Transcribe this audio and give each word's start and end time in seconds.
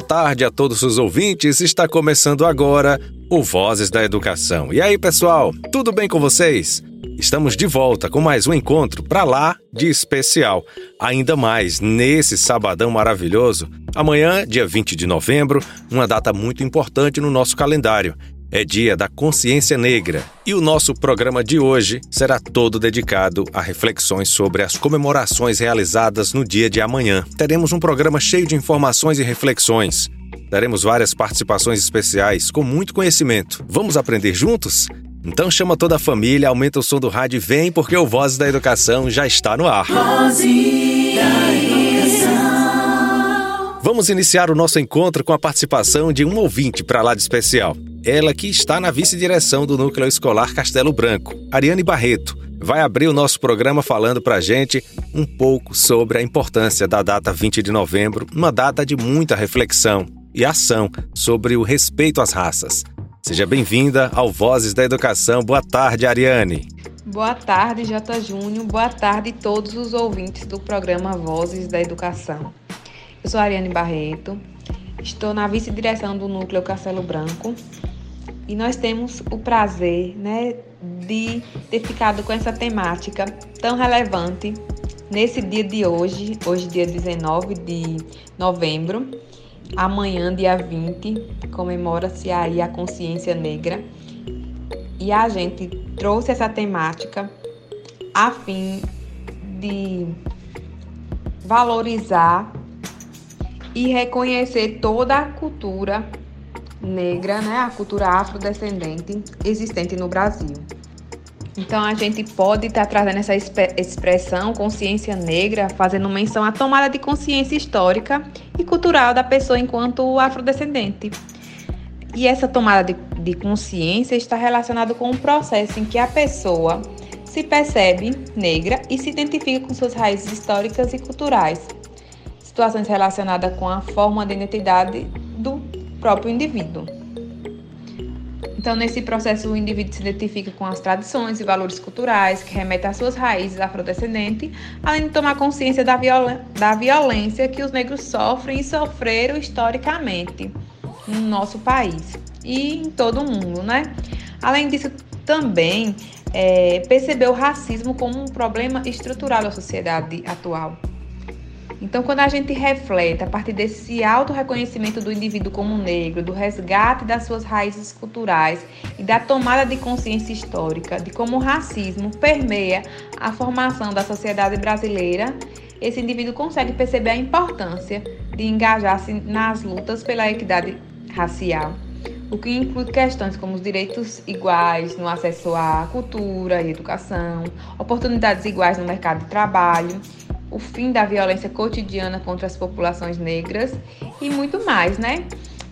Boa 0.00 0.08
tarde 0.08 0.46
a 0.46 0.50
todos 0.50 0.82
os 0.82 0.96
ouvintes. 0.96 1.60
Está 1.60 1.86
começando 1.86 2.46
agora 2.46 2.98
o 3.28 3.42
Vozes 3.42 3.90
da 3.90 4.02
Educação. 4.02 4.72
E 4.72 4.80
aí, 4.80 4.96
pessoal, 4.96 5.52
tudo 5.70 5.92
bem 5.92 6.08
com 6.08 6.18
vocês? 6.18 6.82
Estamos 7.18 7.54
de 7.54 7.66
volta 7.66 8.08
com 8.08 8.18
mais 8.18 8.46
um 8.46 8.54
encontro 8.54 9.02
para 9.02 9.24
lá 9.24 9.56
de 9.70 9.90
especial. 9.90 10.64
Ainda 10.98 11.36
mais 11.36 11.80
nesse 11.80 12.38
sabadão 12.38 12.90
maravilhoso. 12.90 13.68
Amanhã, 13.94 14.46
dia 14.46 14.66
20 14.66 14.96
de 14.96 15.06
novembro, 15.06 15.62
uma 15.90 16.08
data 16.08 16.32
muito 16.32 16.64
importante 16.64 17.20
no 17.20 17.30
nosso 17.30 17.54
calendário. 17.54 18.14
É 18.52 18.64
dia 18.64 18.96
da 18.96 19.06
consciência 19.06 19.78
negra 19.78 20.24
e 20.44 20.54
o 20.54 20.60
nosso 20.60 20.92
programa 20.92 21.44
de 21.44 21.60
hoje 21.60 22.00
será 22.10 22.40
todo 22.40 22.80
dedicado 22.80 23.44
a 23.52 23.60
reflexões 23.60 24.28
sobre 24.28 24.64
as 24.64 24.76
comemorações 24.76 25.60
realizadas 25.60 26.32
no 26.32 26.44
dia 26.44 26.68
de 26.68 26.80
amanhã. 26.80 27.24
Teremos 27.38 27.72
um 27.72 27.78
programa 27.78 28.18
cheio 28.18 28.48
de 28.48 28.56
informações 28.56 29.20
e 29.20 29.22
reflexões. 29.22 30.08
Teremos 30.50 30.82
várias 30.82 31.14
participações 31.14 31.78
especiais 31.78 32.50
com 32.50 32.64
muito 32.64 32.92
conhecimento. 32.92 33.64
Vamos 33.68 33.96
aprender 33.96 34.34
juntos? 34.34 34.88
Então 35.24 35.48
chama 35.48 35.76
toda 35.76 35.94
a 35.94 36.00
família, 36.00 36.48
aumenta 36.48 36.80
o 36.80 36.82
som 36.82 36.98
do 36.98 37.08
rádio 37.08 37.36
e 37.36 37.40
vem 37.40 37.70
porque 37.70 37.96
o 37.96 38.04
Vozes 38.04 38.36
da 38.36 38.48
Educação 38.48 39.08
já 39.08 39.28
está 39.28 39.56
no 39.56 39.68
ar. 39.68 39.86
Vozes 39.86 41.14
da 41.14 41.54
educação. 41.54 42.30
Vamos 43.80 44.08
iniciar 44.08 44.50
o 44.50 44.56
nosso 44.56 44.80
encontro 44.80 45.22
com 45.22 45.32
a 45.32 45.38
participação 45.38 46.12
de 46.12 46.24
um 46.24 46.36
ouvinte 46.36 46.82
para 46.82 47.00
lá 47.00 47.14
de 47.14 47.22
especial. 47.22 47.76
Ela 48.04 48.32
que 48.32 48.48
está 48.48 48.80
na 48.80 48.90
vice-direção 48.90 49.66
do 49.66 49.76
Núcleo 49.76 50.08
Escolar 50.08 50.54
Castelo 50.54 50.90
Branco, 50.90 51.34
Ariane 51.52 51.82
Barreto, 51.82 52.34
vai 52.58 52.80
abrir 52.80 53.06
o 53.08 53.12
nosso 53.12 53.38
programa 53.38 53.82
falando 53.82 54.22
para 54.22 54.36
a 54.36 54.40
gente 54.40 54.82
um 55.14 55.26
pouco 55.26 55.74
sobre 55.74 56.16
a 56.16 56.22
importância 56.22 56.88
da 56.88 57.02
data 57.02 57.30
20 57.30 57.62
de 57.62 57.70
novembro, 57.70 58.26
uma 58.34 58.50
data 58.50 58.86
de 58.86 58.96
muita 58.96 59.36
reflexão 59.36 60.06
e 60.34 60.46
ação 60.46 60.90
sobre 61.14 61.58
o 61.58 61.62
respeito 61.62 62.22
às 62.22 62.32
raças. 62.32 62.84
Seja 63.22 63.44
bem-vinda 63.44 64.10
ao 64.14 64.32
Vozes 64.32 64.72
da 64.72 64.82
Educação. 64.82 65.42
Boa 65.42 65.60
tarde, 65.60 66.06
Ariane. 66.06 66.66
Boa 67.04 67.34
tarde, 67.34 67.84
J. 67.84 68.18
Júnior. 68.22 68.64
Boa 68.64 68.88
tarde 68.88 69.28
a 69.28 69.42
todos 69.42 69.74
os 69.74 69.92
ouvintes 69.92 70.46
do 70.46 70.58
programa 70.58 71.12
Vozes 71.18 71.68
da 71.68 71.78
Educação. 71.78 72.50
Eu 73.22 73.28
sou 73.28 73.38
Ariane 73.38 73.68
Barreto, 73.68 74.40
estou 75.02 75.34
na 75.34 75.46
vice-direção 75.46 76.16
do 76.16 76.26
Núcleo 76.28 76.62
Castelo 76.62 77.02
Branco 77.02 77.54
e 78.50 78.56
nós 78.56 78.74
temos 78.74 79.22
o 79.30 79.38
prazer 79.38 80.16
né, 80.18 80.56
de 81.06 81.40
ter 81.70 81.78
ficado 81.78 82.24
com 82.24 82.32
essa 82.32 82.52
temática 82.52 83.24
tão 83.60 83.76
relevante 83.76 84.52
nesse 85.08 85.40
dia 85.40 85.62
de 85.62 85.86
hoje, 85.86 86.36
hoje, 86.44 86.66
dia 86.66 86.84
19 86.84 87.54
de 87.54 87.98
novembro. 88.36 89.08
Amanhã, 89.76 90.34
dia 90.34 90.56
20, 90.56 91.48
comemora-se 91.52 92.32
aí 92.32 92.60
a 92.60 92.66
consciência 92.66 93.36
negra. 93.36 93.84
E 94.98 95.12
a 95.12 95.28
gente 95.28 95.68
trouxe 95.96 96.32
essa 96.32 96.48
temática 96.48 97.30
a 98.12 98.32
fim 98.32 98.82
de 99.60 100.08
valorizar 101.46 102.52
e 103.76 103.86
reconhecer 103.86 104.80
toda 104.80 105.18
a 105.18 105.24
cultura 105.26 106.04
negra, 106.80 107.40
né, 107.40 107.58
a 107.58 107.70
cultura 107.70 108.08
afrodescendente 108.08 109.22
existente 109.44 109.96
no 109.96 110.08
Brasil. 110.08 110.54
Então 111.56 111.82
a 111.82 111.92
gente 111.94 112.24
pode 112.32 112.68
estar 112.68 112.82
tá 112.82 112.86
trazendo 112.86 113.18
essa 113.18 113.34
expressão 113.34 114.54
consciência 114.54 115.16
negra, 115.16 115.68
fazendo 115.68 116.08
menção 116.08 116.44
à 116.44 116.52
tomada 116.52 116.88
de 116.88 116.98
consciência 116.98 117.56
histórica 117.56 118.22
e 118.58 118.64
cultural 118.64 119.12
da 119.12 119.24
pessoa 119.24 119.58
enquanto 119.58 120.18
afrodescendente. 120.18 121.10
E 122.14 122.26
essa 122.26 122.48
tomada 122.48 122.92
de, 122.92 123.22
de 123.22 123.34
consciência 123.34 124.16
está 124.16 124.36
relacionada 124.36 124.94
com 124.94 125.10
o 125.10 125.16
processo 125.16 125.78
em 125.78 125.84
que 125.84 125.98
a 125.98 126.06
pessoa 126.06 126.80
se 127.24 127.42
percebe 127.44 128.10
negra 128.34 128.82
e 128.88 128.98
se 128.98 129.10
identifica 129.10 129.66
com 129.66 129.74
suas 129.74 129.94
raízes 129.94 130.32
históricas 130.32 130.92
e 130.92 130.98
culturais, 130.98 131.60
situações 132.40 132.88
relacionadas 132.88 133.56
com 133.56 133.68
a 133.68 133.80
forma 133.80 134.26
de 134.26 134.34
identidade 134.34 135.06
próprio 136.00 136.30
indivíduo. 136.30 136.86
Então, 138.60 138.76
nesse 138.76 139.00
processo, 139.00 139.50
o 139.50 139.56
indivíduo 139.56 139.94
se 139.94 140.02
identifica 140.02 140.50
com 140.50 140.66
as 140.66 140.80
tradições 140.80 141.40
e 141.40 141.44
valores 141.44 141.78
culturais 141.78 142.42
que 142.42 142.52
remetem 142.52 142.90
às 142.90 142.98
suas 142.98 143.14
raízes 143.14 143.58
afrodescendentes, 143.58 144.50
além 144.82 145.04
de 145.04 145.08
tomar 145.10 145.34
consciência 145.36 145.82
da, 145.82 145.98
da 146.58 146.74
violência 146.74 147.48
que 147.48 147.62
os 147.62 147.72
negros 147.72 148.02
sofrem 148.02 148.60
e 148.60 148.64
sofreram 148.64 149.38
historicamente 149.38 150.50
no 151.08 151.20
nosso 151.22 151.58
país 151.60 152.18
e 152.44 152.74
em 152.74 152.90
todo 152.90 153.22
o 153.22 153.24
mundo, 153.24 153.62
né? 153.62 153.94
Além 154.42 154.68
disso, 154.68 154.90
também 155.24 155.96
é, 156.34 156.80
perceber 156.88 157.28
o 157.28 157.32
racismo 157.32 157.94
como 157.94 158.20
um 158.20 158.26
problema 158.26 158.82
estrutural 158.86 159.42
da 159.42 159.50
sociedade 159.50 160.22
atual. 160.26 160.76
Então, 161.82 162.02
quando 162.02 162.20
a 162.20 162.28
gente 162.28 162.52
reflete 162.52 163.24
a 163.24 163.26
partir 163.26 163.54
desse 163.54 164.04
auto-reconhecimento 164.04 165.00
do 165.00 165.10
indivíduo 165.10 165.50
como 165.50 165.78
negro, 165.78 166.22
do 166.22 166.32
resgate 166.32 167.06
das 167.06 167.24
suas 167.24 167.42
raízes 167.42 167.90
culturais 167.92 168.64
e 168.98 169.02
da 169.02 169.18
tomada 169.18 169.64
de 169.64 169.78
consciência 169.78 170.32
histórica 170.32 171.00
de 171.00 171.10
como 171.10 171.36
o 171.36 171.40
racismo 171.40 172.10
permeia 172.10 172.82
a 173.18 173.32
formação 173.32 173.94
da 173.94 174.04
sociedade 174.04 174.58
brasileira, 174.58 175.34
esse 175.80 175.98
indivíduo 175.98 176.34
consegue 176.34 176.72
perceber 176.74 177.10
a 177.10 177.16
importância 177.16 178.04
de 178.36 178.44
engajar-se 178.44 179.14
nas 179.14 179.62
lutas 179.62 180.02
pela 180.02 180.30
equidade 180.30 180.76
racial, 181.14 181.72
o 182.30 182.36
que 182.36 182.50
inclui 182.50 182.84
questões 182.84 183.38
como 183.38 183.54
os 183.54 183.62
direitos 183.62 184.22
iguais 184.26 184.98
no 184.98 185.08
acesso 185.08 185.54
à 185.54 185.88
cultura 185.90 186.60
e 186.60 186.70
educação, 186.70 187.44
oportunidades 187.78 188.44
iguais 188.44 188.76
no 188.76 188.84
mercado 188.84 189.20
de 189.20 189.30
trabalho 189.30 189.98
o 190.50 190.58
fim 190.58 190.92
da 190.92 191.04
violência 191.04 191.48
cotidiana 191.48 192.20
contra 192.20 192.46
as 192.46 192.56
populações 192.56 193.18
negras 193.18 193.72
e 194.20 194.28
muito 194.28 194.64
mais, 194.64 194.98
né? 194.98 195.24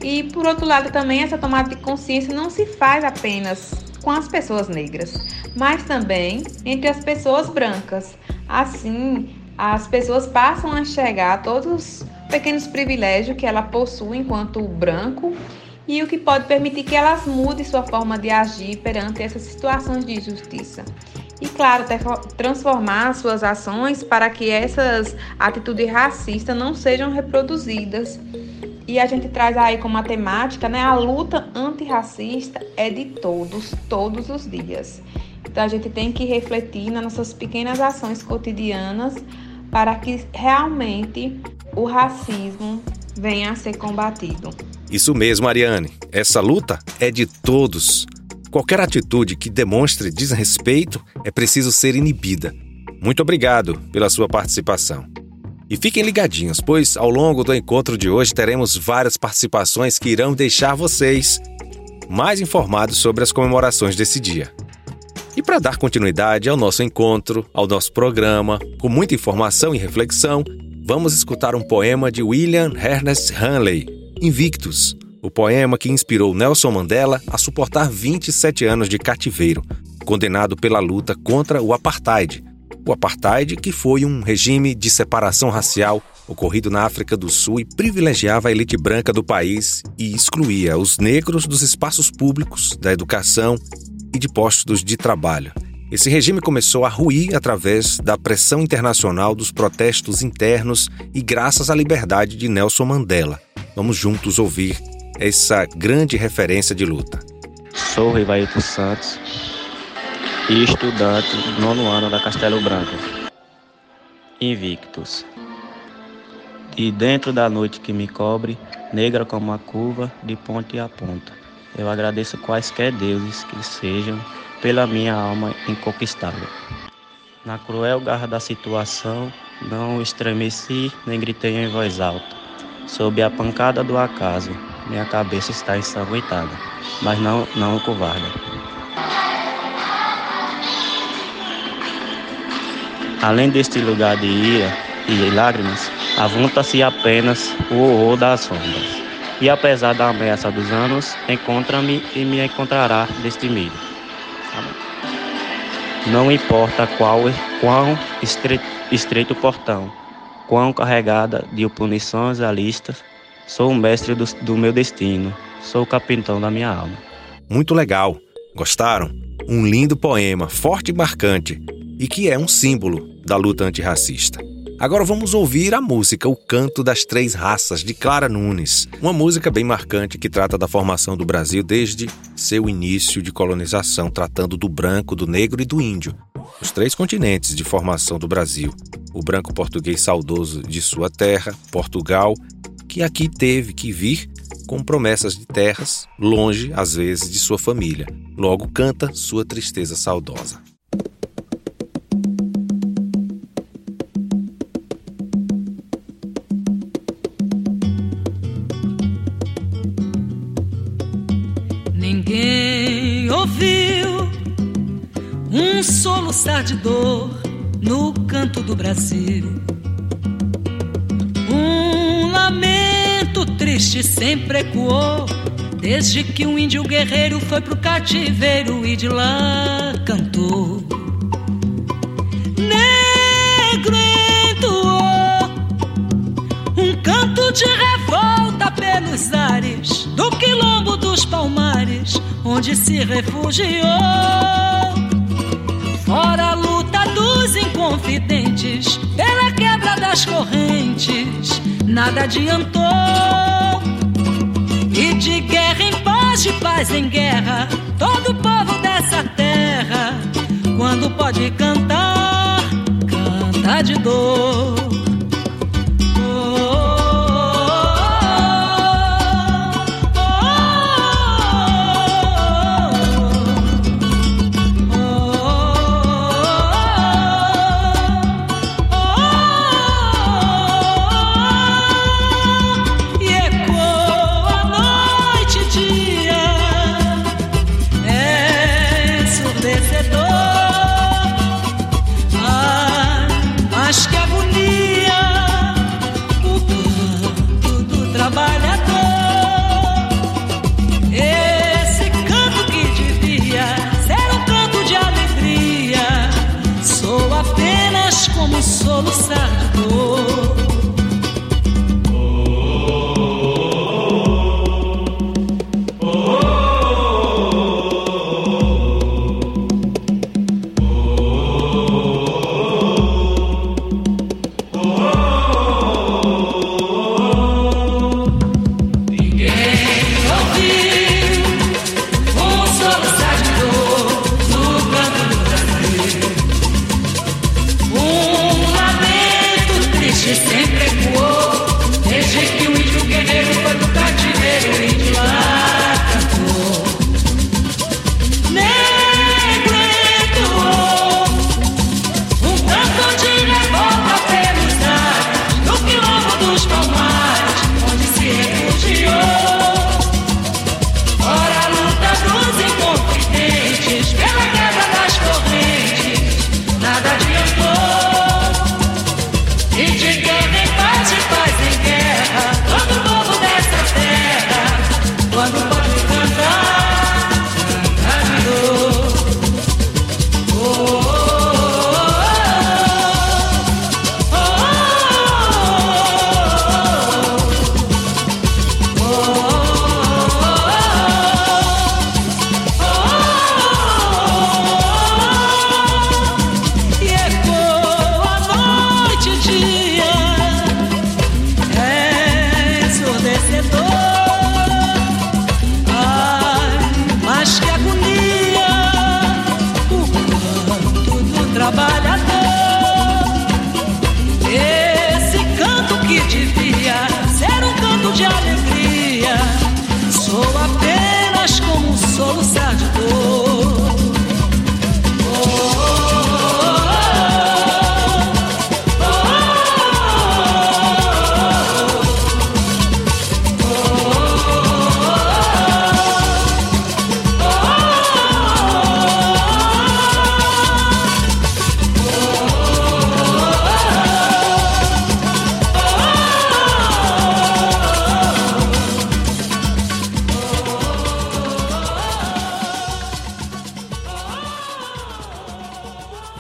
E 0.03 0.23
por 0.25 0.47
outro 0.47 0.65
lado, 0.65 0.93
também 0.93 1.23
essa 1.23 1.37
tomada 1.37 1.71
de 1.71 1.77
consciência 1.77 2.33
não 2.33 2.49
se 2.49 2.65
faz 2.65 3.03
apenas 3.05 3.75
com 4.03 4.11
as 4.11 4.29
pessoas 4.29 4.69
negras, 4.69 5.15
mas 5.57 5.83
também 5.83 6.45
entre 6.65 6.89
as 6.89 7.05
pessoas 7.05 7.49
brancas. 7.49 8.17
Assim, 8.49 9.29
as 9.57 9.89
pessoas 9.89 10.27
passam 10.27 10.73
a 10.73 10.81
enxergar 10.81 11.43
todos 11.43 11.67
os 11.67 12.07
pequenos 12.31 12.67
privilégios 12.67 13.37
que 13.37 13.45
ela 13.45 13.63
possui 13.63 14.19
enquanto 14.19 14.63
branco 14.63 15.37
e 15.87 16.03
o 16.03 16.07
que 16.07 16.19
pode 16.19 16.45
permitir 16.45 16.85
que 16.85 16.95
elas 16.95 17.27
mudem 17.27 17.65
sua 17.65 17.83
forma 17.83 18.19
de 18.19 18.31
agir 18.31 18.77
perante 18.77 19.23
essas 19.23 19.43
situações 19.43 20.05
de 20.05 20.13
injustiça 20.13 20.85
e, 21.41 21.49
claro, 21.49 21.85
transformar 22.37 23.15
suas 23.15 23.43
ações 23.43 24.03
para 24.03 24.29
que 24.29 24.51
essas 24.51 25.15
atitudes 25.39 25.91
racistas 25.91 26.57
não 26.57 26.75
sejam 26.75 27.13
reproduzidas. 27.13 28.19
E 28.87 28.99
a 28.99 29.07
gente 29.07 29.29
traz 29.29 29.57
aí 29.57 29.79
como 29.79 29.95
matemática, 29.95 30.69
né? 30.69 30.83
A 30.83 30.95
luta 30.95 31.49
antirracista 31.55 32.65
é 32.77 32.89
de 32.91 33.05
todos, 33.07 33.73
todos 33.89 34.31
os 34.31 34.51
dias. 34.51 35.03
Então 35.45 35.63
a 35.63 35.69
gente 35.69 35.89
tem 35.91 36.11
que 36.11 36.25
refletir 36.25 36.91
nas 36.91 37.03
nossas 37.03 37.33
pequenas 37.33 37.81
ações 37.81 38.23
cotidianas 38.23 39.15
para 39.71 39.95
que 39.97 40.25
realmente 40.33 41.41
o 41.77 41.85
racismo 41.85 42.83
venha 43.17 43.51
a 43.51 43.55
ser 43.55 43.77
combatido. 43.77 44.51
Isso 44.91 45.15
mesmo, 45.15 45.47
Ariane. 45.47 45.91
Essa 46.11 46.41
luta 46.41 46.79
é 46.99 47.11
de 47.11 47.27
todos. 47.27 48.07
Qualquer 48.51 48.81
atitude 48.81 49.37
que 49.37 49.51
demonstre 49.51 50.11
desrespeito 50.11 51.03
é 51.25 51.31
preciso 51.31 51.71
ser 51.71 51.95
inibida. 51.95 52.55
Muito 53.01 53.21
obrigado 53.21 53.79
pela 53.93 54.09
sua 54.09 54.27
participação. 54.27 55.07
E 55.71 55.77
fiquem 55.77 56.03
ligadinhos, 56.03 56.61
pois 56.61 56.97
ao 56.97 57.11
longo 57.11 57.45
do 57.45 57.55
encontro 57.55 57.99
de 57.99 58.09
hoje 58.09 58.33
teremos 58.33 58.75
várias 58.75 59.19
participações 59.19 59.99
que 59.99 60.09
irão 60.09 60.33
deixar 60.33 60.75
vocês 60.75 61.39
mais 62.09 62.41
informados 62.41 62.97
sobre 62.97 63.23
as 63.23 63.31
comemorações 63.31 63.95
desse 63.95 64.19
dia. 64.19 64.51
E 65.37 65.43
para 65.43 65.59
dar 65.59 65.77
continuidade 65.77 66.49
ao 66.49 66.57
nosso 66.57 66.83
encontro, 66.83 67.47
ao 67.53 67.67
nosso 67.67 67.93
programa, 67.93 68.59
com 68.81 68.89
muita 68.89 69.15
informação 69.15 69.75
e 69.75 69.79
reflexão, 69.79 70.43
vamos 70.85 71.13
escutar 71.13 71.55
um 71.55 71.61
poema 71.61 72.11
de 72.11 72.23
William 72.23 72.73
Ernest 72.75 73.33
Hanley, 73.35 73.87
Invictus, 74.21 74.97
o 75.23 75.31
poema 75.31 75.77
que 75.77 75.91
inspirou 75.91 76.35
Nelson 76.35 76.71
Mandela 76.71 77.21
a 77.27 77.39
suportar 77.39 77.91
27 77.91 78.65
anos 78.65 78.89
de 78.89 78.99
cativeiro, 78.99 79.63
condenado 80.05 80.57
pela 80.57 80.79
luta 80.79 81.15
contra 81.15 81.61
o 81.63 81.73
apartheid. 81.73 82.45
O 82.87 82.93
apartheid, 82.93 83.57
que 83.57 83.73
foi 83.73 84.05
um 84.05 84.23
regime 84.23 84.75
de 84.75 84.89
separação 84.89 85.51
racial 85.51 86.03
ocorrido 86.27 86.71
na 86.71 86.85
África 86.85 87.17
do 87.17 87.29
Sul 87.29 87.61
e 87.61 87.65
privilegiava 87.65 88.49
a 88.49 88.51
elite 88.51 88.77
branca 88.77 89.13
do 89.13 89.25
país 89.25 89.83
e 89.99 90.15
excluía 90.15 90.77
os 90.77 90.99
negros 90.99 91.47
dos 91.47 91.63
espaços 91.63 92.11
públicos, 92.11 92.77
da 92.77 92.93
educação 92.93 93.57
e 94.15 94.19
de 94.19 94.29
postos 94.29 94.85
de 94.85 94.97
trabalho. 94.97 95.53
Esse 95.91 96.11
regime 96.11 96.41
começou 96.41 96.85
a 96.85 96.89
ruir 96.89 97.35
através 97.35 97.99
da 97.99 98.19
pressão 98.19 98.61
internacional 98.61 99.35
dos 99.35 99.51
protestos 99.51 100.23
internos 100.23 100.91
e 101.15 101.23
graças 101.23 101.71
à 101.71 101.75
liberdade 101.75 102.37
de 102.37 102.47
Nelson 102.47 102.85
Mandela. 102.85 103.41
Vamos 103.75 103.97
juntos 103.97 104.39
ouvir 104.39 104.79
essa 105.19 105.67
grande 105.67 106.17
referência 106.17 106.75
de 106.75 106.85
luta. 106.85 107.19
Sou 107.75 108.13
Rivailton 108.13 108.61
Santos 108.61 109.19
e 110.49 110.63
estudante 110.63 111.37
do 111.37 111.61
nono 111.61 111.89
ano 111.89 112.09
da 112.09 112.21
Castelo 112.21 112.61
Branco. 112.61 112.93
Invictus. 114.41 115.27
E 116.77 116.93
dentro 116.93 117.33
da 117.33 117.51
noite 117.51 117.81
que 117.81 117.93
me 117.93 118.07
cobre, 118.07 118.57
negra 118.93 119.25
como 119.25 119.53
a 119.53 119.59
curva, 119.59 120.13
de 120.23 120.37
ponta 120.37 120.85
a 120.85 120.89
ponta. 120.89 121.33
Eu 121.77 121.91
agradeço 121.91 122.39
quaisquer 122.39 122.93
deuses 122.93 123.43
que 123.45 123.61
sejam 123.65 124.21
pela 124.63 124.87
minha 124.87 125.15
alma 125.15 125.53
inconquistável. 125.67 126.49
Na 127.45 127.59
cruel 127.59 128.01
garra 128.01 128.29
da 128.29 128.39
situação, 128.39 129.33
não 129.63 130.01
estremeci 130.01 130.93
nem 131.05 131.19
gritei 131.19 131.57
em 131.57 131.69
voz 131.69 132.01
alta. 132.01 132.37
Sob 132.87 133.21
a 133.21 133.29
pancada 133.29 133.83
do 133.83 133.99
acaso, 133.99 134.53
minha 134.89 135.05
cabeça 135.05 135.51
está 135.51 135.77
ensanguentada, 135.77 136.51
mas 137.03 137.19
não, 137.19 137.47
não 137.57 137.79
covarde. 137.81 138.25
Além 143.23 143.51
deste 143.51 143.81
lugar 143.81 144.17
de 144.17 144.27
ira 144.27 144.73
e 145.09 145.31
lágrimas, 145.35 145.91
avunta-se 146.17 146.83
apenas 146.83 147.55
o 147.71 147.75
horror 147.75 148.17
das 148.17 148.41
sombras. 148.41 149.03
E 149.41 149.49
apesar 149.49 149.95
da 149.95 150.09
ameaça 150.09 150.51
dos 150.51 150.71
anos, 150.73 151.17
encontra-me 151.29 152.03
e 152.15 152.25
me 152.25 152.45
encontrará 152.45 153.07
destemido. 153.23 153.75
Não 156.07 156.33
importa 156.33 156.87
qual, 156.97 157.21
quão 157.61 157.99
estreito, 158.23 159.33
o 159.33 159.37
portão, 159.37 159.93
quão 160.47 160.73
carregada 160.73 161.45
de 161.53 161.69
punições 161.69 162.41
a 162.41 162.51
lista, 162.51 162.97
sou 163.49 163.71
o 163.71 163.75
mestre 163.75 164.15
do, 164.15 164.25
do 164.43 164.57
meu 164.57 164.73
destino, 164.73 165.35
sou 165.63 165.83
o 165.83 165.87
capitão 165.87 166.41
da 166.41 166.51
minha 166.51 166.69
alma. 166.69 166.97
Muito 167.49 167.75
legal. 167.75 168.17
Gostaram? 168.55 169.11
Um 169.49 169.67
lindo 169.67 169.97
poema, 169.97 170.49
forte 170.49 170.91
e 170.91 170.95
marcante, 170.95 171.61
e 171.99 172.07
que 172.07 172.29
é 172.29 172.39
um 172.39 172.47
símbolo 172.47 173.09
da 173.25 173.37
luta 173.37 173.65
antirracista. 173.65 174.39
Agora 174.79 175.05
vamos 175.05 175.35
ouvir 175.35 175.75
a 175.75 175.81
música 175.81 176.29
O 176.29 176.37
Canto 176.37 176.85
das 176.85 177.05
Três 177.05 177.35
Raças, 177.35 177.83
de 177.83 177.95
Clara 177.95 178.29
Nunes. 178.29 178.87
Uma 179.01 179.13
música 179.13 179.51
bem 179.51 179.65
marcante 179.65 180.19
que 180.19 180.29
trata 180.29 180.57
da 180.57 180.69
formação 180.69 181.17
do 181.17 181.25
Brasil 181.25 181.65
desde 181.65 182.09
seu 182.37 182.69
início 182.69 183.21
de 183.21 183.33
colonização, 183.33 184.09
tratando 184.09 184.57
do 184.57 184.69
branco, 184.69 185.17
do 185.17 185.27
negro 185.27 185.61
e 185.61 185.65
do 185.65 185.81
índio. 185.81 186.15
Os 186.61 186.71
três 186.71 186.95
continentes 186.95 187.57
de 187.57 187.65
formação 187.65 188.21
do 188.21 188.29
Brasil. 188.29 188.73
O 189.13 189.21
branco 189.21 189.53
português 189.53 190.01
saudoso 190.01 190.63
de 190.63 190.81
sua 190.81 191.11
terra, 191.11 191.53
Portugal, 191.73 192.35
que 192.89 193.03
aqui 193.03 193.29
teve 193.29 193.73
que 193.73 193.93
vir 193.93 194.31
com 194.67 194.83
promessas 194.83 195.37
de 195.37 195.47
terras, 195.47 196.09
longe, 196.19 196.73
às 196.75 196.95
vezes, 196.95 197.31
de 197.31 197.39
sua 197.39 197.59
família. 197.59 198.07
Logo 198.37 198.69
canta 198.69 199.13
sua 199.15 199.45
tristeza 199.45 199.95
saudosa. 199.95 200.61
soluçar 216.39 216.63
de 216.63 216.77
dor 216.77 217.31
no 217.81 218.13
canto 218.27 218.63
do 218.63 218.77
Brasil. 218.77 219.45
Um 221.51 222.31
lamento 222.31 222.78
triste 223.69 224.03
sempre 224.03 224.61
ecoou, 224.61 225.27
desde 225.79 226.25
que 226.25 226.47
um 226.47 226.59
índio 226.59 226.83
guerreiro 226.83 227.39
foi 227.39 227.61
pro 227.61 227.77
cativeiro 227.77 228.83
e 228.87 228.97
de 228.97 229.11
lá 229.11 229.93
cantou. 230.07 230.83
Negro 232.57 233.95
entoou 234.51 235.51
um 236.79 237.03
canto 237.03 237.53
de 237.53 237.67
revolta 237.67 238.71
pelos 238.71 239.35
ares 239.35 240.07
do 240.17 240.31
quilombo 240.31 240.97
dos 240.97 241.27
palmares, 241.27 242.15
onde 242.47 242.75
se 242.75 243.05
refugiou. 243.05 243.85
Fora 246.07 246.53
a 246.53 246.55
luta 246.55 247.05
dos 247.09 247.55
inconfidentes, 247.55 248.99
pela 249.15 249.53
quebra 249.53 249.95
das 249.97 250.25
correntes, 250.25 251.61
nada 251.89 252.23
adiantou. 252.23 252.83
E 254.93 255.15
de 255.15 255.41
guerra 255.41 255.83
em 255.83 255.93
paz, 256.03 256.43
de 256.43 256.53
paz 256.55 256.91
em 256.91 257.09
guerra, 257.09 257.69
todo 257.99 258.35
povo 258.35 258.79
dessa 258.83 259.25
terra, 259.37 260.15
quando 260.77 261.11
pode 261.11 261.51
cantar, 261.53 262.61
canta 263.09 263.83
de 263.83 263.95
dor. 263.99 264.88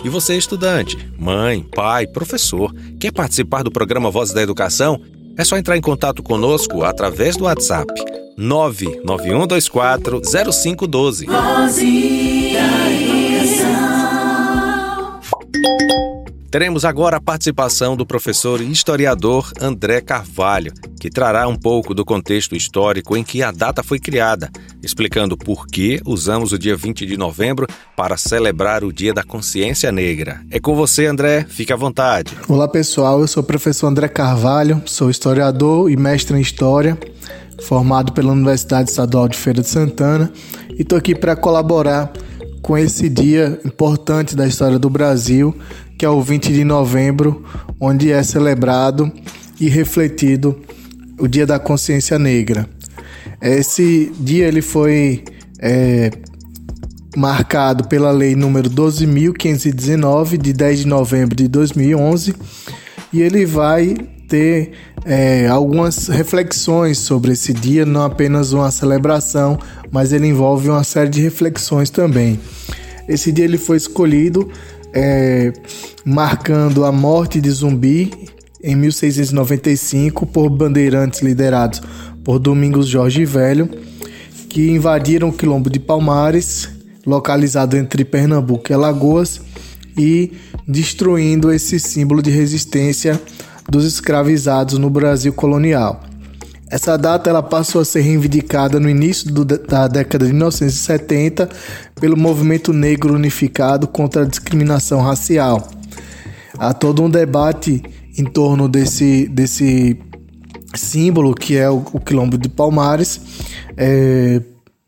Você, 0.09 0.37
estudante, 0.37 0.97
mãe, 1.19 1.63
pai, 1.63 2.07
professor, 2.07 2.75
quer 2.99 3.13
participar 3.13 3.63
do 3.63 3.71
programa 3.71 4.11
Vozes 4.11 4.35
da 4.35 4.43
Educação? 4.43 5.01
É 5.37 5.45
só 5.45 5.57
entrar 5.57 5.77
em 5.77 5.81
contato 5.81 6.23
conosco 6.23 6.83
através 6.83 7.37
do 7.37 7.45
WhatsApp 7.45 7.93
99124 8.37 10.21
0512. 10.23 11.27
Vozes 11.27 12.53
da 12.53 12.91
Educação. 12.91 13.89
Teremos 16.51 16.87
agora 16.87 17.19
a 17.19 17.21
participação 17.21 17.95
do 17.95 18.07
professor 18.07 18.63
e 18.63 18.73
historiador 18.73 19.53
André 19.61 20.01
Carvalho, 20.01 20.73
que 20.99 21.11
trará 21.11 21.47
um 21.47 21.55
pouco 21.55 21.93
do 21.93 22.07
contexto 22.07 22.57
histórico 22.57 23.15
em 23.15 23.23
que 23.23 23.43
a 23.43 23.51
data 23.51 23.83
foi 23.83 23.99
criada, 23.99 24.51
explicando 24.83 25.37
por 25.37 25.67
que 25.67 26.01
usamos 26.07 26.51
o 26.51 26.59
dia 26.59 26.75
20 26.75 27.05
de 27.05 27.19
novembro 27.19 27.67
para 27.95 28.17
celebrar 28.17 28.83
o 28.83 28.91
Dia 28.91 29.13
da 29.13 29.23
Consciência 29.23 29.93
Negra. 29.93 30.41
É 30.51 30.59
com 30.59 30.75
você, 30.75 31.05
André, 31.05 31.45
fique 31.47 31.71
à 31.71 31.77
vontade. 31.77 32.35
Olá, 32.49 32.67
pessoal, 32.67 33.21
eu 33.21 33.29
sou 33.29 33.43
o 33.43 33.47
professor 33.47 33.87
André 33.89 34.09
Carvalho, 34.09 34.83
sou 34.87 35.11
historiador 35.11 35.91
e 35.91 35.99
mestre 35.99 36.35
em 36.35 36.41
História, 36.41 36.99
formado 37.61 38.13
pela 38.13 38.33
Universidade 38.33 38.89
Estadual 38.89 39.29
de 39.29 39.37
Feira 39.37 39.61
de 39.61 39.69
Santana, 39.69 40.33
e 40.71 40.81
estou 40.81 40.97
aqui 40.97 41.15
para 41.15 41.37
colaborar 41.37 42.11
com 42.63 42.77
esse 42.77 43.09
dia 43.09 43.61
importante 43.65 44.35
da 44.35 44.47
história 44.47 44.79
do 44.79 44.91
Brasil, 44.91 45.55
que 45.99 46.07
é 46.07 46.09
o 46.09 46.23
20 46.23 46.53
de 46.53 46.63
novembro, 46.63 47.45
onde 47.81 48.13
é 48.13 48.23
celebrado 48.23 49.11
e 49.61 49.69
refletido 49.69 50.57
o 51.19 51.27
Dia 51.27 51.45
da 51.45 51.59
Consciência 51.59 52.17
Negra. 52.21 52.69
Esse 53.43 54.13
dia 54.21 54.47
ele 54.47 54.63
foi 54.63 55.25
é, 55.59 56.13
marcado 57.17 57.89
pela 57.89 58.13
Lei 58.13 58.37
número 58.37 58.71
12.519, 58.71 60.37
de 60.37 60.53
10 60.53 60.79
de 60.81 60.87
novembro 60.87 61.35
de 61.35 61.49
2011, 61.49 62.35
e 63.13 63.21
ele 63.21 63.45
vai 63.45 63.97
ter 64.29 64.73
é, 65.05 65.49
algumas 65.49 66.07
reflexões 66.07 66.99
sobre 66.99 67.33
esse 67.33 67.53
dia, 67.53 67.85
não 67.85 68.05
apenas 68.05 68.53
uma 68.53 68.71
celebração, 68.71 69.59
mas 69.91 70.13
ele 70.13 70.29
envolve 70.29 70.69
uma 70.69 70.85
série 70.85 71.11
de 71.11 71.21
reflexões 71.21 71.91
também. 71.91 72.39
Esse 73.09 73.33
dia 73.33 73.47
ele 73.47 73.59
foi 73.59 73.79
escolhido 73.79 74.49
é, 74.93 75.53
marcando 76.05 76.85
a 76.85 76.93
morte 76.93 77.41
de 77.41 77.51
Zumbi 77.51 78.13
em 78.63 78.75
1695 78.77 80.27
por 80.27 80.49
bandeirantes 80.51 81.21
liderados 81.21 81.81
por 82.25 82.39
Domingos 82.39 82.87
Jorge 82.87 83.25
Velho, 83.25 83.69
que 84.49 84.71
invadiram 84.71 85.29
o 85.29 85.33
quilombo 85.33 85.71
de 85.71 85.79
Palmares, 85.79 86.69
localizado 87.07 87.77
entre 87.77 88.05
Pernambuco 88.05 88.71
e 88.71 88.75
Alagoas, 88.75 89.41
e 89.97 90.33
destruindo 90.67 91.53
esse 91.53 91.79
símbolo 91.79 92.23
de 92.23 92.31
resistência 92.31 93.21
dos 93.69 93.85
escravizados 93.85 94.79
no 94.79 94.89
Brasil 94.89 95.33
colonial. 95.33 96.08
Essa 96.71 96.99
data 96.99 97.31
ela 97.31 97.43
passou 97.43 97.81
a 97.81 97.85
ser 97.85 98.01
reivindicada 98.03 98.79
no 98.79 98.89
início 98.89 99.33
do, 99.33 99.45
da 99.45 99.89
década 99.89 100.27
de 100.27 100.33
1970 100.33 101.49
pelo 101.99 102.17
movimento 102.17 102.73
negro 102.73 103.15
unificado 103.15 103.89
contra 103.89 104.23
a 104.23 104.27
discriminação 104.27 105.01
racial. 105.01 105.67
Há 106.59 106.75
todo 106.75 107.03
um 107.03 107.09
debate 107.09 107.83
em 108.19 108.25
torno 108.25 108.69
desse, 108.69 109.27
desse 109.29 109.99
símbolo 110.75 111.35
que 111.35 111.57
é 111.57 111.71
o, 111.71 111.85
o 111.93 112.01
Quilombo 112.01 112.37
de 112.37 112.49
Palmares, 112.49 113.21
é, 113.77 114.43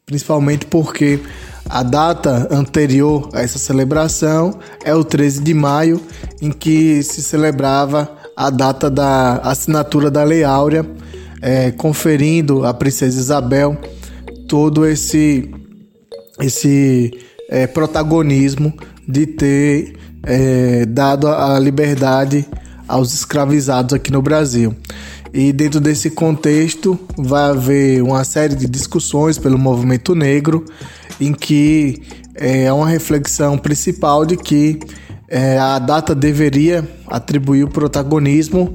principalmente 0.05 0.67
porque 0.67 1.21
a 1.69 1.83
data 1.83 2.49
anterior 2.51 3.31
a 3.33 3.41
essa 3.41 3.59
celebração 3.59 4.59
é 4.85 4.95
o 4.95 5.03
13 5.03 5.41
de 5.41 5.55
maio, 5.55 6.03
em 6.43 6.51
que 6.51 7.03
se 7.03 7.23
celebrava 7.23 8.11
a 8.37 8.51
data 8.51 8.91
da 8.91 9.37
assinatura 9.37 10.11
da 10.11 10.25
Lei 10.25 10.45
Áurea 10.45 10.85
é, 11.41 11.71
conferindo 11.71 12.65
à 12.65 12.75
princesa 12.75 13.19
Isabel 13.19 13.79
todo 14.49 14.87
esse 14.87 15.51
esse 16.41 17.13
é, 17.49 17.67
protagonismo 17.67 18.73
de 19.07 19.27
ter 19.27 19.97
é, 20.23 20.87
dado 20.87 21.29
a 21.29 21.59
liberdade 21.59 22.47
aos 22.89 23.13
escravizados 23.13 23.95
aqui 23.95 24.11
no 24.11 24.23
Brasil. 24.23 24.75
E 25.33 25.53
dentro 25.53 25.81
desse 25.81 26.11
contexto 26.11 26.99
vai 27.17 27.51
haver 27.51 28.03
uma 28.03 28.25
série 28.25 28.55
de 28.55 28.67
discussões 28.67 29.39
pelo 29.39 29.59
movimento 29.59 30.15
negro, 30.15 30.65
em 31.21 31.33
que 31.33 32.03
é 32.35 32.73
uma 32.73 32.89
reflexão 32.89 33.57
principal 33.57 34.25
de 34.25 34.37
que 34.37 34.81
é, 35.29 35.59
a 35.59 35.79
data 35.79 36.15
deveria 36.15 36.89
atribuir 37.07 37.65
o 37.65 37.69
protagonismo 37.69 38.73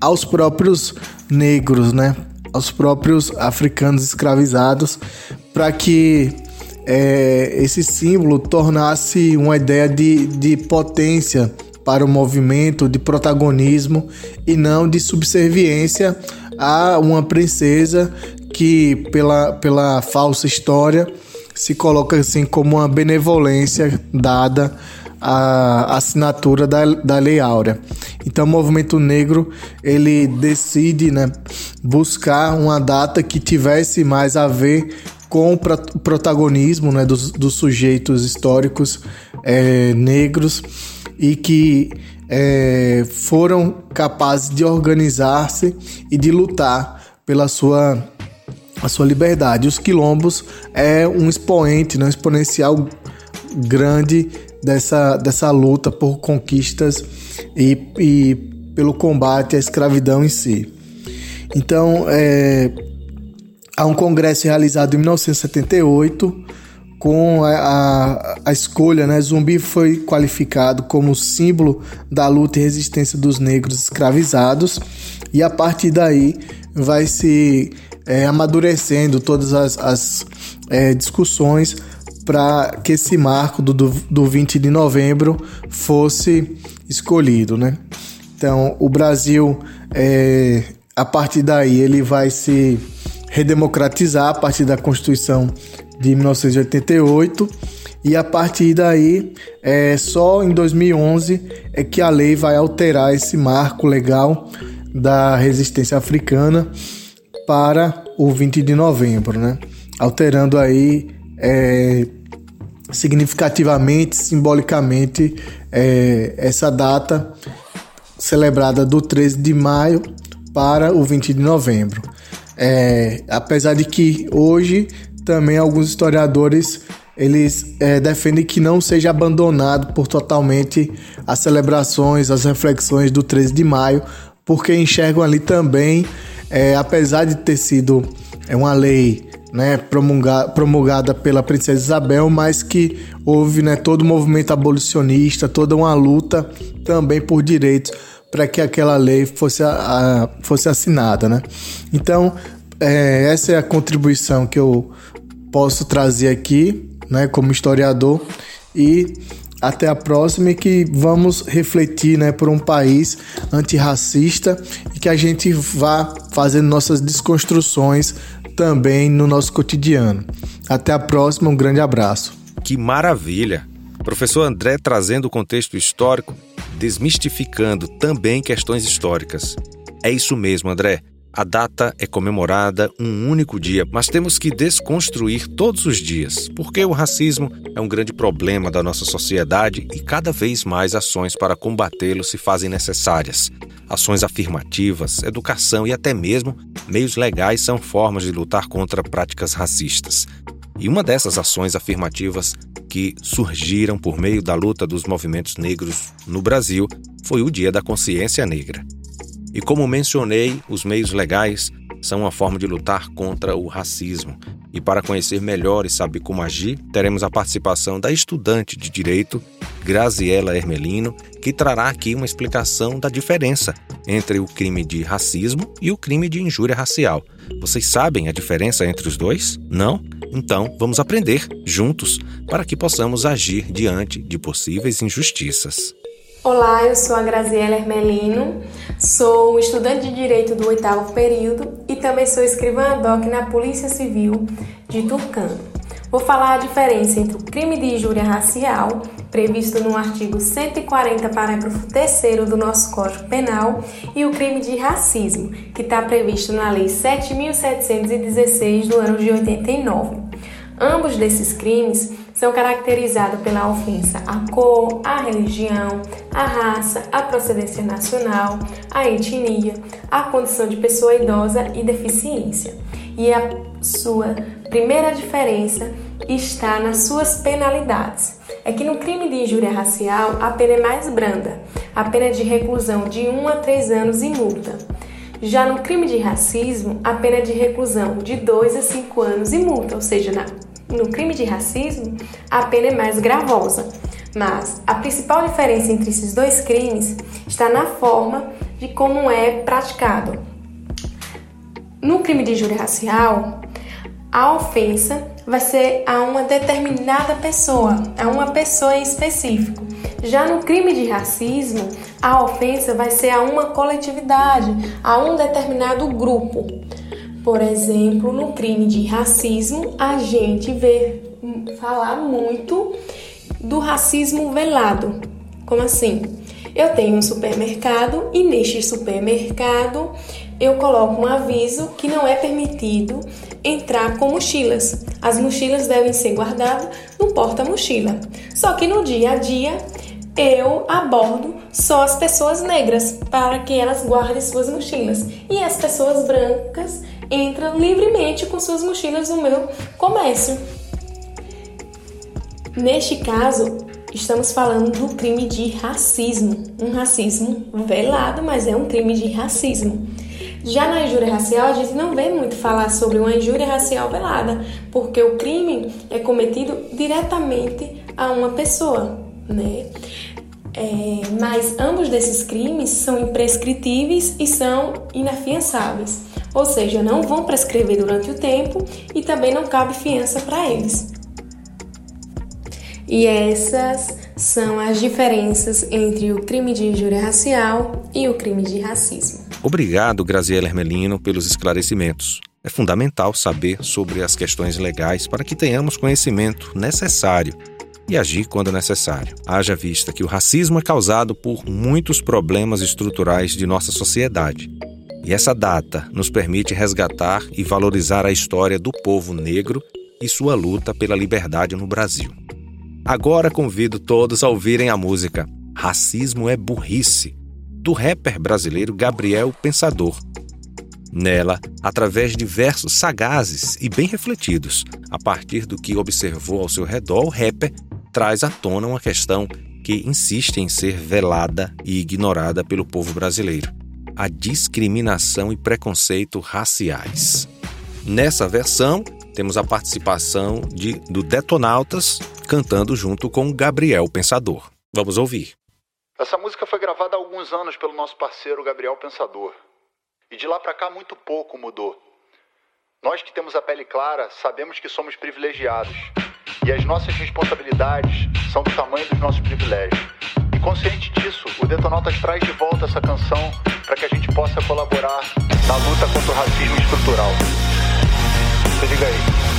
aos 0.00 0.24
próprios 0.24 0.94
negros, 1.30 1.92
né? 1.92 2.14
Aos 2.52 2.70
próprios 2.70 3.30
africanos 3.36 4.02
escravizados, 4.02 4.98
para 5.52 5.70
que 5.70 6.32
é, 6.86 7.52
esse 7.62 7.84
símbolo 7.84 8.38
tornasse 8.38 9.36
uma 9.36 9.56
ideia 9.56 9.88
de, 9.88 10.26
de 10.26 10.56
potência 10.56 11.52
para 11.84 12.04
o 12.04 12.08
movimento, 12.08 12.88
de 12.88 12.98
protagonismo 12.98 14.08
e 14.46 14.56
não 14.56 14.88
de 14.88 14.98
subserviência 14.98 16.16
a 16.58 16.98
uma 16.98 17.22
princesa 17.22 18.12
que, 18.52 18.96
pela, 19.12 19.52
pela 19.52 20.02
falsa 20.02 20.46
história, 20.46 21.06
se 21.54 21.74
coloca 21.74 22.16
assim 22.16 22.44
como 22.44 22.76
uma 22.76 22.88
benevolência 22.88 24.00
dada 24.12 24.74
a 25.20 25.96
assinatura 25.96 26.66
da, 26.66 26.84
da 26.84 27.18
Lei 27.18 27.40
Áurea. 27.40 27.80
Então 28.26 28.44
o 28.44 28.48
movimento 28.48 28.98
negro 28.98 29.50
ele 29.82 30.26
decide 30.26 31.10
né, 31.10 31.30
buscar 31.82 32.54
uma 32.54 32.78
data 32.78 33.22
que 33.22 33.40
tivesse 33.40 34.04
mais 34.04 34.36
a 34.36 34.46
ver 34.46 34.94
com 35.28 35.52
o 35.52 35.58
protagonismo 35.58 36.90
né, 36.90 37.04
dos, 37.04 37.30
dos 37.32 37.54
sujeitos 37.54 38.24
históricos 38.24 39.00
é, 39.44 39.92
negros 39.94 40.62
e 41.18 41.36
que 41.36 41.90
é, 42.28 43.06
foram 43.10 43.74
capazes 43.92 44.50
de 44.50 44.64
organizar-se 44.64 45.74
e 46.10 46.16
de 46.16 46.30
lutar 46.30 47.02
pela 47.24 47.48
sua, 47.48 48.02
a 48.82 48.88
sua 48.88 49.06
liberdade. 49.06 49.68
Os 49.68 49.78
quilombos 49.78 50.44
é 50.72 51.06
um 51.06 51.28
expoente, 51.28 51.98
né, 51.98 52.06
um 52.06 52.08
exponencial 52.08 52.88
grande 53.56 54.28
dessa, 54.62 55.16
dessa 55.16 55.50
luta 55.50 55.90
por 55.90 56.18
conquistas 56.18 57.04
e, 57.56 57.78
e 57.98 58.34
pelo 58.74 58.94
combate 58.94 59.56
à 59.56 59.58
escravidão 59.58 60.24
em 60.24 60.28
si. 60.28 60.72
Então, 61.54 62.06
é, 62.08 62.70
há 63.76 63.86
um 63.86 63.94
congresso 63.94 64.46
realizado 64.46 64.94
em 64.94 64.98
1978 64.98 66.44
com 66.98 67.44
a, 67.44 67.50
a, 67.50 68.38
a, 68.46 68.52
escolha, 68.52 69.06
né? 69.06 69.20
Zumbi 69.20 69.58
foi 69.58 69.98
qualificado 69.98 70.82
como 70.82 71.14
símbolo 71.14 71.80
da 72.10 72.26
luta 72.26 72.58
e 72.58 72.62
resistência 72.62 73.16
dos 73.16 73.38
negros 73.38 73.82
escravizados 73.82 74.80
e 75.32 75.42
a 75.42 75.48
partir 75.48 75.92
daí 75.92 76.34
vai 76.74 77.06
se 77.06 77.70
é, 78.04 78.26
amadurecendo 78.26 79.20
todas 79.20 79.52
as, 79.52 79.78
as 79.78 80.26
é, 80.70 80.92
discussões 80.92 81.76
para 82.28 82.80
que 82.84 82.92
esse 82.92 83.16
marco 83.16 83.62
do, 83.62 83.72
do, 83.72 83.88
do 84.10 84.26
20 84.26 84.58
de 84.58 84.68
novembro 84.68 85.42
fosse 85.70 86.58
escolhido, 86.86 87.56
né? 87.56 87.78
Então, 88.36 88.76
o 88.78 88.86
Brasil, 88.86 89.58
é, 89.94 90.62
a 90.94 91.06
partir 91.06 91.40
daí, 91.40 91.80
ele 91.80 92.02
vai 92.02 92.28
se 92.28 92.78
redemocratizar 93.30 94.28
a 94.28 94.34
partir 94.34 94.66
da 94.66 94.76
Constituição 94.76 95.48
de 95.98 96.14
1988 96.14 97.48
E 98.04 98.14
a 98.14 98.22
partir 98.22 98.74
daí, 98.74 99.32
é, 99.62 99.96
só 99.96 100.42
em 100.44 100.50
2011 100.50 101.40
é 101.72 101.82
que 101.82 102.02
a 102.02 102.10
lei 102.10 102.36
vai 102.36 102.56
alterar 102.56 103.14
esse 103.14 103.38
marco 103.38 103.86
legal 103.86 104.50
da 104.94 105.34
resistência 105.34 105.96
africana 105.96 106.68
para 107.46 108.04
o 108.18 108.30
20 108.30 108.60
de 108.60 108.74
novembro, 108.74 109.38
né? 109.38 109.58
Alterando 109.98 110.58
aí 110.58 111.08
é, 111.38 112.06
significativamente, 112.92 114.16
simbolicamente, 114.16 115.36
é, 115.70 116.34
essa 116.36 116.70
data 116.70 117.32
celebrada 118.18 118.84
do 118.84 119.00
13 119.00 119.38
de 119.38 119.54
maio 119.54 120.02
para 120.52 120.92
o 120.92 121.04
20 121.04 121.34
de 121.34 121.40
novembro. 121.40 122.02
É, 122.56 123.22
apesar 123.28 123.74
de 123.74 123.84
que 123.84 124.28
hoje 124.32 124.88
também 125.24 125.56
alguns 125.56 125.88
historiadores 125.88 126.80
eles 127.16 127.74
é, 127.80 127.98
defendem 127.98 128.44
que 128.44 128.60
não 128.60 128.80
seja 128.80 129.10
abandonado 129.10 129.92
por 129.92 130.06
totalmente 130.06 130.90
as 131.26 131.40
celebrações, 131.40 132.30
as 132.30 132.44
reflexões 132.44 133.10
do 133.10 133.24
13 133.24 133.52
de 133.52 133.64
maio, 133.64 134.02
porque 134.44 134.74
enxergam 134.74 135.22
ali 135.22 135.40
também, 135.40 136.06
é, 136.48 136.76
apesar 136.76 137.24
de 137.24 137.34
ter 137.34 137.56
sido 137.56 138.02
é, 138.48 138.54
uma 138.54 138.72
lei 138.72 139.27
né, 139.52 139.76
promulgada, 139.76 140.48
promulgada 140.50 141.14
pela 141.14 141.42
princesa 141.42 141.80
Isabel, 141.80 142.28
mas 142.28 142.62
que 142.62 142.98
houve 143.24 143.62
né, 143.62 143.76
todo 143.76 144.02
o 144.02 144.04
movimento 144.04 144.52
abolicionista, 144.52 145.48
toda 145.48 145.74
uma 145.74 145.94
luta 145.94 146.48
também 146.84 147.20
por 147.20 147.42
direitos 147.42 147.92
para 148.30 148.46
que 148.46 148.60
aquela 148.60 148.96
lei 148.96 149.24
fosse, 149.24 149.62
a, 149.62 149.70
a, 149.70 150.28
fosse 150.42 150.68
assinada. 150.68 151.28
Né? 151.28 151.42
Então, 151.92 152.34
é, 152.78 153.30
essa 153.32 153.52
é 153.52 153.56
a 153.56 153.62
contribuição 153.62 154.46
que 154.46 154.58
eu 154.58 154.90
posso 155.50 155.84
trazer 155.84 156.28
aqui 156.28 156.90
né, 157.08 157.26
como 157.26 157.50
historiador 157.50 158.20
e 158.74 159.14
até 159.60 159.88
a 159.88 159.94
próxima 159.94 160.50
e 160.50 160.54
que 160.54 160.84
vamos 160.88 161.42
refletir 161.42 162.16
né, 162.16 162.30
por 162.30 162.48
um 162.48 162.58
país 162.58 163.18
antirracista 163.52 164.62
e 164.94 165.00
que 165.00 165.08
a 165.08 165.16
gente 165.16 165.52
vá 165.52 166.14
fazendo 166.30 166.68
nossas 166.68 167.00
desconstruções 167.00 168.14
também 168.58 169.08
no 169.08 169.28
nosso 169.28 169.52
cotidiano. 169.52 170.24
Até 170.68 170.92
a 170.92 170.98
próxima, 170.98 171.48
um 171.48 171.54
grande 171.54 171.80
abraço. 171.80 172.36
Que 172.64 172.76
maravilha! 172.76 173.64
Professor 174.02 174.42
André 174.42 174.76
trazendo 174.76 175.26
o 175.26 175.30
contexto 175.30 175.76
histórico, 175.76 176.34
desmistificando 176.76 177.86
também 177.86 178.42
questões 178.42 178.82
históricas. 178.82 179.54
É 180.02 180.10
isso 180.10 180.36
mesmo, 180.36 180.68
André. 180.70 181.02
A 181.32 181.44
data 181.44 181.94
é 181.98 182.06
comemorada 182.06 182.90
um 182.98 183.28
único 183.28 183.60
dia, 183.60 183.86
mas 183.92 184.06
temos 184.06 184.38
que 184.38 184.50
desconstruir 184.50 185.46
todos 185.46 185.86
os 185.86 185.98
dias, 185.98 186.48
porque 186.48 186.84
o 186.84 186.90
racismo 186.90 187.52
é 187.76 187.80
um 187.80 187.86
grande 187.86 188.12
problema 188.12 188.70
da 188.70 188.82
nossa 188.82 189.04
sociedade 189.04 189.86
e 189.92 190.00
cada 190.00 190.32
vez 190.32 190.64
mais 190.64 190.94
ações 190.94 191.36
para 191.36 191.54
combatê-lo 191.54 192.24
se 192.24 192.38
fazem 192.38 192.68
necessárias. 192.68 193.50
Ações 193.88 194.24
afirmativas, 194.24 195.22
educação 195.22 195.86
e 195.86 195.92
até 195.92 196.12
mesmo 196.12 196.56
meios 196.88 197.16
legais 197.16 197.60
são 197.60 197.78
formas 197.78 198.24
de 198.24 198.32
lutar 198.32 198.66
contra 198.66 199.02
práticas 199.02 199.52
racistas. 199.52 200.26
E 200.78 200.88
uma 200.88 201.02
dessas 201.02 201.38
ações 201.38 201.76
afirmativas 201.76 202.54
que 202.88 203.14
surgiram 203.22 203.98
por 203.98 204.18
meio 204.18 204.42
da 204.42 204.54
luta 204.54 204.86
dos 204.86 205.04
movimentos 205.04 205.56
negros 205.56 206.12
no 206.26 206.40
Brasil 206.40 206.88
foi 207.22 207.42
o 207.42 207.50
Dia 207.50 207.70
da 207.70 207.82
Consciência 207.82 208.46
Negra. 208.46 208.84
E 209.52 209.60
como 209.60 209.86
mencionei, 209.86 210.60
os 210.68 210.84
meios 210.84 211.12
legais 211.12 211.72
são 212.00 212.20
uma 212.20 212.30
forma 212.30 212.58
de 212.58 212.66
lutar 212.66 213.08
contra 213.10 213.56
o 213.56 213.66
racismo. 213.66 214.38
E 214.72 214.80
para 214.80 215.02
conhecer 215.02 215.40
melhor 215.40 215.86
e 215.86 215.90
saber 215.90 216.20
como 216.20 216.42
agir, 216.42 216.78
teremos 216.92 217.22
a 217.22 217.30
participação 217.30 217.98
da 217.98 218.12
estudante 218.12 218.76
de 218.76 218.90
direito 218.90 219.42
Graziela 219.82 220.56
Hermelino, 220.56 221.16
que 221.40 221.52
trará 221.52 221.88
aqui 221.88 222.14
uma 222.14 222.26
explicação 222.26 223.00
da 223.00 223.08
diferença 223.08 223.74
entre 224.06 224.38
o 224.38 224.44
crime 224.44 224.84
de 224.84 225.02
racismo 225.02 225.72
e 225.80 225.90
o 225.90 225.96
crime 225.96 226.28
de 226.28 226.42
injúria 226.42 226.76
racial. 226.76 227.24
Vocês 227.60 227.86
sabem 227.86 228.28
a 228.28 228.32
diferença 228.32 228.84
entre 228.86 229.08
os 229.08 229.16
dois? 229.16 229.58
Não? 229.70 230.02
Então, 230.30 230.76
vamos 230.78 231.00
aprender 231.00 231.46
juntos 231.64 232.18
para 232.46 232.64
que 232.64 232.76
possamos 232.76 233.24
agir 233.24 233.72
diante 233.72 234.20
de 234.20 234.38
possíveis 234.38 235.00
injustiças. 235.00 235.94
Olá, 236.44 236.84
eu 236.84 236.94
sou 236.94 237.16
a 237.16 237.22
Graziela 237.22 237.74
Hermelino, 237.74 238.62
sou 238.96 239.58
estudante 239.58 240.06
de 240.06 240.14
Direito 240.14 240.54
do 240.54 240.68
oitavo 240.68 241.12
período 241.12 241.80
e 241.88 241.96
também 241.96 242.26
sou 242.26 242.44
escrivã 242.44 242.96
doc 242.98 243.24
na 243.24 243.46
Polícia 243.46 243.88
Civil 243.88 244.46
de 244.88 245.02
Turcano. 245.02 245.58
Vou 246.08 246.20
falar 246.20 246.54
a 246.54 246.58
diferença 246.58 247.18
entre 247.18 247.36
o 247.36 247.42
crime 247.42 247.76
de 247.76 247.96
injúria 247.96 248.22
racial, 248.22 249.02
previsto 249.32 249.82
no 249.82 249.96
artigo 249.96 250.38
140, 250.38 251.28
parágrafo 251.30 251.88
3 251.88 252.48
do 252.48 252.56
nosso 252.56 252.92
Código 252.92 253.28
Penal, 253.28 253.82
e 254.14 254.24
o 254.24 254.30
crime 254.30 254.60
de 254.60 254.76
racismo, 254.76 255.50
que 255.50 255.82
está 255.82 256.02
previsto 256.02 256.52
na 256.52 256.70
Lei 256.70 256.86
7.716 256.86 258.86
do 258.86 258.96
ano 258.96 259.18
de 259.18 259.32
89. 259.32 260.28
Ambos 260.80 261.16
desses 261.16 261.52
crimes 261.52 262.12
são 262.38 262.52
caracterizados 262.52 263.40
pela 263.40 263.68
ofensa 263.68 264.22
à 264.24 264.48
cor, 264.52 265.00
à 265.02 265.22
religião, 265.22 266.00
à 266.32 266.44
raça, 266.44 267.02
à 267.10 267.22
procedência 267.22 267.82
nacional, 267.82 268.60
à 268.92 269.08
etnia, 269.08 269.74
à 270.08 270.22
condição 270.22 270.68
de 270.68 270.76
pessoa 270.76 271.16
idosa 271.16 271.66
e 271.74 271.82
deficiência. 271.82 272.76
E 273.16 273.32
a 273.32 273.50
sua 273.82 274.36
primeira 274.70 275.10
diferença 275.10 275.92
está 276.28 276.78
nas 276.78 276.98
suas 276.98 277.38
penalidades. 277.38 278.38
É 278.64 278.72
que 278.72 278.84
no 278.84 278.98
crime 278.98 279.28
de 279.28 279.42
injúria 279.42 279.72
racial 279.72 280.38
a 280.40 280.52
pena 280.52 280.74
é 280.74 280.80
mais 280.80 281.10
branda, 281.10 281.58
a 281.92 282.04
pena 282.04 282.26
é 282.26 282.30
de 282.30 282.44
reclusão 282.44 283.08
de 283.08 283.28
1 283.28 283.48
a 283.48 283.56
3 283.56 283.90
anos 283.90 284.22
e 284.22 284.28
multa. 284.28 284.78
Já 285.42 285.66
no 285.66 285.80
crime 285.80 286.06
de 286.06 286.18
racismo, 286.18 287.00
a 287.02 287.14
pena 287.14 287.38
é 287.38 287.40
de 287.40 287.52
reclusão 287.52 288.18
de 288.18 288.36
2 288.36 288.76
a 288.76 288.82
5 288.82 289.22
anos 289.22 289.52
e 289.52 289.58
multa, 289.58 289.96
ou 289.96 290.00
seja, 290.00 290.30
na 290.30 290.46
no 290.88 291.08
crime 291.08 291.34
de 291.34 291.44
racismo, 291.44 292.16
a 292.50 292.66
pena 292.66 292.88
é 292.88 292.94
mais 292.94 293.18
gravosa. 293.18 293.88
Mas 294.36 294.82
a 294.86 294.94
principal 294.96 295.46
diferença 295.46 295.92
entre 295.92 296.10
esses 296.10 296.34
dois 296.34 296.60
crimes 296.60 297.16
está 297.46 297.68
na 297.68 297.86
forma 297.86 298.52
de 298.78 298.88
como 298.88 299.30
é 299.30 299.62
praticado. 299.62 300.38
No 302.00 302.20
crime 302.20 302.44
de 302.44 302.52
injúria 302.52 302.76
racial, 302.76 303.60
a 304.30 304.54
ofensa 304.54 305.26
vai 305.46 305.60
ser 305.60 306.04
a 306.06 306.20
uma 306.20 306.42
determinada 306.42 307.34
pessoa, 307.36 307.96
a 308.18 308.28
uma 308.28 308.52
pessoa 308.52 308.96
em 308.96 309.02
específico. 309.02 309.82
Já 310.22 310.46
no 310.46 310.60
crime 310.60 310.92
de 310.92 311.08
racismo, 311.08 311.88
a 312.20 312.42
ofensa 312.42 312.94
vai 312.94 313.10
ser 313.10 313.30
a 313.30 313.40
uma 313.40 313.66
coletividade, 313.66 314.70
a 315.02 315.18
um 315.18 315.36
determinado 315.36 316.06
grupo. 316.08 316.66
Por 317.48 317.62
exemplo, 317.62 318.30
no 318.30 318.52
crime 318.52 318.84
de 318.84 319.06
racismo, 319.06 319.94
a 319.98 320.18
gente 320.18 320.70
vê 320.70 321.22
falar 321.80 322.16
muito 322.16 322.94
do 323.58 323.78
racismo 323.78 324.52
velado. 324.52 325.18
Como 325.64 325.80
assim? 325.80 326.20
Eu 326.74 326.90
tenho 326.90 327.16
um 327.16 327.22
supermercado 327.22 328.28
e 328.34 328.44
neste 328.44 328.82
supermercado 328.82 330.10
eu 330.60 330.74
coloco 330.74 331.22
um 331.22 331.26
aviso 331.26 331.88
que 331.96 332.06
não 332.06 332.26
é 332.26 332.34
permitido 332.36 333.18
entrar 333.64 334.18
com 334.18 334.28
mochilas. 334.28 335.06
As 335.22 335.40
mochilas 335.40 335.86
devem 335.86 336.12
ser 336.12 336.34
guardadas 336.34 336.90
no 337.18 337.32
porta-mochila. 337.32 338.20
Só 338.54 338.74
que 338.74 338.86
no 338.86 339.02
dia 339.02 339.30
a 339.30 339.36
dia 339.36 339.78
eu 340.36 340.84
abordo 340.86 341.54
só 341.72 342.02
as 342.02 342.14
pessoas 342.16 342.60
negras 342.60 343.18
para 343.30 343.60
que 343.60 343.72
elas 343.72 344.04
guardem 344.04 344.42
suas 344.42 344.68
mochilas 344.68 345.24
e 345.48 345.62
as 345.64 345.78
pessoas 345.78 346.26
brancas 346.26 347.02
entram 347.30 347.78
livremente 347.78 348.46
com 348.46 348.58
suas 348.58 348.82
mochilas 348.82 349.28
no 349.28 349.42
meu 349.42 349.68
comércio. 349.96 350.58
Neste 352.76 353.16
caso, 353.16 353.78
estamos 354.14 354.52
falando 354.52 354.90
do 354.90 355.14
crime 355.14 355.46
de 355.46 355.70
racismo, 355.70 356.64
um 356.80 356.92
racismo 356.92 357.66
velado, 357.86 358.42
mas 358.42 358.66
é 358.66 358.76
um 358.76 358.86
crime 358.86 359.14
de 359.14 359.32
racismo. 359.32 360.06
Já 360.64 360.88
na 360.88 361.02
injúria 361.02 361.32
racial, 361.32 361.68
a 361.68 361.72
gente 361.72 361.92
não 361.94 362.14
vê 362.14 362.30
muito 362.30 362.54
falar 362.54 362.90
sobre 362.90 363.18
uma 363.18 363.34
injúria 363.34 363.66
racial 363.66 364.08
velada, 364.10 364.64
porque 364.90 365.22
o 365.22 365.36
crime 365.36 365.92
é 366.10 366.18
cometido 366.18 366.76
diretamente 366.92 368.02
a 368.16 368.32
uma 368.32 368.50
pessoa, 368.50 369.18
né? 369.48 369.86
É, 370.74 371.40
mas 371.40 371.74
ambos 371.80 372.08
desses 372.08 372.44
crimes 372.44 372.90
são 372.90 373.18
imprescritíveis 373.18 374.36
e 374.38 374.46
são 374.46 374.92
inafiançáveis 375.12 376.27
ou 376.54 376.64
seja, 376.64 377.02
não 377.02 377.22
vão 377.22 377.44
prescrever 377.44 377.98
durante 377.98 378.30
o 378.30 378.34
tempo 378.34 378.84
e 379.14 379.22
também 379.22 379.52
não 379.52 379.66
cabe 379.66 379.94
fiança 379.94 380.40
para 380.40 380.68
eles. 380.68 381.12
E 383.06 383.26
essas 383.26 384.18
são 384.36 384.78
as 384.78 385.00
diferenças 385.00 385.82
entre 385.90 386.32
o 386.32 386.42
crime 386.42 386.74
de 386.74 386.84
injúria 386.84 387.22
racial 387.22 388.08
e 388.14 388.28
o 388.28 388.34
crime 388.34 388.62
de 388.62 388.80
racismo. 388.80 389.46
Obrigado, 389.62 390.24
Graziela 390.24 390.68
Hermelino, 390.68 391.18
pelos 391.18 391.46
esclarecimentos. 391.46 392.40
É 392.62 392.68
fundamental 392.68 393.32
saber 393.32 393.78
sobre 393.82 394.22
as 394.22 394.36
questões 394.36 394.76
legais 394.76 395.26
para 395.26 395.42
que 395.42 395.56
tenhamos 395.56 395.96
conhecimento 395.96 396.72
necessário 396.74 397.54
e 398.08 398.16
agir 398.16 398.46
quando 398.46 398.70
necessário. 398.70 399.34
Haja 399.46 399.74
vista 399.74 400.12
que 400.12 400.24
o 400.24 400.26
racismo 400.26 400.78
é 400.78 400.82
causado 400.82 401.34
por 401.34 401.64
muitos 401.68 402.20
problemas 402.20 402.80
estruturais 402.80 403.52
de 403.52 403.66
nossa 403.66 403.90
sociedade. 403.90 404.70
E 405.24 405.34
essa 405.34 405.54
data 405.54 406.08
nos 406.12 406.30
permite 406.30 406.74
resgatar 406.74 407.42
e 407.52 407.62
valorizar 407.62 408.24
a 408.24 408.32
história 408.32 408.78
do 408.78 408.90
povo 409.02 409.34
negro 409.34 409.82
e 410.20 410.28
sua 410.28 410.54
luta 410.54 410.94
pela 410.94 411.16
liberdade 411.16 411.76
no 411.76 411.86
Brasil. 411.86 412.30
Agora 413.04 413.50
convido 413.50 413.98
todos 413.98 414.42
a 414.42 414.48
ouvirem 414.48 414.88
a 414.88 414.96
música 414.96 415.46
Racismo 415.76 416.48
é 416.48 416.56
Burrice, 416.56 417.36
do 417.70 417.92
rapper 417.92 418.40
brasileiro 418.40 418.92
Gabriel 418.92 419.52
Pensador. 419.62 420.18
Nela, 421.12 421.60
através 421.82 422.36
de 422.36 422.44
versos 422.44 422.92
sagazes 422.92 423.78
e 423.80 423.88
bem 423.88 424.08
refletidos, 424.08 424.84
a 425.08 425.18
partir 425.18 425.64
do 425.64 425.76
que 425.76 425.96
observou 425.96 426.60
ao 426.60 426.68
seu 426.68 426.84
redor, 426.84 427.24
o 427.24 427.28
rapper 427.28 427.72
traz 428.12 428.42
à 428.42 428.50
tona 428.50 428.88
uma 428.88 429.00
questão 429.00 429.46
que 429.84 430.02
insiste 430.04 430.58
em 430.58 430.68
ser 430.68 430.96
velada 430.96 431.72
e 431.84 432.00
ignorada 432.00 432.64
pelo 432.64 432.84
povo 432.84 433.14
brasileiro: 433.14 433.72
a 434.18 434.26
discriminação 434.28 435.52
e 435.52 435.56
preconceito 435.56 436.40
raciais. 436.40 437.48
Nessa 438.04 438.48
versão, 438.48 439.04
temos 439.32 439.56
a 439.56 439.62
participação 439.62 440.60
de, 440.60 440.98
do 441.08 441.22
Detonautas 441.22 442.18
cantando 442.48 442.96
junto 442.96 443.30
com 443.30 443.54
Gabriel 443.54 444.10
Pensador. 444.10 444.68
Vamos 444.92 445.18
ouvir. 445.18 445.54
Essa 446.18 446.36
música 446.36 446.66
foi 446.66 446.80
gravada 446.80 447.14
há 447.14 447.18
alguns 447.20 447.52
anos 447.52 447.76
pelo 447.76 447.92
nosso 447.92 448.16
parceiro 448.16 448.64
Gabriel 448.64 448.96
Pensador. 448.96 449.54
E 450.32 450.36
de 450.36 450.48
lá 450.48 450.58
para 450.58 450.74
cá 450.74 450.90
muito 450.90 451.14
pouco 451.14 451.56
mudou. 451.56 451.96
Nós 453.04 453.22
que 453.22 453.32
temos 453.32 453.54
a 453.54 453.62
pele 453.62 453.84
clara 453.84 454.28
sabemos 454.30 454.80
que 454.80 454.88
somos 454.88 455.14
privilegiados 455.14 455.94
e 456.66 456.72
as 456.72 456.84
nossas 456.84 457.14
responsabilidades 457.14 458.26
são 458.52 458.64
do 458.64 458.74
tamanho 458.74 459.08
dos 459.08 459.20
nossos 459.20 459.40
privilégios. 459.40 460.17
E 460.58 460.60
consciente 460.60 461.12
disso, 461.12 461.44
o 461.62 461.66
Detonautas 461.66 462.18
traz 462.20 462.42
de 462.42 462.50
volta 462.50 462.84
essa 462.84 463.00
canção 463.00 463.52
para 463.86 463.94
que 463.94 464.06
a 464.06 464.08
gente 464.08 464.26
possa 464.32 464.60
colaborar 464.62 465.20
na 465.68 465.76
luta 465.76 466.04
contra 466.08 466.32
o 466.32 466.34
racismo 466.34 466.76
estrutural. 466.78 467.30
Se 468.80 468.86
liga 468.86 469.06
aí. 469.06 469.57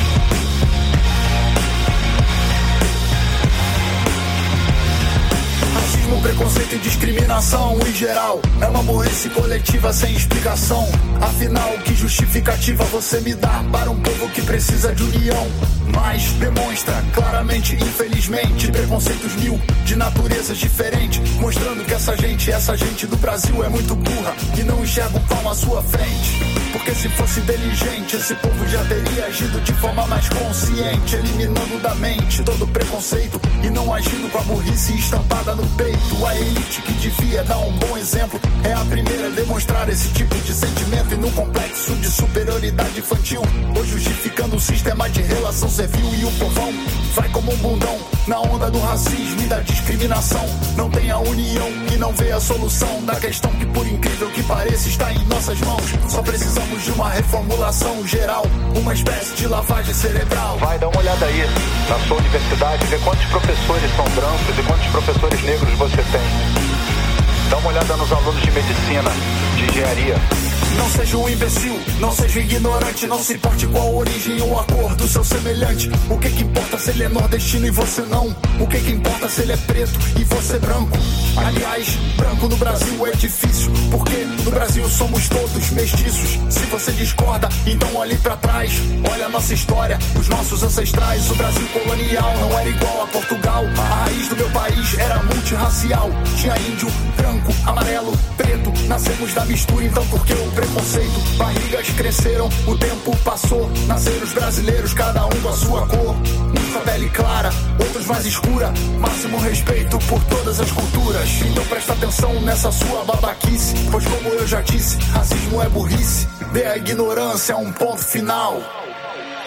Racismo, 6.09 6.21
preconceito 6.21 6.75
e 6.75 6.79
discriminação 6.79 7.77
em 7.87 7.93
geral. 7.93 8.41
É 8.61 8.67
uma 8.67 8.81
burrice 8.81 9.29
coletiva 9.29 9.93
sem 9.93 10.13
explicação. 10.13 10.87
Afinal, 11.21 11.69
que 11.85 11.93
justificativa 11.93 12.83
você 12.85 13.19
me 13.21 13.35
dá 13.35 13.63
Para 13.71 13.91
um 13.91 13.99
povo 13.99 14.29
que 14.29 14.41
precisa 14.41 14.93
de 14.93 15.03
união? 15.03 15.47
Mas 15.93 16.31
demonstra 16.33 16.93
claramente, 17.13 17.75
infelizmente 17.75 18.71
Preconceitos 18.71 19.35
mil, 19.35 19.59
de 19.83 19.95
naturezas 19.95 20.57
diferentes 20.57 21.19
Mostrando 21.35 21.83
que 21.83 21.93
essa 21.93 22.15
gente, 22.15 22.51
essa 22.51 22.77
gente 22.77 23.05
do 23.05 23.17
Brasil 23.17 23.63
é 23.63 23.69
muito 23.69 23.95
burra 23.95 24.33
E 24.57 24.63
não 24.63 24.81
enxerga 24.81 25.17
o 25.17 25.21
pão 25.21 25.49
à 25.49 25.55
sua 25.55 25.81
frente. 25.83 26.39
Porque 26.71 26.93
se 26.93 27.09
fosse 27.09 27.41
inteligente 27.41 28.15
Esse 28.15 28.35
povo 28.35 28.67
já 28.67 28.83
teria 28.85 29.25
agido 29.25 29.59
de 29.61 29.73
forma 29.73 30.05
mais 30.07 30.29
consciente 30.29 31.15
Eliminando 31.15 31.79
da 31.79 31.95
mente 31.95 32.43
todo 32.43 32.67
preconceito 32.67 33.41
E 33.63 33.69
não 33.69 33.93
agindo 33.93 34.31
com 34.31 34.37
a 34.37 34.41
burrice 34.43 34.93
estampada 34.93 35.55
no 35.55 35.67
peito. 35.71 35.98
A 36.25 36.35
elite 36.35 36.81
que 36.83 36.93
devia 36.93 37.43
dar 37.43 37.57
um 37.57 37.71
bom 37.71 37.97
exemplo 37.97 38.39
é 38.63 38.73
a 38.73 38.85
primeira 38.85 39.27
a 39.27 39.29
demonstrar 39.29 39.89
esse 39.89 40.09
tipo 40.09 40.35
de 40.35 40.53
sentimento. 40.53 41.13
E 41.13 41.17
no 41.17 41.31
complexo 41.31 41.95
de 41.95 42.07
superioridade 42.07 42.99
infantil, 42.99 43.41
hoje 43.75 43.93
justificando 43.93 44.57
o 44.57 44.59
sistema 44.59 45.09
de 45.09 45.21
relação 45.21 45.69
servil 45.69 46.13
e 46.15 46.25
o 46.25 46.31
povão 46.33 46.71
vai 47.15 47.27
como 47.29 47.51
um 47.51 47.57
bundão 47.57 47.97
na 48.27 48.39
onda 48.41 48.69
do 48.69 48.79
racismo 48.79 49.41
e 49.41 49.47
da 49.47 49.59
discriminação. 49.61 50.45
Não 50.75 50.89
tem 50.89 51.09
a 51.09 51.17
união 51.17 51.67
e 51.91 51.97
não 51.97 52.13
vê 52.13 52.31
a 52.31 52.39
solução 52.39 53.03
da 53.05 53.15
questão 53.15 53.51
que, 53.53 53.65
por 53.65 53.87
incrível 53.87 54.29
que 54.29 54.43
pareça, 54.43 54.87
está 54.87 55.11
em 55.11 55.25
nossas 55.25 55.59
mãos. 55.61 55.83
Só 56.07 56.21
precisamos 56.21 56.83
de 56.83 56.91
uma 56.91 57.09
reformulação 57.09 58.05
geral, 58.05 58.45
uma 58.75 58.93
espécie 58.93 59.35
de 59.35 59.47
lavagem 59.47 59.93
cerebral. 59.93 60.57
Vai, 60.59 60.77
dá 60.77 60.87
uma 60.87 60.99
olhada 60.99 61.25
aí 61.25 61.43
na 61.89 61.99
sua 62.07 62.17
universidade, 62.17 62.85
vê 62.85 62.99
quantos 62.99 63.25
professores 63.25 63.95
são 63.95 64.05
brancos 64.09 64.59
e 64.59 64.63
quantos 64.63 64.87
professores 64.87 65.41
negros 65.43 65.73
você 65.73 65.88
tem. 65.97 67.49
Dá 67.49 67.57
uma 67.57 67.69
olhada 67.69 67.97
nos 67.97 68.11
alunos 68.11 68.41
de 68.41 68.51
medicina, 68.51 69.09
de 69.57 69.65
engenharia. 69.65 70.48
Não 70.77 70.89
seja 70.89 71.17
um 71.17 71.29
imbecil, 71.29 71.79
não 71.99 72.11
seja 72.11 72.39
ignorante, 72.39 73.07
não 73.07 73.19
se 73.21 73.33
importe 73.33 73.67
qual 73.67 73.87
a 73.87 73.91
origem 73.91 74.41
ou 74.41 74.59
a 74.59 74.63
cor 74.63 74.95
do 74.95 75.07
seu 75.07 75.23
semelhante. 75.23 75.89
O 76.09 76.17
que 76.17 76.29
que 76.29 76.43
importa 76.43 76.77
se 76.77 76.91
ele 76.91 77.03
é 77.03 77.09
nordestino 77.09 77.67
e 77.67 77.71
você 77.71 78.01
não? 78.03 78.35
O 78.59 78.67
que 78.67 78.79
que 78.79 78.91
importa 78.91 79.27
se 79.29 79.41
ele 79.41 79.53
é 79.53 79.57
preto 79.57 79.99
e 80.19 80.23
você 80.23 80.57
branco? 80.59 80.97
Aliás, 81.37 81.95
branco 82.17 82.47
no 82.47 82.57
Brasil 82.57 83.07
é 83.07 83.11
difícil, 83.11 83.71
porque 83.91 84.17
no 84.43 84.51
Brasil 84.51 84.87
somos 84.89 85.27
todos 85.29 85.69
mestiços. 85.71 86.39
Se 86.49 86.65
você 86.65 86.91
discorda, 86.91 87.49
então 87.65 87.95
olhe 87.95 88.17
para 88.17 88.35
trás. 88.37 88.71
Olha 89.11 89.25
a 89.25 89.29
nossa 89.29 89.53
história, 89.53 89.97
os 90.19 90.27
nossos 90.27 90.63
ancestrais. 90.63 91.29
O 91.31 91.35
Brasil 91.35 91.67
colonial 91.67 92.33
não 92.39 92.59
era 92.59 92.69
igual 92.69 93.03
a 93.03 93.07
Portugal. 93.07 93.63
A 93.77 93.81
raiz 93.81 94.27
do 94.27 94.35
meu 94.35 94.49
país 94.49 94.97
era 94.97 95.21
multirracial. 95.23 96.09
Tinha 96.37 96.57
índio, 96.57 96.89
branco, 97.15 97.53
amarelo, 97.65 98.17
preto. 98.35 98.73
Nascemos 98.87 99.33
da 99.33 99.45
mistura, 99.45 99.85
então 99.85 100.05
por 100.07 100.25
que 100.25 100.33
o 100.33 100.48
preconceito? 100.51 101.37
Barrigas 101.37 101.89
cresceram, 101.91 102.49
o 102.67 102.77
tempo 102.77 103.15
passou. 103.17 103.69
Nasceram 103.87 104.23
os 104.23 104.33
brasileiros, 104.33 104.93
cada 104.93 105.25
um 105.25 105.41
com 105.41 105.49
a 105.49 105.53
sua 105.53 105.87
cor. 105.87 106.15
Uns 106.15 106.75
a 106.75 106.79
pele 106.79 107.09
clara, 107.09 107.49
outros 107.79 108.05
mais 108.05 108.25
escura. 108.25 108.73
Máximo 108.99 109.37
respeito 109.39 109.97
por 109.99 110.23
todas 110.25 110.59
as 110.59 110.71
culturas. 110.71 111.29
Então 111.41 111.65
presta 111.65 111.93
atenção 111.93 112.41
nessa 112.41 112.71
sua 112.71 113.03
babaquice. 113.03 113.75
Pois 113.91 114.05
como 114.05 114.29
eu 114.29 114.47
já 114.47 114.61
disse, 114.61 114.97
racismo 115.11 115.61
é 115.61 115.69
burrice. 115.69 116.27
Dê 116.53 116.65
a 116.65 116.77
ignorância 116.77 117.57
um 117.57 117.71
ponto 117.71 118.03
final. 118.03 118.61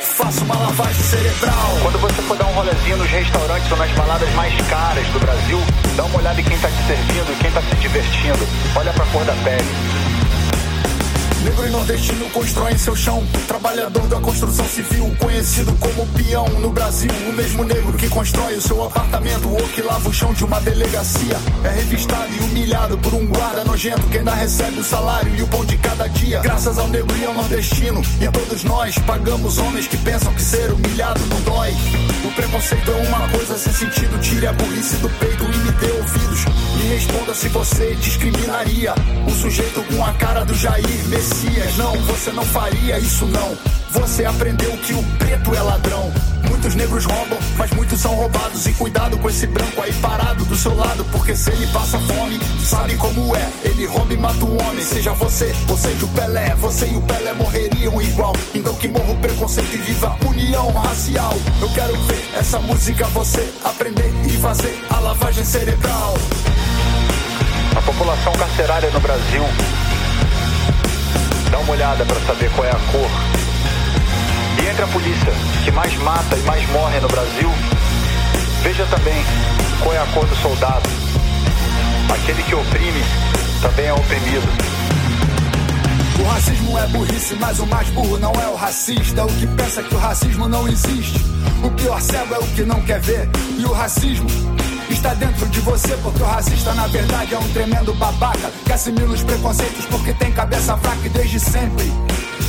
Faça 0.01 0.45
uma 0.45 0.59
lavagem 0.59 1.03
cerebral. 1.03 1.79
Quando 1.81 1.99
você 2.01 2.23
for 2.23 2.37
dar 2.37 2.47
um 2.47 2.53
rolezinho 2.53 2.97
nos 2.97 3.09
restaurantes 3.09 3.71
ou 3.71 3.79
nas 3.79 3.91
baladas 3.93 4.29
mais 4.35 4.55
caras 4.69 5.07
do 5.09 5.21
Brasil, 5.21 5.59
dá 5.97 6.05
uma 6.05 6.19
olhada 6.19 6.41
em 6.41 6.45
quem 6.45 6.59
tá 6.59 6.69
te 6.69 6.87
servindo 6.87 7.33
e 7.33 7.37
quem 7.37 7.51
tá 7.53 7.63
se 7.63 7.77
divertindo. 7.77 8.49
Olha 8.77 8.93
pra 8.93 9.07
cor 9.07 9.25
da 9.25 9.33
pele. 9.45 10.12
Negro 11.43 11.67
e 11.67 11.71
nordestino 11.71 12.31
constroem 12.31 12.79
seu 12.79 12.95
chão. 12.95 13.27
Trabalhador 13.49 14.07
da 14.07 14.21
construção 14.21 14.65
civil, 14.65 15.13
conhecido 15.19 15.73
como 15.81 16.07
peão 16.09 16.49
no 16.61 16.71
Brasil. 16.71 17.11
O 17.29 17.33
mesmo 17.33 17.65
negro 17.65 17.93
que 17.95 18.09
constrói 18.09 18.55
o 18.55 18.61
seu 18.63 18.85
apartamento 18.85 19.49
ou 19.51 19.69
que 19.71 19.83
lava 19.83 20.09
o 20.09 20.13
chão 20.13 20.33
de 20.33 20.45
uma 20.45 20.61
delegacia. 20.61 21.37
É 21.65 21.71
revistado 21.71 22.33
e 22.33 22.39
humilhado 22.45 22.97
por 22.99 23.13
um 23.15 23.27
guarda 23.27 23.65
nojento 23.65 24.03
que 24.07 24.19
ainda 24.19 24.35
recebe 24.35 24.79
o 24.79 24.85
salário 24.85 25.35
e 25.35 25.43
o 25.43 25.49
pão 25.49 25.65
de 25.65 25.77
cada 25.79 26.07
dia. 26.07 26.39
Graças 26.41 26.79
ao 26.79 26.87
negro 26.87 27.17
e 27.17 27.25
ao 27.25 27.35
nordestino. 27.35 28.03
E 28.21 28.31
todos 28.31 28.63
nós 28.63 28.97
pagamos 28.99 29.59
homens 29.59 29.89
que 29.89 29.97
pensam 29.97 30.33
que 30.35 30.43
ser 30.43 30.71
humilhado 30.71 31.21
não 31.27 31.41
dói. 31.41 31.75
O 32.25 32.33
preconceito 32.35 32.91
é 32.91 32.95
uma 32.95 33.29
coisa 33.29 33.59
sem 33.59 33.73
sentido. 33.73 34.19
Tire 34.21 34.47
a 34.47 34.53
burrice 34.53 34.97
do 34.97 35.09
peito 35.11 35.45
e 35.45 35.57
me 35.59 35.73
dê 35.73 35.93
ouvidos. 35.93 36.45
Me 36.77 36.83
responda 36.95 37.35
se 37.35 37.49
você 37.49 37.95
discriminaria 37.97 38.95
o 39.27 39.31
sujeito 39.31 39.83
com 39.85 40.05
a 40.05 40.13
cara 40.15 40.45
do 40.45 40.55
Jair 40.55 41.09
Messias. 41.09 41.77
Não, 41.77 41.93
você 42.03 42.33
não 42.33 42.45
faria 42.45 42.99
isso 42.99 43.27
não. 43.27 43.57
Você 43.91 44.25
aprendeu 44.25 44.77
que 44.79 44.95
o 44.95 45.03
preto 45.19 45.55
é 45.55 45.63
ladrão. 45.63 46.13
Muitos 46.53 46.75
negros 46.75 47.07
roubam, 47.07 47.39
mas 47.57 47.71
muitos 47.71 47.99
são 47.99 48.15
roubados. 48.15 48.67
E 48.67 48.73
cuidado 48.75 49.17
com 49.17 49.31
esse 49.31 49.47
branco 49.47 49.81
aí 49.81 49.91
parado 49.95 50.45
do 50.45 50.55
seu 50.55 50.75
lado, 50.77 51.03
porque 51.07 51.35
se 51.35 51.51
ele 51.51 51.67
passa 51.69 51.99
fome, 51.99 52.39
sabe 52.63 52.95
como 52.97 53.35
é. 53.35 53.49
Ele 53.65 53.87
rouba 53.87 54.13
e 54.13 54.17
mata 54.19 54.45
o 54.45 54.63
homem, 54.63 54.85
seja 54.85 55.13
você, 55.15 55.51
ou 55.67 55.79
seja 55.79 56.05
o 56.05 56.09
Pelé. 56.09 56.55
Você 56.57 56.87
e 56.87 56.97
o 56.97 57.01
Pelé 57.01 57.33
morreriam 57.33 58.03
igual. 58.03 58.35
Então 58.55 58.75
que 58.75 58.87
morra 58.87 59.13
o 59.13 59.17
preconceito 59.17 59.75
e 59.75 59.79
viva 59.79 60.09
a 60.09 60.29
união 60.29 60.71
racial. 60.73 61.35
Eu 61.61 61.71
quero 61.71 61.97
ver 62.03 62.23
essa 62.39 62.59
música 62.61 63.07
você 63.07 63.51
aprender 63.65 64.13
e 64.27 64.33
fazer 64.33 64.79
a 64.91 65.01
lavagem 65.01 65.45
cerebral. 65.45 66.15
A 67.75 67.81
população 67.81 68.33
carcerária 68.35 68.91
no 68.91 69.01
Brasil 69.01 69.43
Dá 71.51 71.59
uma 71.59 71.73
olhada 71.73 72.05
para 72.07 72.21
saber 72.21 72.51
qual 72.53 72.67
é 72.67 72.71
a 72.71 72.81
cor. 72.91 73.32
E 74.61 74.69
entre 74.69 74.83
a 74.83 74.87
polícia 74.89 75.33
que 75.65 75.71
mais 75.71 75.95
mata 75.99 76.37
e 76.37 76.43
mais 76.43 76.69
morre 76.71 77.01
no 77.01 77.09
Brasil, 77.09 77.51
veja 78.63 78.85
também 78.87 79.25
qual 79.83 79.95
é 79.95 79.99
a 79.99 80.07
cor 80.07 80.27
do 80.27 80.37
soldado. 80.37 80.89
Aquele 82.13 82.43
que 82.43 82.55
oprime 82.55 83.03
também 83.61 83.87
é 83.87 83.93
oprimido. 83.93 84.49
O 86.21 86.25
racismo 86.25 86.79
é 86.79 86.87
burrice, 86.89 87.35
mas 87.37 87.59
o 87.59 87.67
mais 87.67 87.89
burro 87.91 88.19
não 88.19 88.33
é 88.33 88.47
o 88.47 88.55
racista. 88.55 89.25
O 89.25 89.29
que 89.29 89.47
pensa 89.47 89.83
que 89.83 89.95
o 89.95 89.99
racismo 89.99 90.49
não 90.49 90.69
existe. 90.69 91.19
O 91.65 91.71
pior 91.71 92.01
cego 92.01 92.35
é 92.35 92.39
o 92.39 92.47
que 92.49 92.63
não 92.65 92.81
quer 92.83 93.01
ver. 93.01 93.29
E 93.59 93.65
o 93.65 93.73
racismo 93.73 94.29
está 94.89 95.15
dentro 95.15 95.47
de 95.49 95.61
você, 95.61 95.97
porque 96.03 96.23
o 96.23 96.27
racista 96.27 96.75
na 96.75 96.87
verdade 96.87 97.35
é 97.35 97.39
um 97.39 97.49
tremendo 97.49 97.93
babaca 97.95 98.53
que 98.65 98.73
assimila 98.73 99.15
os 99.15 99.23
preconceitos 99.23 99.85
porque 99.87 100.13
tem 100.13 100.31
cabeça 100.33 100.77
fraca 100.77 101.09
desde 101.09 101.41
sempre. 101.41 101.91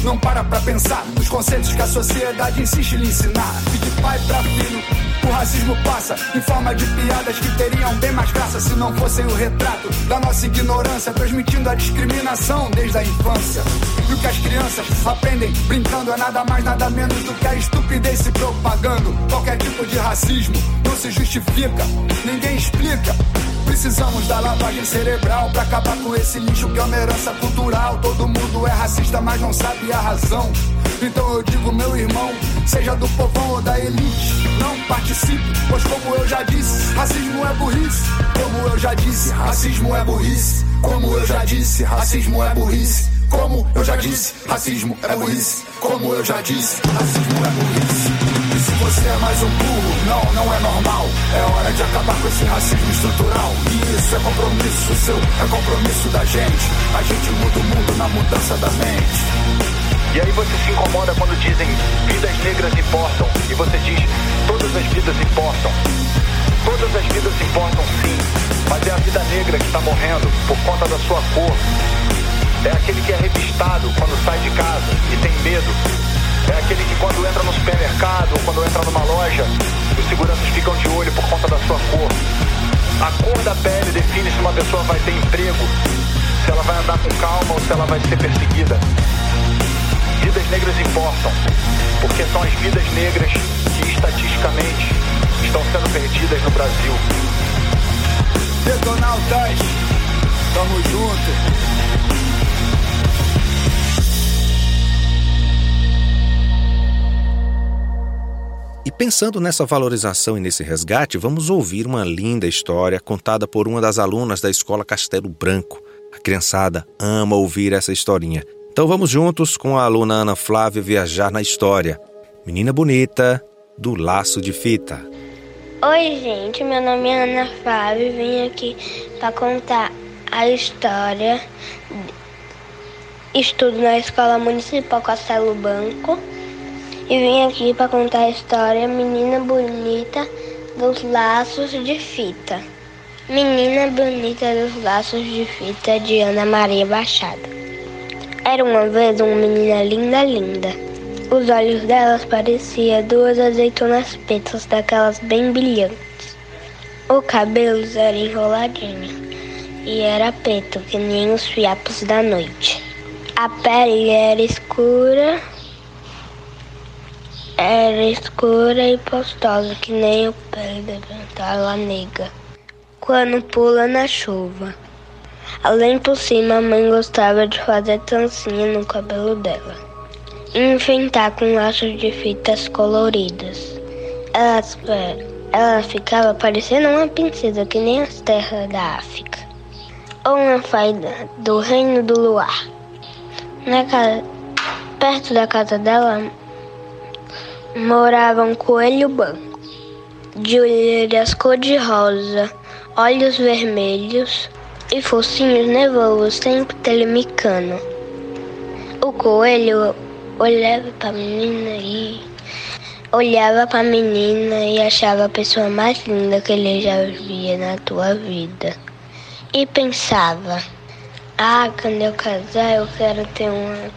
Não 0.03 0.17
para 0.17 0.43
pra 0.43 0.59
pensar 0.61 1.05
nos 1.15 1.29
conceitos 1.29 1.73
que 1.73 1.81
a 1.81 1.87
sociedade 1.87 2.61
insiste 2.61 2.97
lhe 2.97 3.07
ensinar. 3.07 3.61
E 3.73 3.77
de 3.77 4.01
pai 4.01 4.19
pra 4.27 4.43
filho, 4.43 4.83
O 5.23 5.31
racismo 5.31 5.75
passa 5.83 6.15
em 6.35 6.41
forma 6.41 6.75
de 6.75 6.85
piadas 6.85 7.39
que 7.39 7.57
teriam 7.57 7.95
bem 7.95 8.11
mais 8.11 8.29
graça 8.31 8.59
se 8.59 8.73
não 8.73 8.93
fossem 8.97 9.25
o 9.25 9.33
retrato 9.33 9.89
da 10.07 10.19
nossa 10.19 10.45
ignorância, 10.45 11.13
transmitindo 11.13 11.69
a 11.69 11.75
discriminação 11.75 12.69
desde 12.71 12.97
a 12.97 13.03
infância. 13.03 13.63
E 14.09 14.13
o 14.13 14.17
que 14.17 14.27
as 14.27 14.37
crianças 14.39 14.85
aprendem 15.07 15.51
brincando 15.67 16.11
é 16.11 16.17
nada 16.17 16.43
mais, 16.45 16.63
nada 16.63 16.89
menos 16.89 17.23
do 17.23 17.33
que 17.35 17.47
a 17.47 17.55
estupidez 17.55 18.19
se 18.19 18.31
propagando. 18.31 19.13
Qualquer 19.29 19.57
tipo 19.57 19.85
de 19.87 19.97
racismo 19.97 20.55
não 20.85 20.95
se 20.97 21.09
justifica, 21.11 21.83
ninguém 22.25 22.57
explica. 22.57 23.15
Precisamos 23.65 24.27
da 24.27 24.39
lavagem 24.39 24.85
cerebral 24.85 25.49
pra 25.51 25.63
acabar 25.63 25.97
com 25.97 26.15
esse 26.15 26.39
lixo 26.39 26.69
que 26.69 26.79
é 26.79 26.83
uma 26.83 26.97
herança 26.97 27.31
cultural. 27.33 27.97
Todo 28.01 28.27
mundo 28.27 28.67
é 28.67 28.71
racista, 28.71 29.21
mas 29.21 29.41
não 29.41 29.51
sabe 29.51 29.91
a 29.91 29.99
razão. 29.99 30.51
Então 31.01 31.33
eu 31.33 31.43
digo, 31.43 31.71
meu 31.71 31.97
irmão, 31.97 32.31
seja 32.65 32.95
do 32.95 33.07
povão 33.09 33.49
ou 33.49 33.61
da 33.61 33.77
elite, 33.77 34.47
não 34.59 34.79
participe, 34.87 35.43
pois 35.69 35.83
como 35.83 36.15
eu 36.15 36.27
já 36.27 36.43
disse, 36.43 36.93
racismo 36.93 37.45
é 37.45 37.53
burrice. 37.55 38.03
Como 38.33 38.67
eu 38.69 38.79
já 38.79 38.93
disse, 38.93 39.29
racismo 39.31 39.95
é 39.95 40.03
burrice. 40.03 40.65
Como 40.81 41.13
eu 41.17 41.25
já 41.25 41.45
disse, 41.45 41.83
racismo 41.83 42.43
é 42.43 42.53
burrice. 42.53 43.09
Como 43.29 43.67
eu 43.75 43.83
já 43.83 43.95
disse, 43.95 44.33
racismo 44.47 44.97
é 45.03 45.15
burrice. 45.15 45.63
Como 45.79 46.13
eu 46.13 46.23
já 46.23 46.41
disse, 46.41 46.81
racismo 46.87 47.45
é 47.45 47.49
burrice. 47.49 48.32
Se 48.63 48.71
você 48.75 49.09
é 49.09 49.17
mais 49.17 49.43
um 49.43 49.49
burro, 49.49 49.93
não, 50.07 50.33
não 50.33 50.53
é 50.53 50.59
normal. 50.59 51.05
É 51.35 51.41
hora 51.51 51.73
de 51.73 51.83
acabar 51.83 52.15
com 52.15 52.27
esse 52.29 52.45
racismo 52.45 52.91
estrutural. 52.91 53.53
E 53.69 53.97
isso 53.97 54.15
é 54.15 54.19
compromisso 54.19 54.95
seu, 54.95 55.17
é 55.17 55.47
compromisso 55.49 56.07
da 56.07 56.23
gente. 56.23 56.71
A 56.97 57.03
gente 57.03 57.29
muda 57.31 57.59
o 57.59 57.63
mundo 57.63 57.97
na 57.97 58.07
mudança 58.07 58.55
da 58.55 58.69
mente. 58.71 59.19
E 60.15 60.21
aí 60.21 60.31
você 60.31 60.57
se 60.63 60.71
incomoda 60.71 61.13
quando 61.15 61.37
dizem 61.41 61.67
vidas 62.07 62.37
negras 62.37 62.73
importam. 62.79 63.27
E 63.49 63.53
você 63.53 63.77
diz 63.79 63.99
todas 64.47 64.75
as 64.77 64.85
vidas 64.85 65.15
importam. 65.19 65.71
Todas 66.63 66.95
as 66.95 67.05
vidas 67.13 67.33
importam 67.41 67.83
sim. 67.99 68.17
Mas 68.69 68.87
é 68.87 68.91
a 68.91 68.97
vida 68.97 69.23
negra 69.25 69.59
que 69.59 69.65
está 69.65 69.81
morrendo 69.81 70.31
por 70.47 70.57
conta 70.59 70.87
da 70.87 70.99
sua 70.99 71.21
cor. 71.33 71.53
É 72.63 72.71
aquele 72.71 73.01
que 73.01 73.11
é 73.11 73.17
revistado 73.17 73.91
quando 73.99 74.23
sai 74.23 74.39
de 74.39 74.49
casa 74.51 74.93
e 75.11 75.17
tem 75.17 75.31
medo. 75.43 76.02
É 76.51 76.57
aquele 76.57 76.83
que 76.83 76.95
quando 76.95 77.25
entra 77.25 77.43
no 77.43 77.53
supermercado 77.53 78.33
ou 78.33 78.39
quando 78.39 78.65
entra 78.65 78.83
numa 78.83 79.03
loja, 79.03 79.45
os 79.97 80.09
seguranças 80.09 80.47
ficam 80.49 80.75
de 80.77 80.87
olho 80.89 81.11
por 81.13 81.23
conta 81.29 81.47
da 81.47 81.57
sua 81.59 81.79
cor. 81.91 82.09
A 83.01 83.11
cor 83.23 83.43
da 83.43 83.55
pele 83.55 83.91
define 83.91 84.31
se 84.31 84.39
uma 84.39 84.51
pessoa 84.53 84.83
vai 84.83 84.99
ter 84.99 85.11
emprego, 85.11 85.65
se 86.45 86.51
ela 86.51 86.63
vai 86.63 86.77
andar 86.77 86.97
com 86.97 87.09
calma 87.17 87.53
ou 87.53 87.59
se 87.61 87.71
ela 87.71 87.85
vai 87.85 87.99
ser 88.01 88.17
perseguida. 88.17 88.79
Vidas 90.21 90.49
negras 90.49 90.79
importam, 90.79 91.31
porque 92.01 92.23
são 92.31 92.41
as 92.41 92.53
vidas 92.53 92.85
negras 92.93 93.31
que 93.31 93.89
estatisticamente 93.89 94.95
estão 95.43 95.61
sendo 95.71 95.89
perdidas 95.91 96.41
no 96.43 96.51
Brasil. 96.51 96.93
Detonautas, 98.65 99.59
tamo 100.53 100.81
junto. 100.89 101.92
E 108.85 108.91
pensando 108.91 109.39
nessa 109.39 109.65
valorização 109.65 110.37
e 110.37 110.41
nesse 110.41 110.61
resgate, 110.61 111.17
vamos 111.17 111.49
ouvir 111.49 111.87
uma 111.87 112.03
linda 112.03 112.45
história 112.45 112.99
contada 112.99 113.47
por 113.47 113.65
uma 113.65 113.79
das 113.79 113.97
alunas 113.97 114.41
da 114.41 114.49
Escola 114.49 114.83
Castelo 114.83 115.29
Branco. 115.29 115.81
A 116.13 116.19
criançada 116.19 116.85
ama 116.99 117.37
ouvir 117.37 117.71
essa 117.71 117.93
historinha. 117.93 118.43
Então 118.73 118.85
vamos 118.85 119.09
juntos 119.09 119.55
com 119.55 119.77
a 119.77 119.85
aluna 119.85 120.15
Ana 120.15 120.35
Flávia 120.35 120.81
viajar 120.81 121.31
na 121.31 121.41
história. 121.41 121.97
Menina 122.45 122.73
bonita 122.73 123.41
do 123.77 123.95
laço 123.95 124.41
de 124.41 124.51
fita. 124.51 124.99
Oi, 125.81 126.19
gente, 126.21 126.61
meu 126.61 126.81
nome 126.81 127.07
é 127.07 127.23
Ana 127.23 127.49
Flávia 127.63 128.09
e 128.09 128.11
vim 128.11 128.47
aqui 128.47 128.75
para 129.17 129.31
contar 129.31 129.93
a 130.29 130.49
história. 130.49 131.41
Estudo 133.33 133.77
na 133.77 133.97
Escola 133.97 134.37
Municipal 134.37 135.01
Castelo 135.01 135.55
Branco 135.55 136.19
e 137.09 137.17
vim 137.17 137.43
aqui 137.43 137.73
para 137.73 137.89
contar 137.89 138.19
a 138.19 138.29
história 138.29 138.87
Menina 138.87 139.39
Bonita 139.41 140.27
dos 140.77 141.03
Laços 141.03 141.71
de 141.71 141.99
Fita. 141.99 142.61
Menina 143.27 143.87
Bonita 143.91 144.45
dos 144.55 144.83
Laços 144.83 145.23
de 145.23 145.45
Fita 145.45 145.99
de 145.99 146.21
Ana 146.21 146.45
Maria 146.45 146.85
Machado. 146.85 147.41
Era 148.45 148.63
uma 148.63 148.87
vez 148.87 149.19
uma 149.19 149.35
menina 149.35 149.83
linda, 149.83 150.23
linda. 150.23 150.69
Os 151.29 151.49
olhos 151.49 151.81
delas 151.83 152.23
pareciam 152.25 153.03
duas 153.03 153.37
azeitonas 153.37 154.15
pretas 154.25 154.65
daquelas 154.65 155.19
bem 155.19 155.51
brilhantes. 155.51 156.37
O 157.09 157.21
cabelo 157.21 157.83
era 157.95 158.15
enroladinho 158.15 159.09
e 159.85 160.01
era 160.01 160.31
preto 160.31 160.79
que 160.79 160.97
nem 160.97 161.33
os 161.33 161.45
fiapos 161.45 162.03
da 162.03 162.23
noite. 162.23 162.81
A 163.35 163.49
pele 163.49 164.09
era 164.09 164.41
escura 164.41 165.52
era 167.57 168.03
escura 168.03 168.87
e 168.89 168.97
pastosa, 168.97 169.75
que 169.75 169.91
nem 169.91 170.27
o 170.27 170.33
pele 170.51 170.81
da 170.81 171.15
ventala 171.15 171.75
negra, 171.77 172.31
quando 172.99 173.41
pula 173.43 173.87
na 173.87 174.07
chuva. 174.07 174.73
Além 175.63 175.99
por 175.99 176.15
cima, 176.17 176.55
a 176.55 176.61
mãe 176.61 176.89
gostava 176.89 177.47
de 177.47 177.59
fazer 177.61 177.99
trancinha 178.01 178.77
no 178.77 178.85
cabelo 178.85 179.35
dela 179.35 179.75
e 180.53 180.73
enfeitar 180.73 181.31
com 181.31 181.53
laços 181.53 181.97
de 181.99 182.11
fitas 182.11 182.67
coloridas. 182.69 183.79
Ela, 184.33 184.61
ela 185.51 185.83
ficava 185.83 186.33
parecendo 186.33 186.89
uma 186.89 187.07
princesa, 187.07 187.65
que 187.65 187.79
nem 187.79 188.01
as 188.01 188.21
terras 188.21 188.67
da 188.69 188.97
África, 188.97 189.39
ou 190.25 190.35
uma 190.35 190.61
faida 190.61 191.29
do 191.37 191.59
reino 191.59 192.01
do 192.03 192.19
luar. 192.19 192.67
Na 193.65 193.85
casa, 193.85 194.23
perto 194.99 195.33
da 195.33 195.47
casa 195.47 195.77
dela, 195.77 196.21
morava 197.75 198.43
um 198.43 198.53
coelho 198.53 199.09
branco, 199.09 199.59
de 200.35 200.59
olheiras 200.59 201.33
cor-de-rosa, 201.33 202.51
olhos 202.95 203.37
vermelhos 203.37 204.47
e 204.91 205.01
focinhos 205.01 205.67
nervosos 205.67 206.35
sempre 206.35 206.75
telemicando. 206.77 207.79
O 209.01 209.11
coelho 209.11 209.95
olhava 210.37 210.91
para 210.99 211.09
a 211.09 211.13
menina 211.13 211.71
e 211.81 212.21
olhava 213.11 213.65
para 213.65 213.79
a 213.79 213.83
menina 213.83 214.63
e 214.65 214.79
achava 214.79 215.25
a 215.25 215.29
pessoa 215.29 215.67
mais 215.67 216.05
linda 216.05 216.41
que 216.41 216.53
ele 216.53 216.79
já 216.79 217.05
via 217.05 217.57
na 217.57 217.77
tua 217.77 218.13
vida. 218.13 218.75
E 219.51 219.65
pensava: 219.65 220.61
"Ah, 221.39 221.71
quando 221.81 222.03
eu 222.03 222.13
casar, 222.13 222.75
eu 222.75 222.87
quero 222.97 223.25
ter 223.29 223.49
uma 223.49 223.89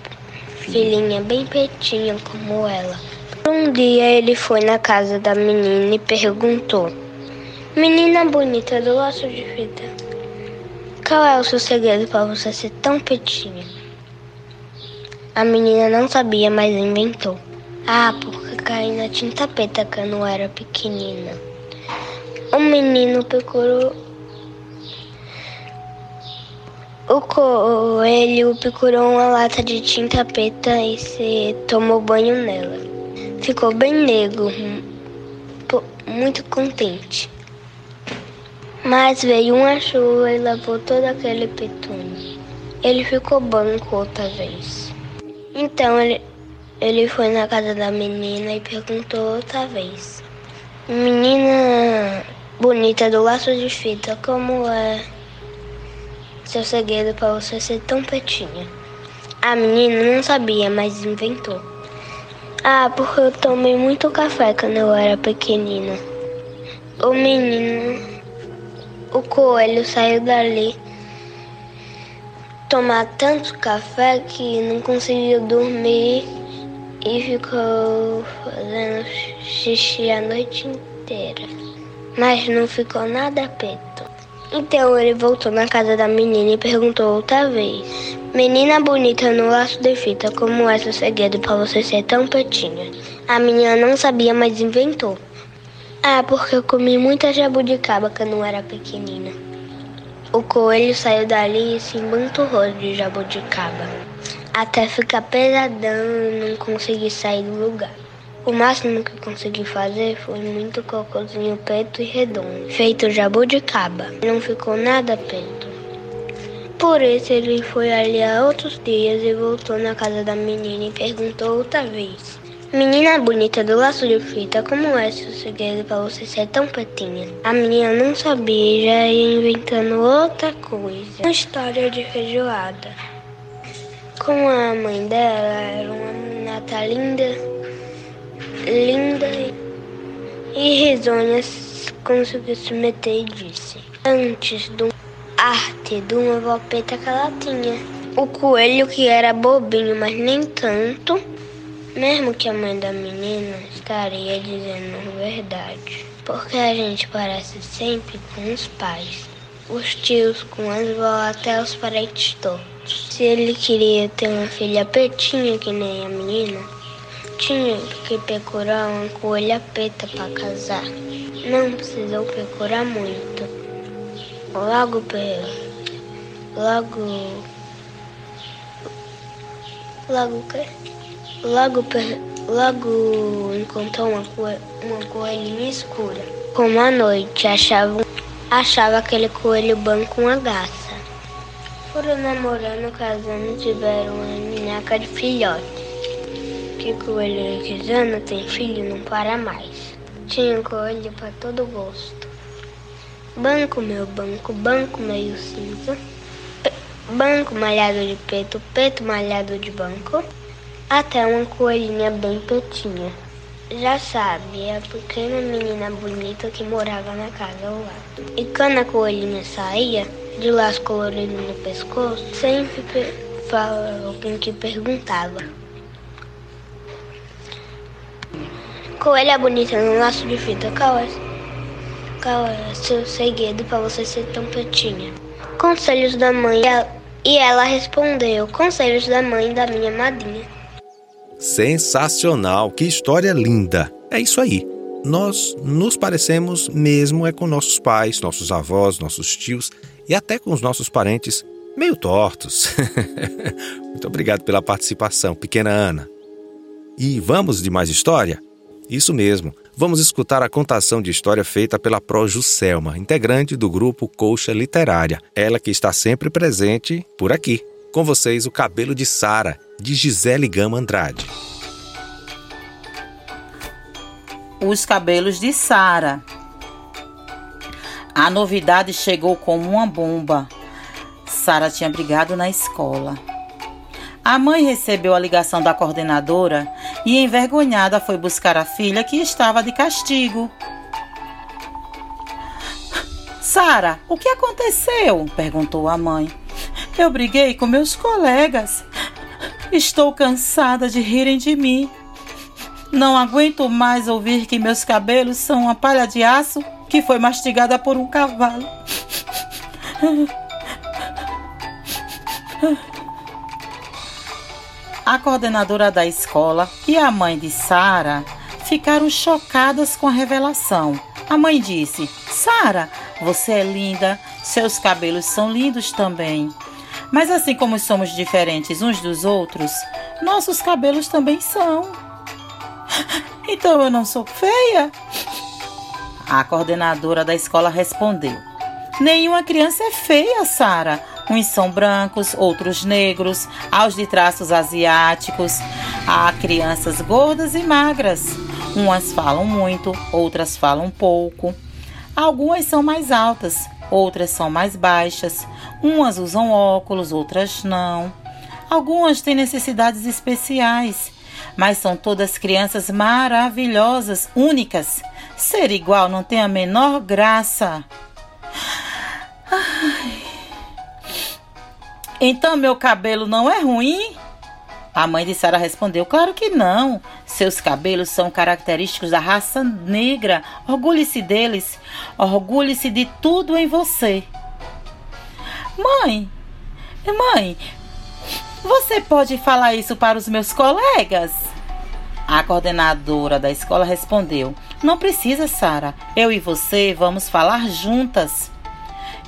filhinha 0.61 1.21
bem 1.21 1.45
pretinha 1.45 2.17
como 2.31 2.67
ela." 2.67 3.16
Um 3.49 3.71
dia 3.71 4.19
ele 4.19 4.35
foi 4.35 4.59
na 4.65 4.77
casa 4.77 5.21
da 5.21 5.33
menina 5.33 5.95
e 5.95 6.01
perguntou: 6.01 6.91
Menina 7.77 8.25
bonita 8.25 8.81
do 8.83 8.97
laço 8.97 9.29
de 9.29 9.45
fita, 9.45 9.85
qual 11.07 11.25
é 11.25 11.39
o 11.39 11.45
seu 11.45 11.61
segredo 11.61 12.09
para 12.09 12.25
você 12.25 12.53
ser 12.53 12.71
tão 12.83 12.99
petinha? 12.99 13.65
A 15.37 15.45
menina 15.45 15.89
não 15.89 16.09
sabia, 16.09 16.51
mas 16.51 16.75
inventou. 16.75 17.39
Ah, 17.87 18.13
porque 18.21 18.57
caí 18.57 18.91
na 18.91 19.09
tinta 19.09 19.47
preta 19.47 19.85
quando 19.85 20.17
eu 20.17 20.27
era 20.27 20.49
pequenina. 20.49 21.31
O 22.53 22.59
menino 22.59 23.25
procurou. 23.25 23.95
O 27.09 27.21
coelho 27.21 28.57
procurou 28.57 29.13
uma 29.13 29.29
lata 29.29 29.63
de 29.63 29.81
tinta 29.81 30.25
preta 30.25 30.77
e 30.83 30.99
se 30.99 31.55
tomou 31.69 32.01
banho 32.01 32.35
nela. 32.43 32.96
Ficou 33.47 33.73
bem 33.73 33.95
negro, 33.95 34.51
muito 36.05 36.43
contente. 36.47 37.31
Mas 38.85 39.23
veio 39.23 39.55
uma 39.55 39.79
chuva 39.79 40.33
e 40.33 40.41
lavou 40.41 40.81
todo 40.81 41.05
aquele 41.05 41.47
petume. 41.47 42.41
Ele 42.83 43.05
ficou 43.05 43.41
branco 43.41 43.95
outra 43.95 44.29
vez. 44.31 44.93
Então 45.55 46.01
ele, 46.01 46.21
ele 46.81 47.07
foi 47.07 47.29
na 47.29 47.47
casa 47.47 47.73
da 47.73 47.93
menina 47.93 48.51
e 48.51 48.61
perguntou 48.61 49.37
outra 49.37 49.65
vez: 49.69 50.25
Menina 50.89 52.25
bonita 52.59 53.09
do 53.09 53.23
laço 53.23 53.55
de 53.55 53.71
fita, 53.71 54.19
como 54.27 54.67
é 54.67 55.05
seu 56.45 56.65
segredo 56.65 57.15
para 57.15 57.35
você 57.35 57.61
ser 57.61 57.81
tão 57.83 58.03
petinha? 58.03 58.67
A 59.41 59.55
menina 59.55 60.17
não 60.17 60.21
sabia, 60.21 60.69
mas 60.69 61.05
inventou. 61.05 61.76
Ah, 62.65 62.91
porque 62.97 63.21
eu 63.21 63.33
tomei 63.33 63.77
muito 63.77 64.11
café 64.11 64.53
quando 64.55 64.77
eu 64.77 64.93
era 64.95 65.17
pequenina. 65.17 65.99
O 67.03 67.13
menino, 67.13 68.01
o 69.13 69.23
coelho 69.23 69.85
saiu 69.85 70.21
dali 70.21 70.75
tomar 72.69 73.07
tanto 73.17 73.57
café 73.59 74.19
que 74.21 74.61
não 74.63 74.81
conseguiu 74.81 75.41
dormir 75.47 76.25
e 77.05 77.23
ficou 77.23 78.25
fazendo 78.43 79.07
xixi 79.41 80.11
a 80.11 80.21
noite 80.21 80.67
inteira, 80.67 81.47
mas 82.19 82.49
não 82.49 82.67
ficou 82.67 83.07
nada 83.09 83.49
preto. 83.49 83.86
Então 84.53 84.99
ele 84.99 85.15
voltou 85.15 85.51
na 85.51 85.67
casa 85.67 85.97
da 85.97 86.07
menina 86.07 86.53
e 86.53 86.57
perguntou 86.57 87.17
outra 87.17 87.49
vez: 87.51 88.17
Menina 88.33 88.81
bonita 88.81 89.33
no 89.33 89.49
laço 89.49 89.83
de 89.83 89.97
fita, 89.97 90.31
como 90.31 90.69
é 90.69 90.79
seu 90.79 90.93
segredo 90.93 91.39
para 91.41 91.57
você 91.57 91.83
ser 91.83 92.05
tão 92.05 92.29
pretinha? 92.29 92.91
A 93.27 93.39
menina 93.39 93.75
não 93.77 93.97
sabia, 93.97 94.33
mas 94.33 94.61
inventou. 94.61 95.19
Ah, 96.03 96.23
porque 96.23 96.55
eu 96.55 96.63
comi 96.63 96.97
muita 96.97 97.33
jabuticaba 97.33 98.09
quando 98.11 98.33
eu 98.33 98.45
era 98.45 98.63
pequenina. 98.63 99.33
O 100.33 100.43
coelho 100.43 100.95
saiu 100.95 101.27
dali 101.27 101.77
e 101.77 101.81
se 101.81 101.99
embanturrou 101.99 102.71
de 102.73 102.95
jabuticaba, 102.95 103.89
até 104.55 104.87
ficar 104.87 105.23
pesadão 105.23 106.05
e 106.31 106.51
não 106.51 106.57
conseguir 106.57 107.11
sair 107.11 107.43
do 107.43 107.59
lugar. 107.59 108.06
O 108.47 108.53
máximo 108.53 109.03
que 109.03 109.21
consegui 109.21 109.65
fazer 109.65 110.17
foi 110.19 110.39
muito 110.39 110.81
cocôzinho 110.85 111.57
preto 111.65 112.01
e 112.01 112.05
redondo, 112.05 112.71
feito 112.71 113.11
jabuticaba. 113.11 114.07
Não 114.25 114.41
ficou 114.41 114.77
nada 114.77 115.17
preto. 115.17 115.67
Por 116.79 117.03
isso 117.03 117.33
ele 117.33 117.61
foi 117.61 117.93
ali 117.93 118.23
há 118.23 118.45
outros 118.45 118.81
dias 118.85 119.21
e 119.25 119.35
voltou 119.35 119.77
na 119.77 119.97
casa 119.97 120.23
da 120.23 120.37
menina 120.37 120.85
e 120.85 120.93
perguntou 120.93 121.59
outra 121.59 121.83
vez. 121.83 122.39
Menina 122.73 123.19
bonita 123.19 123.65
do 123.65 123.77
laço 123.77 124.07
de 124.07 124.21
fita, 124.21 124.63
como 124.63 124.97
é 124.97 125.11
seu 125.11 125.33
segredo 125.33 125.85
para 125.85 126.03
você 126.03 126.25
ser 126.25 126.47
tão 126.47 126.69
pretinha? 126.69 127.27
A 127.43 127.53
menina 127.53 127.95
não 127.95 128.15
sabia 128.15 128.55
e 128.55 128.85
já 128.85 129.09
ia 129.09 129.39
inventando 129.39 130.01
outra 130.01 130.53
coisa. 130.53 131.21
Uma 131.21 131.33
história 131.33 131.91
de 131.91 132.05
feijoada. 132.13 132.95
Como 134.25 134.49
a 134.49 134.73
mãe 134.73 135.05
dela 135.09 135.63
era 135.81 135.91
uma 135.91 136.13
menina 136.13 136.87
linda, 136.87 137.57
linda 138.67 139.27
e 140.55 140.85
risonha, 140.85 141.41
conseguiu 142.05 142.57
se 142.57 142.75
meter 142.75 143.21
e 143.21 143.25
disse. 143.25 143.79
Antes 144.05 144.69
do 144.71 144.89
arte 145.37 146.01
de 146.01 146.15
uma 146.15 146.41
volpeta 146.41 146.99
que 146.99 147.09
ela 147.09 147.33
tinha. 147.41 147.79
O 148.17 148.27
coelho 148.27 148.87
que 148.87 149.07
era 149.07 149.33
bobinho, 149.33 149.95
mas 149.97 150.15
nem 150.17 150.43
tanto 150.43 151.21
mesmo 151.97 152.35
que 152.35 152.47
a 152.47 152.53
mãe 152.53 152.79
da 152.79 152.93
menina 152.93 153.57
estaria 153.75 154.39
dizendo 154.39 155.17
verdade, 155.17 156.05
porque 156.27 156.57
a 156.57 156.75
gente 156.75 157.09
parece 157.09 157.61
sempre 157.63 158.21
com 158.35 158.53
os 158.53 158.67
pais, 158.67 159.25
os 159.71 159.95
tios 159.95 160.43
com 160.43 160.71
as 160.71 160.95
vó 160.95 161.31
até 161.31 161.61
os 161.61 161.75
parentes 161.75 162.37
todos. 162.43 163.09
Se 163.11 163.25
ele 163.25 163.55
queria 163.55 164.11
ter 164.11 164.29
uma 164.29 164.47
filha 164.47 164.85
pretinha 164.85 165.59
que 165.59 165.73
nem 165.73 166.05
a 166.05 166.09
menina, 166.11 166.61
tinha 167.39 167.79
que 168.07 168.19
procurar 168.19 168.89
uma 168.89 169.09
coelha 169.21 169.61
preta 169.73 170.07
para 170.07 170.31
casar. 170.31 170.85
Não 171.49 171.73
precisou 171.73 172.25
procurar 172.25 172.85
muito. 172.85 173.45
Logo, 174.53 175.03
logo, 176.57 177.45
logo 180.09 180.45
Logo, 181.43 181.85
logo 182.49 183.55
encontrou 183.55 184.09
uma, 184.09 184.23
uma 184.83 185.05
coelhinha 185.07 185.71
escura. 185.71 186.21
Como 186.55 186.81
à 186.81 186.91
noite 186.91 187.47
achava, 187.47 188.05
achava 188.51 188.99
aquele 188.99 189.29
coelho 189.29 189.77
branco 189.77 190.23
uma 190.23 190.37
gaça. 190.37 190.95
Foram 191.93 192.17
namorando, 192.19 192.91
casando, 192.99 193.57
tiveram 193.61 194.15
uma 194.15 194.25
minhaca 194.25 194.99
de 194.99 195.07
filhote. 195.07 195.86
Que 196.87 196.95
coelho 197.05 197.65
quisando 197.65 198.21
tem 198.21 198.49
filho 198.49 198.89
não 198.89 199.01
para 199.01 199.37
mais. 199.37 199.99
Tinha 200.29 200.63
coelho 200.63 201.11
para 201.15 201.33
todo 201.41 201.67
gosto. 201.67 202.29
Banco 203.37 203.81
meu 203.81 204.07
banco, 204.07 204.53
banco 204.53 205.01
meio 205.01 205.37
cinza. 205.37 205.99
Banco 207.11 207.57
malhado 207.57 207.99
de 208.07 208.15
preto, 208.29 208.63
preto 208.73 209.03
malhado 209.03 209.59
de 209.59 209.73
banco 209.73 210.23
até 210.89 211.27
uma 211.27 211.45
coelhinha 211.47 212.13
bem 212.13 212.39
pretinha. 212.39 213.11
Já 213.69 213.99
sabe, 213.99 214.71
a 214.71 214.81
pequena 214.81 215.41
menina 215.41 215.91
bonita 215.91 216.53
que 216.53 216.63
morava 216.63 217.17
na 217.17 217.31
casa 217.31 217.67
ao 217.67 217.81
lado. 217.81 218.33
E 218.37 218.45
quando 218.57 218.79
a 218.79 218.85
coelhinha 218.85 219.45
saía, 219.45 220.07
de 220.39 220.53
laço 220.53 220.81
colorido 220.83 221.33
no 221.33 221.55
pescoço, 221.65 222.25
sempre 222.33 223.13
falava 223.51 224.07
alguém 224.07 224.39
que 224.39 224.53
perguntava. 224.53 225.66
Coelha 229.07 229.39
bonita 229.39 229.81
no 229.81 230.01
laço 230.01 230.27
de 230.27 230.37
fita, 230.37 230.69
qual 230.77 230.99
é, 230.99 231.07
qual 232.21 232.45
é 232.45 232.75
seu 232.75 233.07
segredo 233.07 233.65
para 233.67 233.79
você 233.79 234.05
ser 234.05 234.27
tão 234.33 234.45
pretinha? 234.47 235.15
Conselhos 235.61 236.17
da 236.17 236.33
mãe. 236.33 236.61
E 237.25 237.39
ela 237.39 237.63
respondeu, 237.63 238.49
conselhos 238.49 239.07
da 239.07 239.23
mãe 239.23 239.55
da 239.55 239.65
minha 239.69 239.93
madrinha. 239.93 240.45
Sensacional, 241.39 242.69
que 242.73 242.85
história 242.85 243.33
linda. 243.33 243.93
É 244.11 244.19
isso 244.19 244.41
aí. 244.41 244.67
Nós 245.05 245.55
nos 245.63 245.97
parecemos 245.97 246.69
mesmo 246.69 247.29
é 247.29 247.31
com 247.31 247.47
nossos 247.47 247.79
pais, 247.79 248.21
nossos 248.21 248.51
avós, 248.51 248.99
nossos 248.99 249.37
tios 249.37 249.71
e 250.09 250.17
até 250.17 250.37
com 250.37 250.53
os 250.53 250.61
nossos 250.61 250.89
parentes 250.89 251.47
meio 251.77 251.95
tortos. 251.95 252.75
Muito 253.87 254.09
obrigado 254.09 254.43
pela 254.43 254.61
participação, 254.61 255.33
pequena 255.33 255.71
Ana. 255.71 256.09
E 256.99 257.21
vamos 257.21 257.63
de 257.63 257.71
mais 257.71 257.89
história? 257.89 258.45
Isso 258.89 259.13
mesmo. 259.13 259.55
Vamos 259.77 260.01
escutar 260.01 260.43
a 260.43 260.49
contação 260.49 261.03
de 261.03 261.11
história 261.11 261.45
feita 261.45 261.79
pela 261.79 262.01
Pro 262.01 262.27
Juscelma, 262.27 262.97
integrante 262.97 263.57
do 263.57 263.69
grupo 263.69 264.09
Colcha 264.09 264.53
Literária. 264.53 265.21
Ela 265.35 265.59
que 265.59 265.71
está 265.71 265.93
sempre 265.93 266.31
presente 266.31 267.05
por 267.19 267.33
aqui. 267.33 267.63
Com 267.93 268.05
vocês, 268.05 268.47
o 268.47 268.51
cabelo 268.51 268.95
de 268.95 269.05
Sara, 269.05 269.59
de 269.81 269.95
Gisele 269.95 270.49
Gama 270.49 270.79
Andrade. 270.79 271.27
Os 274.61 274.87
cabelos 274.87 275.41
de 275.41 275.53
Sara. 275.53 276.23
A 278.15 278.31
novidade 278.31 278.93
chegou 278.93 279.37
como 279.37 279.71
uma 279.71 279.87
bomba. 279.87 280.49
Sara 281.27 281.71
tinha 281.71 281.91
brigado 281.91 282.37
na 282.37 282.49
escola. 282.49 283.19
A 284.27 284.41
mãe 284.41 284.65
recebeu 284.65 285.15
a 285.15 285.21
ligação 285.21 285.63
da 285.63 285.73
coordenadora 285.73 286.67
e, 287.05 287.17
envergonhada, 287.17 288.01
foi 288.01 288.19
buscar 288.19 288.57
a 288.57 288.65
filha 288.65 289.05
que 289.05 289.19
estava 289.19 289.63
de 289.63 289.71
castigo. 289.71 290.51
Sara, 293.41 294.01
o 294.09 294.17
que 294.17 294.29
aconteceu? 294.29 295.27
perguntou 295.37 295.89
a 295.89 295.97
mãe. 295.97 296.29
Eu 296.99 297.09
briguei 297.09 297.55
com 297.55 297.69
meus 297.69 297.95
colegas. 297.95 298.85
Estou 299.71 300.13
cansada 300.13 300.89
de 300.89 301.01
rirem 301.01 301.39
de 301.39 301.55
mim. 301.55 301.89
Não 302.91 303.17
aguento 303.17 303.69
mais 303.69 304.09
ouvir 304.09 304.47
que 304.47 304.59
meus 304.59 304.83
cabelos 304.83 305.37
são 305.37 305.63
uma 305.63 305.75
palha 305.77 306.05
de 306.05 306.25
aço 306.25 306.65
que 306.89 307.01
foi 307.01 307.21
mastigada 307.21 307.79
por 307.79 307.97
um 307.97 308.09
cavalo. 308.09 308.69
A 315.07 315.21
coordenadora 315.21 315.89
da 315.89 316.05
escola 316.05 316.69
e 316.85 316.99
a 316.99 317.13
mãe 317.13 317.39
de 317.39 317.49
Sara 317.49 318.25
ficaram 318.65 319.09
chocadas 319.09 319.95
com 319.95 320.09
a 320.09 320.11
revelação. 320.11 320.99
A 321.31 321.39
mãe 321.39 321.61
disse: 321.61 322.11
Sara, 322.29 322.91
você 323.23 323.53
é 323.53 323.63
linda, 323.63 324.19
seus 324.43 324.81
cabelos 324.81 325.25
são 325.25 325.49
lindos 325.49 325.93
também. 325.93 326.53
Mas 327.13 327.31
assim 327.31 327.55
como 327.55 327.79
somos 327.79 328.17
diferentes 328.17 328.83
uns 328.83 329.01
dos 329.01 329.25
outros, 329.25 329.71
nossos 330.23 330.61
cabelos 330.61 331.07
também 331.07 331.41
são. 331.41 331.89
Então 333.49 333.81
eu 333.81 333.89
não 333.89 334.05
sou 334.05 334.27
feia? 334.27 334.91
A 336.29 336.43
coordenadora 336.43 337.25
da 337.25 337.33
escola 337.33 337.71
respondeu: 337.71 338.37
Nenhuma 339.01 339.45
criança 339.45 339.85
é 339.85 339.93
feia, 339.93 340.45
Sara. 340.45 341.01
Uns 341.29 341.47
são 341.47 341.71
brancos, 341.71 342.35
outros 342.39 342.85
negros, 342.85 343.49
aos 343.71 343.97
de 343.97 344.07
traços 344.07 344.53
asiáticos. 344.53 345.59
Há 346.07 346.33
crianças 346.41 347.01
gordas 347.01 347.55
e 347.55 347.63
magras. 347.65 348.37
Umas 348.77 349.13
falam 349.13 349.45
muito, 349.45 349.93
outras 350.13 350.57
falam 350.57 350.91
pouco. 350.91 351.55
Algumas 352.15 352.65
são 352.65 352.83
mais 352.83 353.11
altas, 353.11 353.69
outras 353.91 354.31
são 354.31 354.49
mais 354.49 354.77
baixas. 354.77 355.47
Umas 355.83 356.17
usam 356.19 356.51
óculos, 356.51 357.11
outras 357.11 357.65
não. 357.65 358.13
Algumas 358.71 359.21
têm 359.21 359.35
necessidades 359.35 360.07
especiais, 360.07 361.13
mas 361.57 361.79
são 361.79 361.97
todas 361.97 362.39
crianças 362.39 362.89
maravilhosas, 362.89 364.29
únicas. 364.35 365.03
Ser 365.37 365.71
igual 365.71 366.09
não 366.09 366.23
tem 366.23 366.41
a 366.41 366.49
menor 366.49 367.01
graça. 367.01 367.85
Ai. 369.51 370.26
Então 372.21 372.57
meu 372.57 372.77
cabelo 372.77 373.27
não 373.27 373.51
é 373.51 373.61
ruim? 373.61 374.17
A 374.95 375.07
mãe 375.07 375.27
de 375.27 375.35
Sara 375.35 375.59
respondeu: 375.59 376.07
Claro 376.07 376.33
que 376.33 376.49
não. 376.49 377.03
Seus 377.27 377.61
cabelos 377.61 378.09
são 378.09 378.31
característicos 378.31 379.11
da 379.11 379.19
raça 379.19 379.63
negra. 379.63 380.43
Orgulhe-se 380.67 381.21
deles. 381.21 381.79
Orgulhe-se 382.17 382.89
de 382.89 383.05
tudo 383.21 383.57
em 383.57 383.67
você. 383.67 384.25
Mãe, 385.77 386.27
mãe, 387.07 387.57
você 388.63 389.03
pode 389.03 389.37
falar 389.37 389.75
isso 389.75 389.95
para 389.95 390.17
os 390.17 390.27
meus 390.27 390.53
colegas? 390.53 391.31
A 392.27 392.43
coordenadora 392.43 393.39
da 393.39 393.51
escola 393.51 393.85
respondeu: 393.85 394.55
Não 394.83 394.97
precisa, 394.97 395.47
Sara. 395.47 395.95
Eu 396.17 396.33
e 396.33 396.41
você 396.41 396.95
vamos 396.95 397.29
falar 397.29 397.69
juntas. 397.69 398.51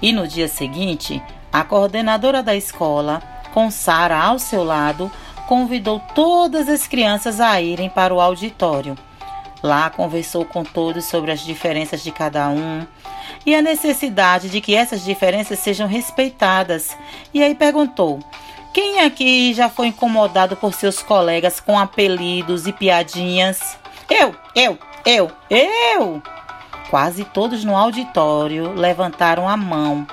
E 0.00 0.12
no 0.12 0.26
dia 0.26 0.48
seguinte, 0.48 1.22
a 1.52 1.64
coordenadora 1.64 2.42
da 2.42 2.54
escola, 2.54 3.22
com 3.52 3.70
Sara 3.70 4.18
ao 4.18 4.38
seu 4.38 4.62
lado, 4.62 5.10
convidou 5.46 6.00
todas 6.14 6.68
as 6.68 6.86
crianças 6.86 7.40
a 7.40 7.60
irem 7.60 7.88
para 7.88 8.14
o 8.14 8.20
auditório. 8.20 8.96
Lá 9.62 9.90
conversou 9.90 10.44
com 10.44 10.62
todos 10.62 11.06
sobre 11.06 11.32
as 11.32 11.40
diferenças 11.40 12.02
de 12.02 12.12
cada 12.12 12.48
um 12.48 12.86
e 13.44 13.54
a 13.54 13.62
necessidade 13.62 14.50
de 14.50 14.60
que 14.60 14.74
essas 14.74 15.04
diferenças 15.04 15.58
sejam 15.58 15.88
respeitadas. 15.88 16.96
E 17.34 17.42
aí 17.42 17.54
perguntou: 17.54 18.20
quem 18.72 19.00
aqui 19.00 19.52
já 19.54 19.68
foi 19.68 19.88
incomodado 19.88 20.54
por 20.54 20.74
seus 20.74 21.02
colegas 21.02 21.58
com 21.58 21.78
apelidos 21.78 22.66
e 22.66 22.72
piadinhas? 22.72 23.76
Eu, 24.08 24.34
eu, 24.54 24.78
eu, 25.04 25.30
eu! 25.50 26.22
Quase 26.88 27.24
todos 27.24 27.64
no 27.64 27.76
auditório 27.76 28.72
levantaram 28.74 29.48
a 29.48 29.56
mão 29.56 30.06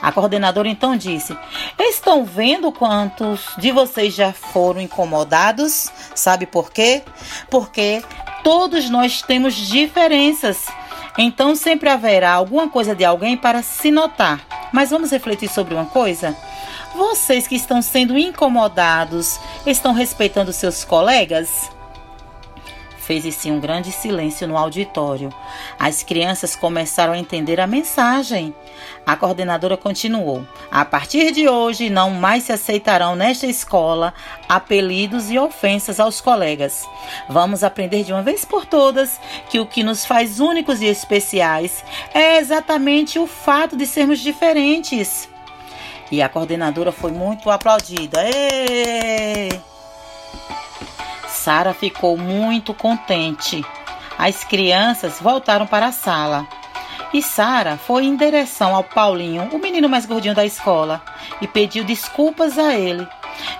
a 0.00 0.12
coordenadora 0.12 0.68
então 0.68 0.96
disse: 0.96 1.36
Estão 1.78 2.24
vendo 2.24 2.70
quantos 2.70 3.40
de 3.58 3.72
vocês 3.72 4.14
já 4.14 4.32
foram 4.32 4.80
incomodados? 4.80 5.90
Sabe 6.14 6.46
por 6.46 6.70
quê? 6.70 7.02
Porque 7.50 8.02
todos 8.42 8.88
nós 8.88 9.22
temos 9.22 9.54
diferenças. 9.54 10.66
Então 11.16 11.56
sempre 11.56 11.88
haverá 11.88 12.32
alguma 12.32 12.68
coisa 12.68 12.94
de 12.94 13.04
alguém 13.04 13.36
para 13.36 13.62
se 13.62 13.90
notar. 13.90 14.40
Mas 14.72 14.90
vamos 14.90 15.10
refletir 15.10 15.48
sobre 15.48 15.74
uma 15.74 15.86
coisa? 15.86 16.36
Vocês 16.94 17.46
que 17.46 17.56
estão 17.56 17.82
sendo 17.82 18.16
incomodados, 18.16 19.38
estão 19.66 19.92
respeitando 19.92 20.52
seus 20.52 20.84
colegas? 20.84 21.70
Fez-se 22.98 23.50
um 23.50 23.58
grande 23.58 23.90
silêncio 23.90 24.46
no 24.46 24.56
auditório. 24.56 25.32
As 25.78 26.02
crianças 26.02 26.54
começaram 26.54 27.14
a 27.14 27.18
entender 27.18 27.58
a 27.58 27.66
mensagem. 27.66 28.54
A 29.08 29.16
coordenadora 29.16 29.74
continuou: 29.74 30.46
A 30.70 30.84
partir 30.84 31.32
de 31.32 31.48
hoje, 31.48 31.88
não 31.88 32.10
mais 32.10 32.42
se 32.42 32.52
aceitarão 32.52 33.16
nesta 33.16 33.46
escola 33.46 34.12
apelidos 34.46 35.30
e 35.30 35.38
ofensas 35.38 35.98
aos 35.98 36.20
colegas. 36.20 36.86
Vamos 37.26 37.64
aprender 37.64 38.04
de 38.04 38.12
uma 38.12 38.22
vez 38.22 38.44
por 38.44 38.66
todas 38.66 39.18
que 39.48 39.58
o 39.58 39.64
que 39.64 39.82
nos 39.82 40.04
faz 40.04 40.40
únicos 40.40 40.82
e 40.82 40.84
especiais 40.84 41.82
é 42.12 42.36
exatamente 42.36 43.18
o 43.18 43.26
fato 43.26 43.78
de 43.78 43.86
sermos 43.86 44.18
diferentes. 44.18 45.26
E 46.12 46.20
a 46.20 46.28
coordenadora 46.28 46.92
foi 46.92 47.10
muito 47.10 47.48
aplaudida. 47.48 48.20
Sara 51.26 51.72
ficou 51.72 52.18
muito 52.18 52.74
contente. 52.74 53.64
As 54.18 54.44
crianças 54.44 55.18
voltaram 55.18 55.66
para 55.66 55.86
a 55.86 55.92
sala. 55.92 56.57
E 57.12 57.22
Sara 57.22 57.78
foi 57.78 58.04
em 58.04 58.16
direção 58.16 58.74
ao 58.74 58.84
Paulinho, 58.84 59.48
o 59.52 59.58
menino 59.58 59.88
mais 59.88 60.04
gordinho 60.04 60.34
da 60.34 60.44
escola, 60.44 61.02
e 61.40 61.46
pediu 61.46 61.82
desculpas 61.82 62.58
a 62.58 62.74
ele. 62.74 63.06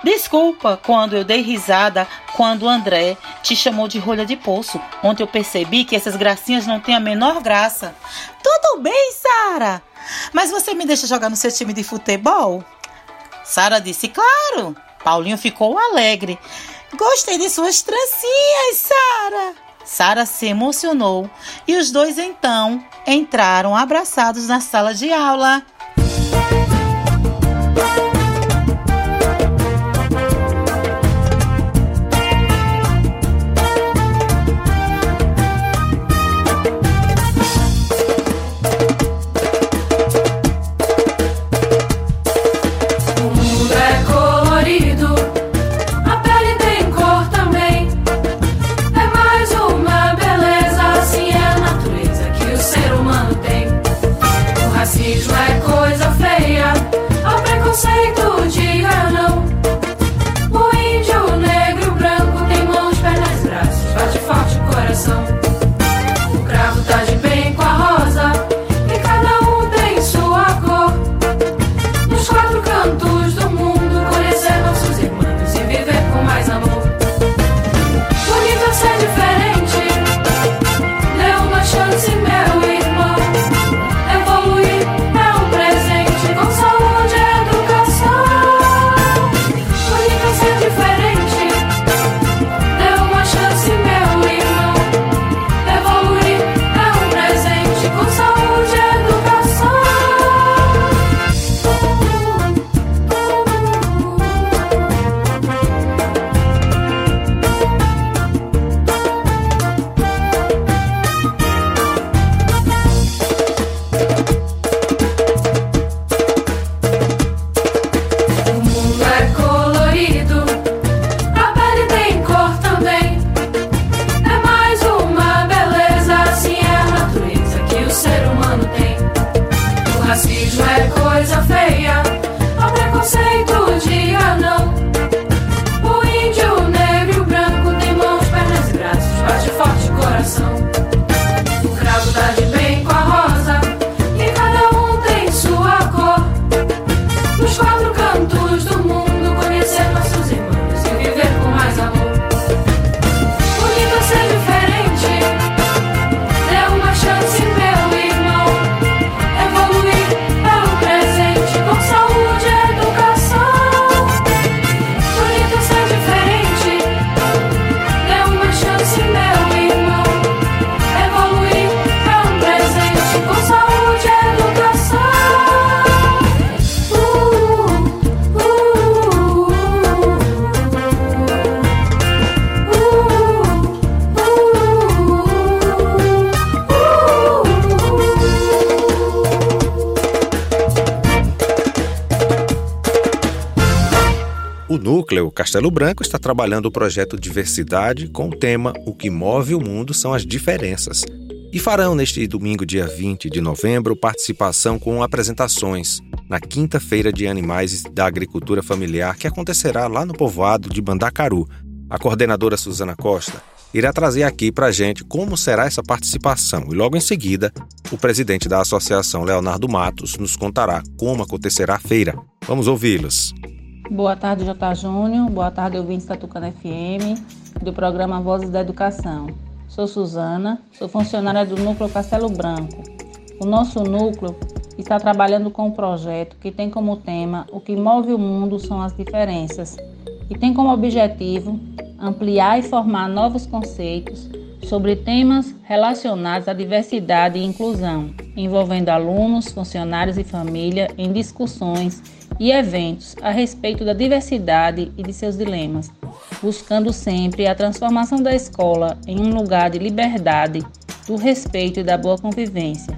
Desculpa 0.03 0.79
quando 0.85 1.15
eu 1.15 1.23
dei 1.23 1.41
risada 1.41 2.07
quando 2.35 2.63
o 2.63 2.69
André 2.69 3.17
te 3.41 3.55
chamou 3.55 3.87
de 3.87 3.97
rolha 3.97 4.25
de 4.25 4.35
poço. 4.35 4.79
Ontem 5.01 5.23
eu 5.23 5.27
percebi 5.27 5.83
que 5.83 5.95
essas 5.95 6.15
gracinhas 6.15 6.67
não 6.67 6.79
têm 6.79 6.95
a 6.95 6.99
menor 6.99 7.41
graça. 7.41 7.95
Tudo 8.43 8.81
bem, 8.81 9.13
Sara. 9.13 9.81
Mas 10.31 10.51
você 10.51 10.73
me 10.73 10.85
deixa 10.85 11.07
jogar 11.07 11.29
no 11.29 11.35
seu 11.35 11.51
time 11.51 11.73
de 11.73 11.83
futebol? 11.83 12.63
Sara 13.43 13.79
disse: 13.79 14.09
Claro. 14.09 14.75
Paulinho 15.03 15.37
ficou 15.37 15.77
alegre. 15.77 16.37
Gostei 16.95 17.37
de 17.37 17.49
suas 17.49 17.81
trancinhas, 17.81 18.75
Sara. 18.75 19.68
Sara 19.89 20.23
se 20.23 20.45
emocionou 20.45 21.27
e 21.67 21.75
os 21.75 21.91
dois 21.91 22.19
então 22.19 22.79
entraram 23.07 23.75
abraçados 23.75 24.47
na 24.47 24.61
sala 24.61 24.93
de 24.93 25.11
aula. 25.11 25.63
Núcleo 195.09 195.31
Castelo 195.31 195.71
Branco 195.71 196.03
está 196.03 196.19
trabalhando 196.19 196.67
o 196.67 196.71
projeto 196.71 197.19
Diversidade 197.19 198.09
com 198.09 198.29
o 198.29 198.35
tema 198.35 198.73
O 198.85 198.93
que 198.93 199.09
move 199.09 199.55
o 199.55 199.59
mundo 199.59 199.91
são 199.91 200.13
as 200.13 200.23
diferenças. 200.23 201.03
E 201.51 201.57
farão 201.57 201.95
neste 201.95 202.27
domingo, 202.27 202.63
dia 202.63 202.85
20 202.85 203.27
de 203.27 203.41
novembro, 203.41 203.95
participação 203.95 204.77
com 204.77 205.01
apresentações 205.01 205.99
na 206.29 206.39
Quinta-feira 206.39 207.11
de 207.11 207.25
Animais 207.25 207.81
da 207.91 208.05
Agricultura 208.05 208.61
Familiar, 208.61 209.17
que 209.17 209.25
acontecerá 209.25 209.87
lá 209.87 210.05
no 210.05 210.13
povoado 210.13 210.69
de 210.69 210.79
Bandacaru. 210.79 211.49
A 211.89 211.97
coordenadora 211.97 212.55
Suzana 212.55 212.95
Costa 212.95 213.41
irá 213.73 213.91
trazer 213.91 214.21
aqui 214.21 214.51
para 214.51 214.67
a 214.67 214.71
gente 214.71 215.03
como 215.03 215.35
será 215.35 215.65
essa 215.65 215.81
participação 215.81 216.67
e 216.69 216.75
logo 216.75 216.95
em 216.95 217.01
seguida 217.01 217.51
o 217.91 217.97
presidente 217.97 218.47
da 218.47 218.61
associação, 218.61 219.23
Leonardo 219.23 219.67
Matos, 219.67 220.17
nos 220.17 220.35
contará 220.35 220.83
como 220.97 221.23
acontecerá 221.23 221.77
a 221.77 221.79
feira. 221.79 222.15
Vamos 222.45 222.67
ouvi-los. 222.67 223.33
Boa 223.91 224.15
tarde, 224.15 224.45
J. 224.45 224.75
Júnior. 224.75 225.31
Boa 225.31 225.49
tarde, 225.49 225.75
ouvintes 225.75 226.05
da 226.05 226.15
Tucana 226.15 226.51
FM, 226.51 227.19
do 227.59 227.73
programa 227.73 228.21
Vozes 228.21 228.51
da 228.51 228.61
Educação. 228.61 229.31
Sou 229.67 229.87
Suzana, 229.87 230.61
sou 230.71 230.87
funcionária 230.87 231.43
do 231.43 231.55
Núcleo 231.55 231.89
Castelo 231.89 232.29
Branco. 232.29 232.83
O 233.41 233.45
nosso 233.47 233.83
núcleo 233.83 234.35
está 234.77 234.99
trabalhando 234.99 235.49
com 235.49 235.65
um 235.65 235.71
projeto 235.71 236.35
que 236.39 236.51
tem 236.51 236.69
como 236.69 236.97
tema 236.97 237.47
O 237.51 237.59
que 237.59 237.75
move 237.75 238.13
o 238.13 238.19
mundo 238.19 238.59
são 238.59 238.79
as 238.79 238.95
diferenças 238.95 239.75
e 240.29 240.37
tem 240.37 240.53
como 240.53 240.71
objetivo 240.71 241.59
ampliar 241.99 242.59
e 242.59 242.61
formar 242.61 243.09
novos 243.09 243.47
conceitos 243.47 244.29
sobre 244.61 244.95
temas 244.97 245.55
relacionados 245.63 246.47
à 246.47 246.53
diversidade 246.53 247.39
e 247.39 247.43
inclusão, 247.43 248.11
envolvendo 248.37 248.89
alunos, 248.89 249.51
funcionários 249.51 250.19
e 250.19 250.23
família 250.23 250.91
em 250.95 251.11
discussões 251.11 252.18
e 252.39 252.51
eventos 252.51 253.15
a 253.21 253.31
respeito 253.31 253.85
da 253.85 253.93
diversidade 253.93 254.91
e 254.97 255.03
de 255.03 255.13
seus 255.13 255.37
dilemas, 255.37 255.91
buscando 256.41 256.91
sempre 256.91 257.47
a 257.47 257.55
transformação 257.55 258.21
da 258.21 258.35
escola 258.35 258.97
em 259.07 259.19
um 259.19 259.33
lugar 259.33 259.69
de 259.69 259.79
liberdade, 259.79 260.65
do 261.07 261.15
respeito 261.15 261.79
e 261.79 261.83
da 261.83 261.97
boa 261.97 262.17
convivência, 262.17 262.97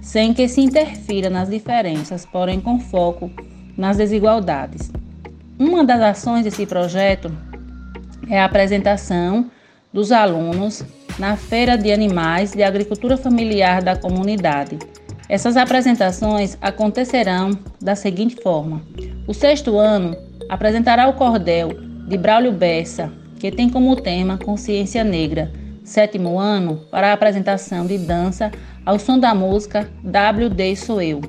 sem 0.00 0.32
que 0.32 0.48
se 0.48 0.60
interfira 0.60 1.28
nas 1.28 1.48
diferenças, 1.48 2.24
porém 2.24 2.60
com 2.60 2.78
foco 2.78 3.30
nas 3.76 3.96
desigualdades. 3.96 4.90
Uma 5.58 5.84
das 5.84 6.00
ações 6.00 6.44
desse 6.44 6.66
projeto 6.66 7.32
é 8.28 8.40
a 8.40 8.44
apresentação 8.44 9.50
dos 9.92 10.12
alunos 10.12 10.84
na 11.18 11.36
Feira 11.36 11.76
de 11.76 11.90
Animais 11.90 12.52
de 12.52 12.62
Agricultura 12.62 13.16
Familiar 13.16 13.82
da 13.82 13.96
comunidade 13.96 14.78
essas 15.28 15.56
apresentações 15.56 16.56
acontecerão 16.60 17.50
da 17.80 17.94
seguinte 17.94 18.36
forma: 18.42 18.82
o 19.26 19.34
sexto 19.34 19.78
ano 19.78 20.16
apresentará 20.48 21.08
o 21.08 21.14
cordel 21.14 21.70
de 22.08 22.16
Braulio 22.16 22.52
Bessa, 22.52 23.12
que 23.38 23.50
tem 23.50 23.68
como 23.68 23.94
tema 23.96 24.38
Consciência 24.38 25.04
Negra. 25.04 25.52
Sétimo 25.84 26.38
ano 26.38 26.86
para 26.90 27.08
a 27.08 27.12
apresentação 27.12 27.86
de 27.86 27.96
dança 27.96 28.50
ao 28.84 28.98
som 28.98 29.18
da 29.18 29.34
música 29.34 29.88
WD 30.04 30.76
Sou 30.76 31.00
Eu. 31.00 31.20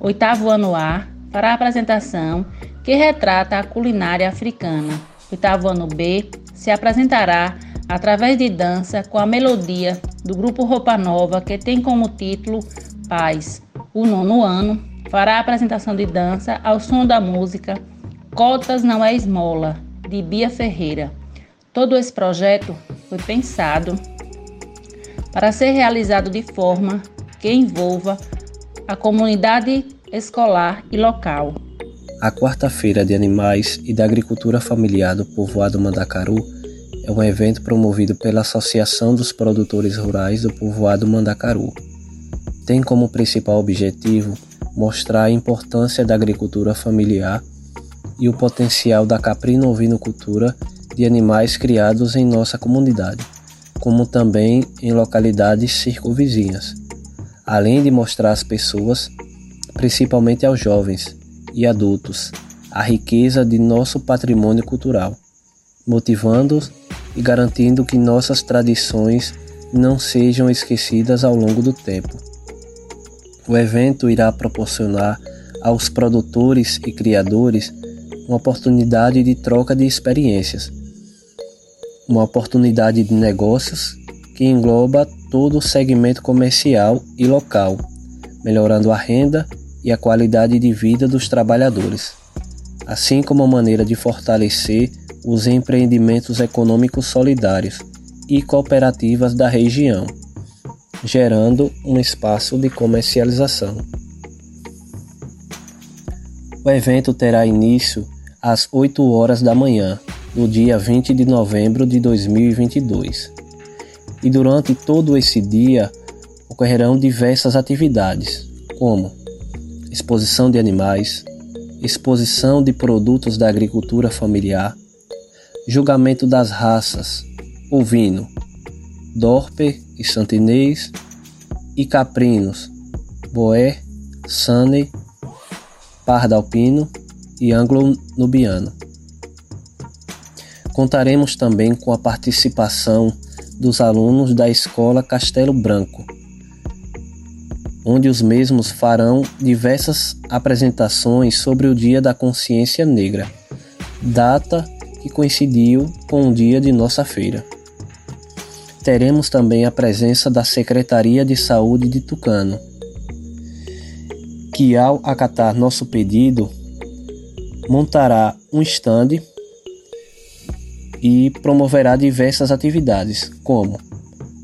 Oitavo 0.00 0.50
ano 0.50 0.74
A 0.74 1.06
para 1.30 1.50
a 1.50 1.54
apresentação 1.54 2.44
que 2.82 2.94
retrata 2.94 3.58
a 3.58 3.64
culinária 3.64 4.28
africana. 4.28 5.00
Oitavo 5.30 5.68
ano 5.68 5.86
B 5.86 6.28
se 6.52 6.70
apresentará 6.70 7.56
através 7.88 8.36
de 8.36 8.48
dança 8.48 9.02
com 9.02 9.18
a 9.18 9.26
melodia 9.26 10.00
do 10.24 10.34
grupo 10.34 10.64
Roupa 10.64 10.98
Nova, 10.98 11.40
que 11.40 11.56
tem 11.58 11.80
como 11.80 12.08
título 12.08 12.60
O 13.92 14.06
nono 14.06 14.42
ano, 14.42 14.82
fará 15.10 15.38
apresentação 15.38 15.94
de 15.94 16.06
dança 16.06 16.58
ao 16.64 16.80
som 16.80 17.04
da 17.04 17.20
música 17.20 17.74
Cotas 18.34 18.82
Não 18.82 19.04
é 19.04 19.14
Esmola, 19.14 19.76
de 20.08 20.22
Bia 20.22 20.48
Ferreira. 20.48 21.12
Todo 21.74 21.94
esse 21.94 22.10
projeto 22.10 22.74
foi 23.10 23.18
pensado 23.18 23.94
para 25.30 25.52
ser 25.52 25.72
realizado 25.72 26.30
de 26.30 26.42
forma 26.42 27.02
que 27.38 27.52
envolva 27.52 28.16
a 28.88 28.96
comunidade 28.96 29.84
escolar 30.10 30.82
e 30.90 30.96
local. 30.96 31.54
A 32.22 32.32
Quarta-feira 32.32 33.04
de 33.04 33.14
Animais 33.14 33.78
e 33.84 33.92
da 33.92 34.06
Agricultura 34.06 34.58
Familiar 34.58 35.14
do 35.14 35.26
Povoado 35.26 35.78
Mandacaru 35.78 36.38
é 37.04 37.12
um 37.12 37.22
evento 37.22 37.60
promovido 37.60 38.14
pela 38.14 38.40
Associação 38.40 39.14
dos 39.14 39.32
Produtores 39.32 39.98
Rurais 39.98 40.40
do 40.40 40.54
Povoado 40.54 41.06
Mandacaru 41.06 41.74
tem 42.64 42.80
como 42.80 43.08
principal 43.08 43.58
objetivo 43.58 44.36
mostrar 44.76 45.24
a 45.24 45.30
importância 45.30 46.04
da 46.04 46.14
agricultura 46.14 46.74
familiar 46.74 47.42
e 48.18 48.28
o 48.28 48.32
potencial 48.32 49.04
da 49.04 49.18
caprino-ovinocultura 49.18 50.54
de 50.94 51.04
animais 51.04 51.56
criados 51.56 52.16
em 52.16 52.24
nossa 52.24 52.58
comunidade, 52.58 53.24
como 53.80 54.06
também 54.06 54.64
em 54.80 54.92
localidades 54.92 55.72
circunvizinhas, 55.72 56.74
além 57.44 57.82
de 57.82 57.90
mostrar 57.90 58.32
às 58.32 58.42
pessoas, 58.42 59.10
principalmente 59.74 60.46
aos 60.46 60.60
jovens 60.60 61.16
e 61.52 61.66
adultos, 61.66 62.30
a 62.70 62.82
riqueza 62.82 63.44
de 63.44 63.58
nosso 63.58 64.00
patrimônio 64.00 64.64
cultural, 64.64 65.16
motivando-os 65.86 66.70
e 67.14 67.20
garantindo 67.20 67.84
que 67.84 67.98
nossas 67.98 68.42
tradições 68.42 69.34
não 69.72 69.98
sejam 69.98 70.48
esquecidas 70.48 71.24
ao 71.24 71.34
longo 71.34 71.62
do 71.62 71.72
tempo. 71.72 72.31
O 73.52 73.56
evento 73.58 74.08
irá 74.08 74.32
proporcionar 74.32 75.20
aos 75.60 75.90
produtores 75.90 76.80
e 76.86 76.90
criadores 76.90 77.70
uma 78.26 78.38
oportunidade 78.38 79.22
de 79.22 79.34
troca 79.34 79.76
de 79.76 79.84
experiências, 79.84 80.72
uma 82.08 82.24
oportunidade 82.24 83.04
de 83.04 83.12
negócios 83.12 83.94
que 84.34 84.46
engloba 84.46 85.06
todo 85.30 85.58
o 85.58 85.60
segmento 85.60 86.22
comercial 86.22 87.04
e 87.18 87.26
local, 87.26 87.76
melhorando 88.42 88.90
a 88.90 88.96
renda 88.96 89.46
e 89.84 89.92
a 89.92 89.98
qualidade 89.98 90.58
de 90.58 90.72
vida 90.72 91.06
dos 91.06 91.28
trabalhadores, 91.28 92.14
assim 92.86 93.22
como 93.22 93.44
uma 93.44 93.56
maneira 93.56 93.84
de 93.84 93.94
fortalecer 93.94 94.90
os 95.26 95.46
empreendimentos 95.46 96.40
econômicos 96.40 97.04
solidários 97.04 97.80
e 98.26 98.40
cooperativas 98.40 99.34
da 99.34 99.46
região 99.46 100.06
gerando 101.04 101.70
um 101.84 101.98
espaço 101.98 102.56
de 102.58 102.70
comercialização. 102.70 103.76
O 106.64 106.70
evento 106.70 107.12
terá 107.12 107.44
início 107.44 108.06
às 108.40 108.68
8 108.70 109.02
horas 109.10 109.42
da 109.42 109.54
manhã, 109.54 109.98
no 110.34 110.46
dia 110.46 110.78
20 110.78 111.12
de 111.12 111.24
novembro 111.24 111.84
de 111.84 111.98
2022. 111.98 113.32
E 114.22 114.30
durante 114.30 114.74
todo 114.74 115.16
esse 115.16 115.40
dia 115.40 115.90
ocorrerão 116.48 116.98
diversas 116.98 117.56
atividades, 117.56 118.46
como 118.78 119.12
exposição 119.90 120.50
de 120.50 120.58
animais, 120.58 121.24
exposição 121.82 122.62
de 122.62 122.72
produtos 122.72 123.36
da 123.36 123.48
agricultura 123.48 124.10
familiar, 124.10 124.76
julgamento 125.66 126.26
das 126.26 126.50
raças 126.50 127.24
ovino, 127.70 128.28
Dorper 129.14 129.80
e 129.98 130.04
Santinês, 130.04 130.90
e 131.76 131.86
Caprinos, 131.86 132.70
Boé, 133.32 133.80
Sane, 134.26 134.90
Pardalpino 136.04 136.88
e 137.40 137.52
Anglo-Nubiano. 137.52 138.72
Contaremos 140.72 141.36
também 141.36 141.74
com 141.74 141.92
a 141.92 141.98
participação 141.98 143.12
dos 143.58 143.80
alunos 143.80 144.34
da 144.34 144.48
Escola 144.48 145.02
Castelo 145.02 145.52
Branco, 145.52 146.04
onde 147.84 148.08
os 148.08 148.22
mesmos 148.22 148.70
farão 148.70 149.22
diversas 149.38 150.16
apresentações 150.28 151.38
sobre 151.38 151.66
o 151.66 151.74
Dia 151.74 152.00
da 152.00 152.14
Consciência 152.14 152.86
Negra, 152.86 153.30
data 154.00 154.64
que 155.02 155.08
coincidiu 155.08 155.92
com 156.08 156.28
o 156.28 156.34
dia 156.34 156.60
de 156.60 156.70
nossa 156.72 157.04
feira. 157.04 157.44
Teremos 158.82 159.30
também 159.30 159.64
a 159.64 159.70
presença 159.70 160.28
da 160.28 160.42
Secretaria 160.42 161.24
de 161.24 161.36
Saúde 161.36 161.88
de 161.88 162.00
Tucano, 162.00 162.58
que, 164.52 164.76
ao 164.76 165.00
acatar 165.04 165.54
nosso 165.54 165.86
pedido, 165.86 166.50
montará 167.68 168.34
um 168.52 168.60
estande 168.60 169.22
e 171.00 171.30
promoverá 171.42 171.94
diversas 171.94 172.50
atividades, 172.50 173.30
como 173.44 173.78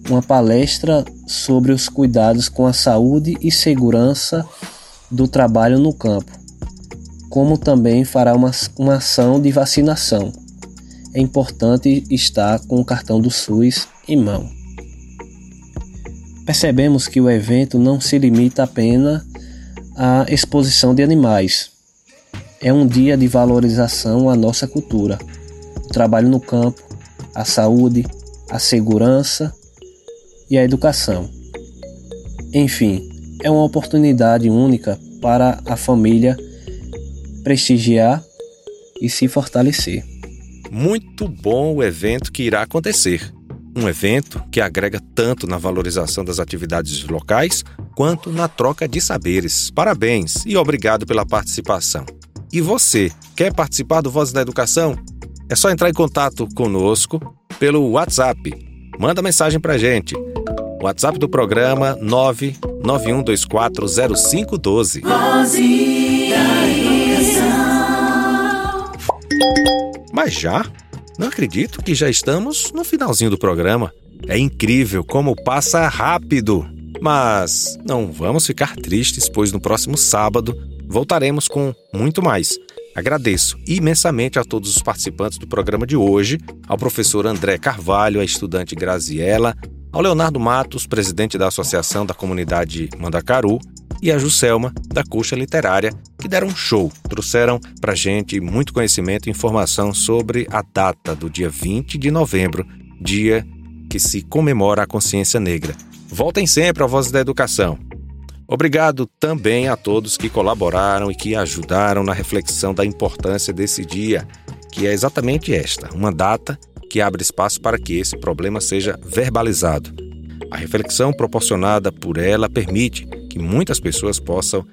uma 0.08 0.22
palestra 0.22 1.04
sobre 1.26 1.72
os 1.72 1.88
cuidados 1.88 2.48
com 2.48 2.64
a 2.64 2.72
saúde 2.72 3.36
e 3.40 3.50
segurança 3.50 4.46
do 5.10 5.26
trabalho 5.26 5.78
no 5.78 5.92
campo, 5.92 6.30
como 7.28 7.58
também 7.58 8.04
fará 8.04 8.34
uma, 8.34 8.52
uma 8.78 8.96
ação 8.96 9.40
de 9.40 9.50
vacinação. 9.50 10.32
É 11.18 11.20
importante 11.20 12.04
estar 12.12 12.60
com 12.68 12.76
o 12.76 12.84
cartão 12.84 13.20
do 13.20 13.28
SUS 13.28 13.88
em 14.06 14.16
mão. 14.16 14.48
Percebemos 16.46 17.08
que 17.08 17.20
o 17.20 17.28
evento 17.28 17.76
não 17.76 18.00
se 18.00 18.16
limita 18.20 18.62
apenas 18.62 19.24
à 19.96 20.24
exposição 20.28 20.94
de 20.94 21.02
animais, 21.02 21.72
É 22.60 22.72
um 22.72 22.86
dia 22.86 23.16
de 23.16 23.26
valorização 23.26 24.30
à 24.30 24.36
nossa 24.36 24.68
cultura, 24.68 25.18
o 25.84 25.88
trabalho 25.88 26.28
no 26.28 26.38
campo, 26.38 26.80
a 27.34 27.44
saúde, 27.44 28.06
a 28.48 28.60
segurança 28.60 29.52
e 30.48 30.56
a 30.56 30.62
educação. 30.62 31.28
Enfim, 32.54 33.08
é 33.42 33.50
uma 33.50 33.64
oportunidade 33.64 34.48
única 34.48 34.96
para 35.20 35.60
a 35.66 35.76
família 35.76 36.36
prestigiar 37.42 38.22
e 39.02 39.10
se 39.10 39.26
fortalecer. 39.26 40.17
Muito 40.70 41.28
bom 41.28 41.76
o 41.76 41.82
evento 41.82 42.32
que 42.32 42.42
irá 42.42 42.62
acontecer. 42.62 43.32
Um 43.76 43.88
evento 43.88 44.42
que 44.50 44.60
agrega 44.60 45.00
tanto 45.14 45.46
na 45.46 45.56
valorização 45.56 46.24
das 46.24 46.40
atividades 46.40 47.04
locais 47.04 47.64
quanto 47.94 48.30
na 48.30 48.48
troca 48.48 48.88
de 48.88 49.00
saberes. 49.00 49.70
Parabéns 49.70 50.44
e 50.46 50.56
obrigado 50.56 51.06
pela 51.06 51.24
participação. 51.24 52.04
E 52.52 52.60
você, 52.60 53.12
quer 53.36 53.52
participar 53.52 54.00
do 54.00 54.10
Voz 54.10 54.32
da 54.32 54.40
Educação? 54.40 54.96
É 55.48 55.54
só 55.54 55.70
entrar 55.70 55.88
em 55.88 55.94
contato 55.94 56.48
conosco 56.54 57.20
pelo 57.58 57.90
WhatsApp. 57.90 58.52
Manda 58.98 59.22
mensagem 59.22 59.60
pra 59.60 59.78
gente. 59.78 60.16
WhatsApp 60.82 61.16
do 61.18 61.28
programa 61.28 61.96
991240512. 62.02 65.02
Voz 65.02 65.52
da 65.52 65.58
Educação. 66.68 67.78
Mas 70.20 70.34
já? 70.34 70.66
Não 71.16 71.28
acredito 71.28 71.80
que 71.80 71.94
já 71.94 72.10
estamos 72.10 72.72
no 72.72 72.82
finalzinho 72.82 73.30
do 73.30 73.38
programa. 73.38 73.92
É 74.26 74.36
incrível 74.36 75.04
como 75.04 75.40
passa 75.44 75.86
rápido. 75.86 76.68
Mas 77.00 77.78
não 77.86 78.10
vamos 78.10 78.44
ficar 78.44 78.74
tristes, 78.74 79.28
pois 79.28 79.52
no 79.52 79.60
próximo 79.60 79.96
sábado 79.96 80.56
voltaremos 80.88 81.46
com 81.46 81.72
muito 81.94 82.20
mais. 82.20 82.58
Agradeço 82.96 83.56
imensamente 83.64 84.40
a 84.40 84.44
todos 84.44 84.74
os 84.74 84.82
participantes 84.82 85.38
do 85.38 85.46
programa 85.46 85.86
de 85.86 85.96
hoje, 85.96 86.40
ao 86.66 86.76
professor 86.76 87.24
André 87.24 87.56
Carvalho, 87.56 88.20
à 88.20 88.24
estudante 88.24 88.74
Graziela, 88.74 89.54
ao 89.92 90.02
Leonardo 90.02 90.40
Matos, 90.40 90.84
presidente 90.84 91.38
da 91.38 91.46
Associação 91.46 92.04
da 92.04 92.12
Comunidade 92.12 92.88
Mandacaru, 92.98 93.60
e 94.02 94.12
a 94.12 94.18
Juscelma, 94.18 94.72
da 94.86 95.02
Coxa 95.04 95.36
Literária, 95.36 95.92
que 96.18 96.28
deram 96.28 96.48
um 96.48 96.56
show, 96.56 96.92
trouxeram 97.08 97.60
para 97.80 97.94
gente 97.94 98.40
muito 98.40 98.72
conhecimento 98.72 99.28
e 99.28 99.30
informação 99.30 99.92
sobre 99.92 100.46
a 100.50 100.62
data 100.62 101.14
do 101.14 101.28
dia 101.28 101.48
20 101.48 101.98
de 101.98 102.10
novembro, 102.10 102.66
dia 103.00 103.46
que 103.88 103.98
se 103.98 104.22
comemora 104.22 104.82
a 104.82 104.86
consciência 104.86 105.40
negra. 105.40 105.74
Voltem 106.08 106.46
sempre 106.46 106.82
à 106.82 106.86
Voz 106.86 107.10
da 107.10 107.20
Educação. 107.20 107.78
Obrigado 108.46 109.06
também 109.20 109.68
a 109.68 109.76
todos 109.76 110.16
que 110.16 110.30
colaboraram 110.30 111.10
e 111.10 111.14
que 111.14 111.34
ajudaram 111.34 112.02
na 112.02 112.14
reflexão 112.14 112.72
da 112.72 112.84
importância 112.84 113.52
desse 113.52 113.84
dia, 113.84 114.26
que 114.72 114.86
é 114.86 114.92
exatamente 114.92 115.52
esta, 115.52 115.94
uma 115.94 116.10
data 116.10 116.58
que 116.88 117.00
abre 117.00 117.22
espaço 117.22 117.60
para 117.60 117.78
que 117.78 117.98
esse 117.98 118.16
problema 118.16 118.60
seja 118.60 118.98
verbalizado. 119.04 120.07
A 120.50 120.56
reflexão 120.56 121.12
proporcionada 121.12 121.92
por 121.92 122.18
ela 122.18 122.48
permite 122.48 123.06
que 123.30 123.38
muitas 123.38 123.80
pessoas 123.80 124.18
possam 124.18 124.64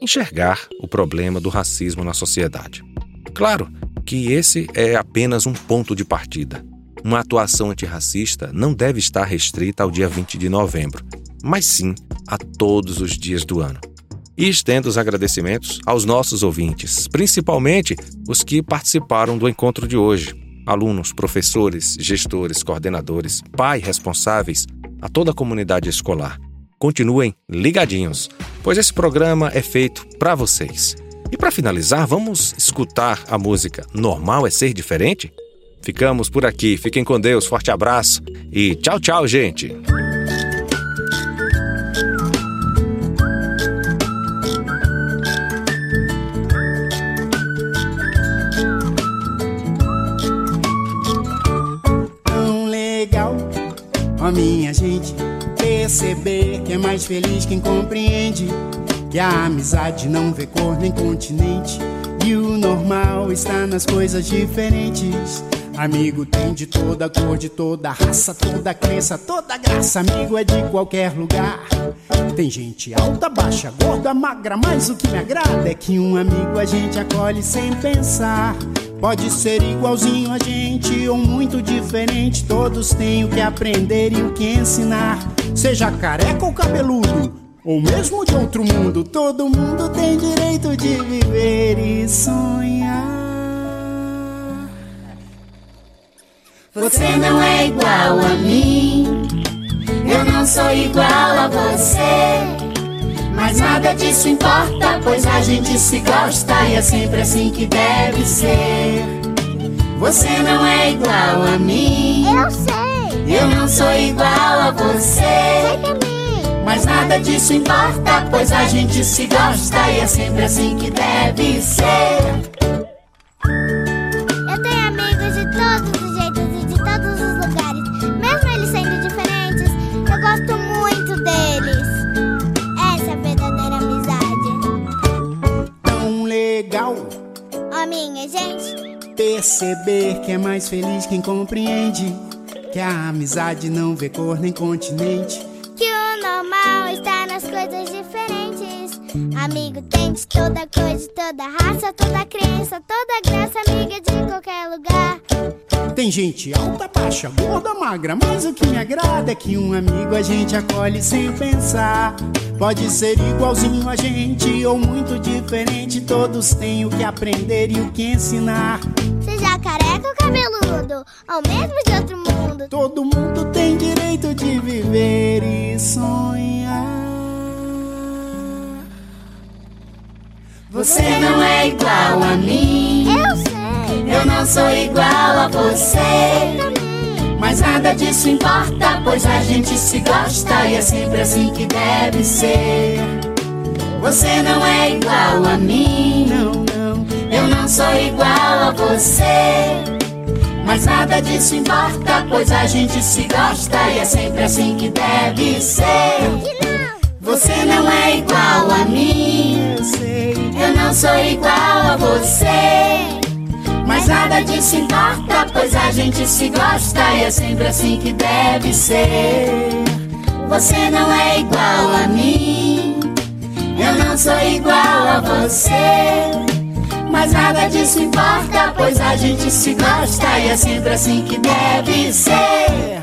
enxergar 0.00 0.66
o 0.80 0.88
problema 0.88 1.40
do 1.40 1.48
racismo 1.48 2.02
na 2.02 2.12
sociedade. 2.12 2.84
Claro 3.34 3.68
que 4.04 4.32
esse 4.32 4.68
é 4.74 4.96
apenas 4.96 5.46
um 5.46 5.52
ponto 5.52 5.94
de 5.94 6.04
partida. 6.04 6.64
Uma 7.04 7.20
atuação 7.20 7.70
antirracista 7.70 8.50
não 8.52 8.74
deve 8.74 8.98
estar 8.98 9.24
restrita 9.24 9.82
ao 9.82 9.90
dia 9.90 10.08
20 10.08 10.38
de 10.38 10.48
novembro 10.48 11.04
mas 11.42 11.66
sim 11.66 11.94
a 12.26 12.38
todos 12.38 13.00
os 13.00 13.18
dias 13.18 13.44
do 13.44 13.60
ano. 13.60 13.80
E 14.38 14.48
estendo 14.48 14.88
os 14.88 14.96
agradecimentos 14.96 15.80
aos 15.84 16.04
nossos 16.04 16.42
ouvintes, 16.42 17.06
principalmente 17.08 17.96
os 18.26 18.42
que 18.42 18.62
participaram 18.62 19.36
do 19.36 19.48
encontro 19.48 19.86
de 19.86 19.96
hoje: 19.96 20.34
alunos, 20.64 21.12
professores, 21.12 21.96
gestores, 21.98 22.62
coordenadores, 22.62 23.42
pais 23.54 23.82
responsáveis, 23.82 24.66
a 25.02 25.08
toda 25.08 25.32
a 25.32 25.34
comunidade 25.34 25.90
escolar. 25.90 26.38
Continuem 26.78 27.34
ligadinhos, 27.50 28.30
pois 28.62 28.78
esse 28.78 28.92
programa 28.94 29.50
é 29.52 29.60
feito 29.60 30.06
para 30.18 30.34
vocês. 30.34 30.96
E 31.30 31.36
para 31.36 31.50
finalizar, 31.50 32.06
vamos 32.06 32.54
escutar 32.56 33.22
a 33.28 33.36
música 33.36 33.84
Normal 33.92 34.46
é 34.46 34.50
Ser 34.50 34.72
Diferente? 34.72 35.32
Ficamos 35.82 36.30
por 36.30 36.46
aqui, 36.46 36.76
fiquem 36.76 37.02
com 37.02 37.20
Deus, 37.20 37.44
forte 37.44 37.70
abraço 37.70 38.22
e 38.52 38.76
tchau, 38.76 39.00
tchau, 39.00 39.26
gente! 39.26 39.74
Minha 54.32 54.72
gente 54.72 55.14
perceber 55.56 56.62
que 56.62 56.72
é 56.72 56.78
mais 56.78 57.04
feliz 57.04 57.44
quem 57.46 57.60
compreende 57.60 58.48
que 59.10 59.18
a 59.18 59.44
amizade 59.44 60.08
não 60.08 60.32
vê 60.32 60.46
cor 60.46 60.78
nem 60.78 60.90
continente 60.90 61.78
e 62.24 62.34
o 62.34 62.56
normal 62.56 63.30
está 63.30 63.66
nas 63.66 63.84
coisas 63.84 64.26
diferentes. 64.26 65.44
Amigo 65.76 66.24
tem 66.24 66.54
de 66.54 66.66
toda 66.66 67.08
cor, 67.08 67.36
de 67.36 67.48
toda 67.48 67.90
raça, 67.90 68.34
toda 68.34 68.72
crença, 68.72 69.18
toda 69.18 69.56
graça. 69.56 70.00
Amigo 70.00 70.38
é 70.38 70.44
de 70.44 70.62
qualquer 70.70 71.12
lugar. 71.12 71.60
Tem 72.36 72.48
gente 72.48 72.94
alta, 72.94 73.28
baixa, 73.28 73.72
gorda, 73.82 74.14
magra, 74.14 74.56
mas 74.56 74.88
o 74.88 74.96
que 74.96 75.08
me 75.08 75.18
agrada 75.18 75.68
é 75.68 75.74
que 75.74 75.98
um 75.98 76.16
amigo 76.16 76.58
a 76.58 76.64
gente 76.64 76.98
acolhe 76.98 77.42
sem 77.42 77.74
pensar. 77.76 78.54
Pode 79.02 79.28
ser 79.32 79.60
igualzinho 79.64 80.30
a 80.30 80.38
gente 80.38 81.08
ou 81.08 81.18
muito 81.18 81.60
diferente. 81.60 82.44
Todos 82.44 82.90
têm 82.90 83.24
o 83.24 83.28
que 83.28 83.40
aprender 83.40 84.12
e 84.12 84.22
o 84.22 84.32
que 84.32 84.54
ensinar. 84.54 85.18
Seja 85.56 85.90
careca 85.90 86.46
ou 86.46 86.52
cabeludo, 86.52 87.34
ou 87.64 87.82
mesmo 87.82 88.24
de 88.24 88.32
outro 88.36 88.62
mundo, 88.62 89.02
todo 89.02 89.48
mundo 89.48 89.88
tem 89.88 90.16
direito 90.16 90.76
de 90.76 91.02
viver 91.02 91.80
e 91.80 92.08
sonhar. 92.08 93.08
Você 96.72 97.16
não 97.16 97.42
é 97.42 97.66
igual 97.66 98.20
a 98.20 98.34
mim, 98.36 99.04
eu 100.06 100.32
não 100.32 100.46
sou 100.46 100.70
igual 100.70 101.08
a 101.08 101.48
você. 101.48 102.61
Mas 103.52 103.60
nada 103.60 103.92
disso 103.92 104.30
importa, 104.30 104.98
pois 105.04 105.26
a 105.26 105.42
gente 105.42 105.78
se 105.78 105.98
gosta 105.98 106.54
e 106.70 106.76
é 106.76 106.80
sempre 106.80 107.20
assim 107.20 107.50
que 107.50 107.66
deve 107.66 108.24
ser. 108.24 109.04
Você 109.98 110.30
não 110.38 110.66
é 110.66 110.92
igual 110.92 111.42
a 111.54 111.58
mim. 111.58 112.34
Eu 112.34 112.50
sei. 112.50 113.36
Eu 113.36 113.48
não 113.48 113.68
sou 113.68 113.92
igual 113.92 114.26
a 114.58 114.70
você. 114.70 115.20
Mas 116.64 116.86
nada 116.86 117.20
disso 117.20 117.52
importa, 117.52 118.26
pois 118.30 118.50
a 118.50 118.64
gente 118.64 119.04
se 119.04 119.26
gosta 119.26 119.76
e 119.90 120.00
é 120.00 120.06
sempre 120.06 120.44
assim 120.44 120.74
que 120.78 120.90
deve 120.90 121.60
ser. 121.60 121.92
Minha 137.92 138.26
gente. 138.26 139.14
Perceber 139.14 140.20
que 140.24 140.32
é 140.32 140.38
mais 140.38 140.68
feliz 140.68 141.04
quem 141.06 141.20
compreende 141.20 142.06
que 142.72 142.80
a 142.80 143.10
amizade 143.10 143.68
não 143.68 143.94
vê 143.94 144.08
cor 144.08 144.40
nem 144.40 144.50
continente. 144.50 145.46
Que 145.76 145.84
o 145.84 146.22
normal 146.22 146.88
está 146.94 147.26
nas 147.26 147.42
coisas 147.42 147.84
diferentes. 147.84 148.01
Amigo 149.14 149.82
tem 149.82 150.14
de 150.14 150.26
toda 150.26 150.66
coisa, 150.66 151.06
toda 151.14 151.44
raça, 151.44 151.92
toda 151.92 152.24
crença, 152.24 152.80
toda 152.80 153.20
graça, 153.22 153.70
amiga 153.70 154.00
de 154.00 154.26
qualquer 154.26 154.70
lugar. 154.70 155.20
Tem 155.94 156.10
gente 156.10 156.50
alta, 156.54 156.88
baixa, 156.88 157.28
gorda, 157.28 157.74
magra, 157.74 158.16
mas 158.16 158.46
o 158.46 158.54
que 158.54 158.66
me 158.66 158.78
agrada 158.78 159.30
é 159.30 159.34
que 159.34 159.58
um 159.58 159.74
amigo 159.74 160.16
a 160.16 160.22
gente 160.22 160.56
acolhe 160.56 161.02
sem 161.02 161.30
pensar. 161.32 162.16
Pode 162.58 162.88
ser 162.90 163.18
igualzinho 163.18 163.86
a 163.86 163.96
gente 163.96 164.64
ou 164.64 164.78
muito 164.78 165.18
diferente. 165.18 166.00
Todos 166.00 166.54
têm 166.54 166.86
o 166.86 166.90
que 166.90 167.04
aprender 167.04 167.70
e 167.70 167.80
o 167.82 167.92
que 167.92 168.12
ensinar. 168.12 168.80
Seja 169.22 169.58
careca 169.58 170.08
ou 170.08 170.14
cabeludo, 170.14 171.04
ou 171.28 171.42
mesmo 171.46 171.84
de 171.84 171.92
outro 171.92 172.16
mundo. 172.16 172.66
Todo 172.70 173.04
mundo 173.04 173.52
tem 173.52 173.76
direito 173.76 174.34
de 174.34 174.58
viver 174.58 175.42
e 175.42 175.78
sonhar. 175.78 177.01
Você 180.72 181.02
não 181.02 181.42
é 181.42 181.68
igual 181.68 182.22
a 182.22 182.34
mim. 182.34 183.06
Eu 183.14 183.36
sei. 183.36 184.16
Eu 184.16 184.24
não 184.24 184.46
sou 184.46 184.70
igual 184.70 185.04
a 185.04 185.48
você. 185.48 185.98
Mas 187.38 187.60
nada 187.60 187.94
disso 187.94 188.30
importa, 188.30 188.98
pois 189.04 189.26
a 189.26 189.42
gente 189.42 189.76
se 189.76 189.98
gosta 190.00 190.64
e 190.64 190.76
é 190.76 190.80
sempre 190.80 191.20
assim 191.20 191.52
que 191.52 191.66
deve 191.66 192.24
ser. 192.24 192.96
Você 194.00 194.40
não 194.40 194.64
é 194.64 194.92
igual 194.92 195.44
a 195.44 195.58
mim, 195.58 196.26
não, 196.30 196.64
não. 196.64 197.68
sou 197.68 197.94
igual 197.94 198.28
a 198.30 198.70
você. 198.70 199.82
Mas 200.64 200.86
nada 200.86 201.20
disso 201.20 201.54
importa, 201.54 202.26
pois 202.30 202.50
a 202.50 202.66
gente 202.66 203.02
se 203.02 203.24
gosta 203.24 203.76
e 203.90 203.98
é 203.98 204.04
sempre 204.06 204.42
assim 204.42 204.76
que 204.78 204.88
deve 204.88 205.60
ser. 205.60 206.62
Você 207.20 207.64
não 207.64 207.88
é 207.90 208.16
igual 208.16 208.70
a 208.70 208.84
mim, 208.84 209.41
eu 209.41 209.41
não 210.82 210.92
sou 210.92 211.24
igual 211.24 211.52
a 211.92 211.96
você. 211.96 212.46
Mas 213.86 214.06
nada 214.06 214.40
disso 214.42 214.76
importa, 214.76 215.46
pois 215.52 215.74
a 215.74 215.90
gente 215.92 216.26
se 216.26 216.48
gosta 216.48 217.00
e 217.14 217.24
é 217.24 217.30
sempre 217.30 217.66
assim 217.66 217.98
que 217.98 218.12
deve 218.12 218.74
ser. 218.74 219.48
Você 220.48 220.90
não 220.90 221.12
é 221.12 221.40
igual 221.40 221.94
a 222.04 222.08
mim, 222.08 223.00
eu 223.78 224.04
não 224.04 224.16
sou 224.16 224.38
igual 224.40 224.76
a 224.76 225.20
você. 225.20 225.70
Mas 227.10 227.32
nada 227.32 227.68
disso 227.68 228.00
importa, 228.00 228.72
pois 228.76 229.00
a 229.00 229.16
gente 229.16 229.50
se 229.50 229.74
gosta 229.74 230.38
e 230.40 230.48
é 230.48 230.56
sempre 230.56 230.94
assim 230.94 231.22
que 231.22 231.38
deve 231.38 232.12
ser. 232.12 233.02